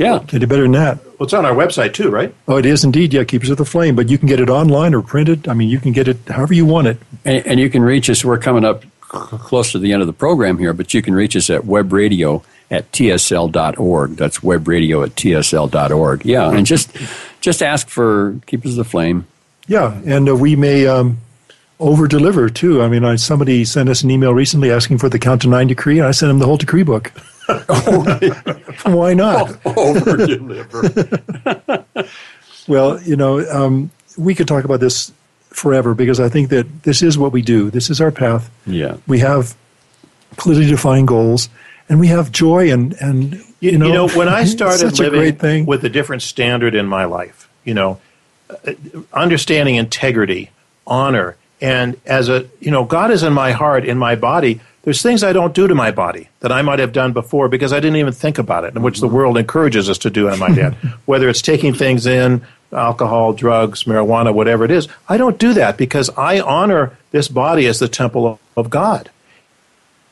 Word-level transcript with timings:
Yeah. 0.00 0.18
Can 0.26 0.40
do 0.40 0.46
better 0.46 0.62
than 0.62 0.72
that. 0.72 1.04
Well, 1.04 1.24
it's 1.24 1.34
on 1.34 1.44
our 1.44 1.54
website 1.54 1.92
too, 1.92 2.08
right? 2.08 2.34
Oh, 2.48 2.56
it 2.56 2.64
is 2.64 2.84
indeed. 2.84 3.12
Yeah, 3.12 3.24
Keepers 3.24 3.50
of 3.50 3.58
the 3.58 3.66
Flame. 3.66 3.94
But 3.94 4.08
you 4.08 4.16
can 4.16 4.26
get 4.26 4.40
it 4.40 4.48
online 4.48 4.94
or 4.94 5.02
printed. 5.02 5.46
I 5.46 5.52
mean, 5.52 5.68
you 5.68 5.78
can 5.78 5.92
get 5.92 6.08
it 6.08 6.16
however 6.26 6.54
you 6.54 6.64
want 6.64 6.86
it. 6.86 6.96
And, 7.26 7.46
and 7.46 7.60
you 7.60 7.68
can 7.68 7.82
reach 7.82 8.08
us. 8.08 8.24
We're 8.24 8.38
coming 8.38 8.64
up 8.64 8.84
close 9.10 9.72
to 9.72 9.78
the 9.78 9.92
end 9.92 10.00
of 10.00 10.06
the 10.06 10.14
program 10.14 10.56
here, 10.56 10.72
but 10.72 10.94
you 10.94 11.02
can 11.02 11.14
reach 11.14 11.36
us 11.36 11.50
at 11.50 11.62
webradio 11.62 12.42
at 12.70 12.90
tsl.org. 12.92 14.16
That's 14.16 14.38
webradio 14.38 15.04
at 15.04 15.16
tsl.org. 15.16 16.24
Yeah, 16.24 16.50
and 16.50 16.64
just 16.64 16.96
just 17.42 17.62
ask 17.62 17.88
for 17.88 18.38
Keepers 18.46 18.72
of 18.72 18.76
the 18.78 18.84
Flame. 18.84 19.26
Yeah, 19.66 20.00
and 20.06 20.28
uh, 20.30 20.36
we 20.36 20.56
may 20.56 20.86
um, 20.86 21.18
over 21.78 22.08
deliver 22.08 22.48
too. 22.48 22.80
I 22.80 22.88
mean, 22.88 23.04
I, 23.04 23.16
somebody 23.16 23.64
sent 23.66 23.90
us 23.90 24.02
an 24.02 24.10
email 24.10 24.32
recently 24.32 24.70
asking 24.70 24.98
for 24.98 25.10
the 25.10 25.18
Count 25.18 25.42
to 25.42 25.48
Nine 25.48 25.66
decree, 25.66 25.98
and 25.98 26.06
I 26.06 26.12
sent 26.12 26.30
him 26.30 26.38
the 26.38 26.46
whole 26.46 26.56
decree 26.56 26.84
book. 26.84 27.12
Why 28.84 29.14
not? 29.14 29.56
Well, 32.68 33.02
you 33.02 33.16
know, 33.16 33.40
um, 33.50 33.90
we 34.16 34.34
could 34.34 34.46
talk 34.46 34.64
about 34.64 34.78
this 34.78 35.10
forever 35.48 35.94
because 35.94 36.20
I 36.20 36.28
think 36.28 36.50
that 36.50 36.84
this 36.84 37.02
is 37.02 37.18
what 37.18 37.32
we 37.32 37.42
do. 37.42 37.68
This 37.70 37.90
is 37.90 38.00
our 38.00 38.12
path. 38.12 38.48
Yeah. 38.64 38.98
We 39.08 39.18
have 39.20 39.56
clearly 40.36 40.66
defined 40.66 41.08
goals, 41.08 41.48
and 41.88 41.98
we 41.98 42.06
have 42.08 42.30
joy 42.30 42.70
and 42.70 42.92
and 43.00 43.34
you, 43.60 43.72
You, 43.72 43.78
know, 43.78 43.86
you 43.86 43.92
know, 43.92 44.08
when 44.10 44.28
I 44.28 44.44
started 44.44 44.92
a 45.00 45.10
living 45.10 45.36
thing. 45.36 45.66
with 45.66 45.84
a 45.84 45.88
different 45.88 46.22
standard 46.22 46.74
in 46.76 46.86
my 46.86 47.06
life, 47.06 47.48
you 47.64 47.74
know, 47.74 47.98
uh, 48.50 48.72
understanding 49.12 49.74
integrity, 49.74 50.50
honor, 50.86 51.36
and 51.60 51.98
as 52.06 52.28
a, 52.28 52.46
you 52.60 52.70
know, 52.70 52.84
God 52.84 53.10
is 53.10 53.22
in 53.22 53.32
my 53.32 53.52
heart, 53.52 53.84
in 53.84 53.98
my 53.98 54.14
body. 54.14 54.60
There's 54.82 55.02
things 55.02 55.22
I 55.22 55.32
don't 55.32 55.54
do 55.54 55.68
to 55.68 55.74
my 55.74 55.90
body 55.90 56.28
that 56.40 56.50
I 56.50 56.62
might 56.62 56.78
have 56.78 56.92
done 56.92 57.12
before 57.12 57.48
because 57.48 57.72
I 57.72 57.80
didn't 57.80 57.96
even 57.96 58.14
think 58.14 58.38
about 58.38 58.64
it, 58.64 58.74
and 58.74 58.82
which 58.82 59.00
the 59.00 59.08
world 59.08 59.36
encourages 59.36 59.90
us 59.90 59.98
to 59.98 60.10
do, 60.10 60.26
and 60.26 60.42
I 60.42 60.48
might 60.48 60.58
add. 60.58 60.74
Whether 61.04 61.28
it's 61.28 61.42
taking 61.42 61.74
things 61.74 62.06
in, 62.06 62.42
alcohol, 62.72 63.32
drugs, 63.32 63.84
marijuana, 63.84 64.32
whatever 64.32 64.64
it 64.64 64.70
is, 64.70 64.88
I 65.08 65.18
don't 65.18 65.38
do 65.38 65.52
that 65.54 65.76
because 65.76 66.08
I 66.16 66.40
honor 66.40 66.96
this 67.10 67.28
body 67.28 67.66
as 67.66 67.78
the 67.78 67.88
temple 67.88 68.38
of, 68.56 68.70
God. 68.70 69.10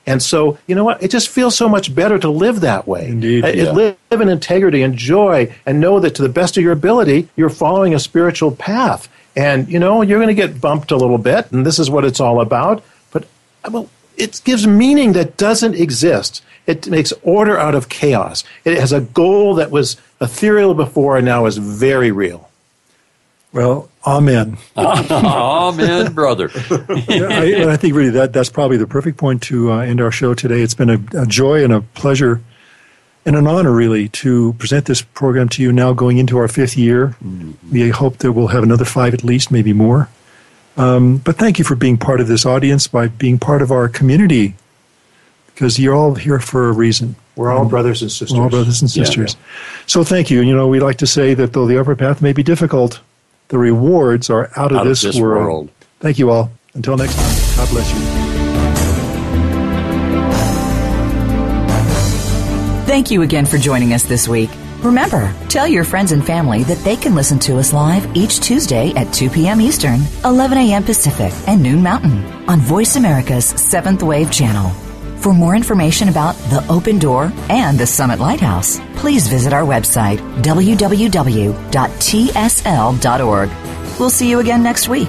And 0.06 0.22
so, 0.22 0.58
you 0.66 0.74
know 0.74 0.84
what? 0.84 1.02
It 1.02 1.10
just 1.10 1.28
feels 1.28 1.54
so 1.54 1.68
much 1.68 1.94
better 1.94 2.18
to 2.18 2.30
live 2.30 2.60
that 2.60 2.88
way. 2.88 3.08
Indeed, 3.08 3.44
Uh, 3.44 3.48
yeah. 3.48 3.72
Live 3.72 3.96
in 4.10 4.28
integrity 4.30 4.82
and 4.82 4.96
joy 4.96 5.54
and 5.66 5.80
know 5.80 6.00
that 6.00 6.14
to 6.14 6.22
the 6.22 6.30
best 6.30 6.56
of 6.56 6.62
your 6.62 6.72
ability, 6.72 7.28
you're 7.36 7.50
following 7.50 7.94
a 7.94 7.98
spiritual 7.98 8.50
path. 8.52 9.08
And, 9.36 9.68
you 9.68 9.78
know, 9.78 10.00
you're 10.00 10.18
going 10.18 10.34
to 10.34 10.42
get 10.46 10.60
bumped 10.60 10.90
a 10.90 10.96
little 10.96 11.18
bit, 11.18 11.52
and 11.52 11.64
this 11.64 11.78
is 11.78 11.90
what 11.90 12.04
it's 12.04 12.20
all 12.20 12.40
about. 12.40 12.82
But 13.12 13.26
well, 13.70 13.90
it 14.18 14.42
gives 14.44 14.66
meaning 14.66 15.12
that 15.12 15.36
doesn't 15.36 15.74
exist. 15.74 16.42
It 16.66 16.88
makes 16.88 17.12
order 17.22 17.58
out 17.58 17.74
of 17.74 17.88
chaos. 17.88 18.44
It 18.64 18.78
has 18.78 18.92
a 18.92 19.00
goal 19.00 19.54
that 19.54 19.70
was 19.70 19.96
ethereal 20.20 20.74
before 20.74 21.16
and 21.16 21.24
now 21.24 21.46
is 21.46 21.56
very 21.56 22.10
real. 22.10 22.50
well, 23.52 23.88
amen. 24.06 24.58
Amen, 24.76 26.12
brother. 26.12 26.50
I, 26.70 27.54
and 27.56 27.70
I 27.70 27.76
think 27.76 27.94
really 27.94 28.10
that 28.10 28.32
that's 28.32 28.50
probably 28.50 28.76
the 28.76 28.86
perfect 28.86 29.16
point 29.16 29.42
to 29.44 29.72
uh, 29.72 29.78
end 29.78 30.00
our 30.00 30.10
show 30.10 30.34
today. 30.34 30.60
It's 30.60 30.74
been 30.74 30.90
a, 30.90 31.22
a 31.22 31.26
joy 31.26 31.64
and 31.64 31.72
a 31.72 31.80
pleasure 31.80 32.42
and 33.24 33.36
an 33.36 33.46
honor, 33.46 33.72
really, 33.72 34.08
to 34.08 34.54
present 34.54 34.86
this 34.86 35.02
program 35.02 35.48
to 35.50 35.62
you 35.62 35.72
now 35.72 35.92
going 35.92 36.18
into 36.18 36.38
our 36.38 36.48
fifth 36.48 36.76
year. 36.76 37.14
We 37.70 37.90
hope 37.90 38.18
that 38.18 38.32
we'll 38.32 38.48
have 38.48 38.62
another 38.62 38.86
five 38.86 39.12
at 39.12 39.22
least, 39.22 39.50
maybe 39.50 39.72
more. 39.72 40.08
Um, 40.78 41.18
but 41.18 41.36
thank 41.36 41.58
you 41.58 41.64
for 41.64 41.74
being 41.74 41.98
part 41.98 42.20
of 42.20 42.28
this 42.28 42.46
audience, 42.46 42.86
by 42.86 43.08
being 43.08 43.38
part 43.38 43.60
of 43.62 43.70
our 43.72 43.88
community, 43.88 44.54
because 45.54 45.78
you're 45.78 45.94
all 45.94 46.14
here 46.14 46.38
for 46.38 46.68
a 46.68 46.72
reason. 46.72 47.16
We're 47.36 47.50
all 47.52 47.64
brothers 47.66 48.00
and 48.02 48.10
sisters. 48.10 48.32
We're 48.36 48.44
all 48.44 48.48
brothers 48.50 48.80
and 48.80 48.94
Yeah. 48.96 49.04
sisters. 49.04 49.36
So 49.86 50.04
thank 50.04 50.30
you. 50.30 50.40
You 50.40 50.54
know, 50.54 50.68
we 50.68 50.80
like 50.80 50.98
to 50.98 51.06
say 51.06 51.34
that 51.34 51.52
though 51.52 51.66
the 51.66 51.78
upper 51.80 51.94
path 51.96 52.22
may 52.22 52.32
be 52.32 52.42
difficult, 52.42 53.00
the 53.48 53.58
rewards 53.58 54.30
are 54.30 54.50
out 54.56 54.72
of, 54.72 54.78
Out 54.78 54.82
of 54.82 54.86
this, 54.88 55.02
this 55.02 55.16
world. 55.20 55.42
world. 55.44 55.68
Thank 56.00 56.18
you 56.18 56.30
all. 56.30 56.50
Until 56.74 56.96
next 56.96 57.14
time, 57.16 57.56
God 57.56 57.68
bless 57.70 57.92
you. 57.92 58.00
Thank 62.86 63.10
you 63.10 63.22
again 63.22 63.46
for 63.46 63.58
joining 63.58 63.92
us 63.92 64.04
this 64.04 64.26
week. 64.28 64.50
Remember, 64.82 65.34
tell 65.48 65.66
your 65.66 65.82
friends 65.84 66.12
and 66.12 66.24
family 66.24 66.62
that 66.64 66.78
they 66.84 66.96
can 66.96 67.14
listen 67.14 67.38
to 67.40 67.58
us 67.58 67.72
live 67.72 68.16
each 68.16 68.38
Tuesday 68.40 68.92
at 68.94 69.12
2 69.12 69.28
p.m. 69.30 69.60
Eastern, 69.60 70.00
11 70.24 70.56
a.m. 70.56 70.84
Pacific, 70.84 71.32
and 71.48 71.60
noon 71.62 71.82
Mountain 71.82 72.24
on 72.48 72.60
Voice 72.60 72.94
America's 72.96 73.46
Seventh 73.46 74.04
Wave 74.04 74.30
channel. 74.30 74.70
For 75.18 75.32
more 75.34 75.56
information 75.56 76.08
about 76.08 76.36
the 76.50 76.64
Open 76.68 77.00
Door 77.00 77.32
and 77.50 77.76
the 77.76 77.86
Summit 77.86 78.20
Lighthouse, 78.20 78.78
please 78.94 79.26
visit 79.26 79.52
our 79.52 79.64
website, 79.64 80.18
www.tsl.org. 80.42 81.18
We'll 83.98 84.10
see 84.10 84.30
you 84.30 84.38
again 84.38 84.62
next 84.62 84.88
week. 84.88 85.08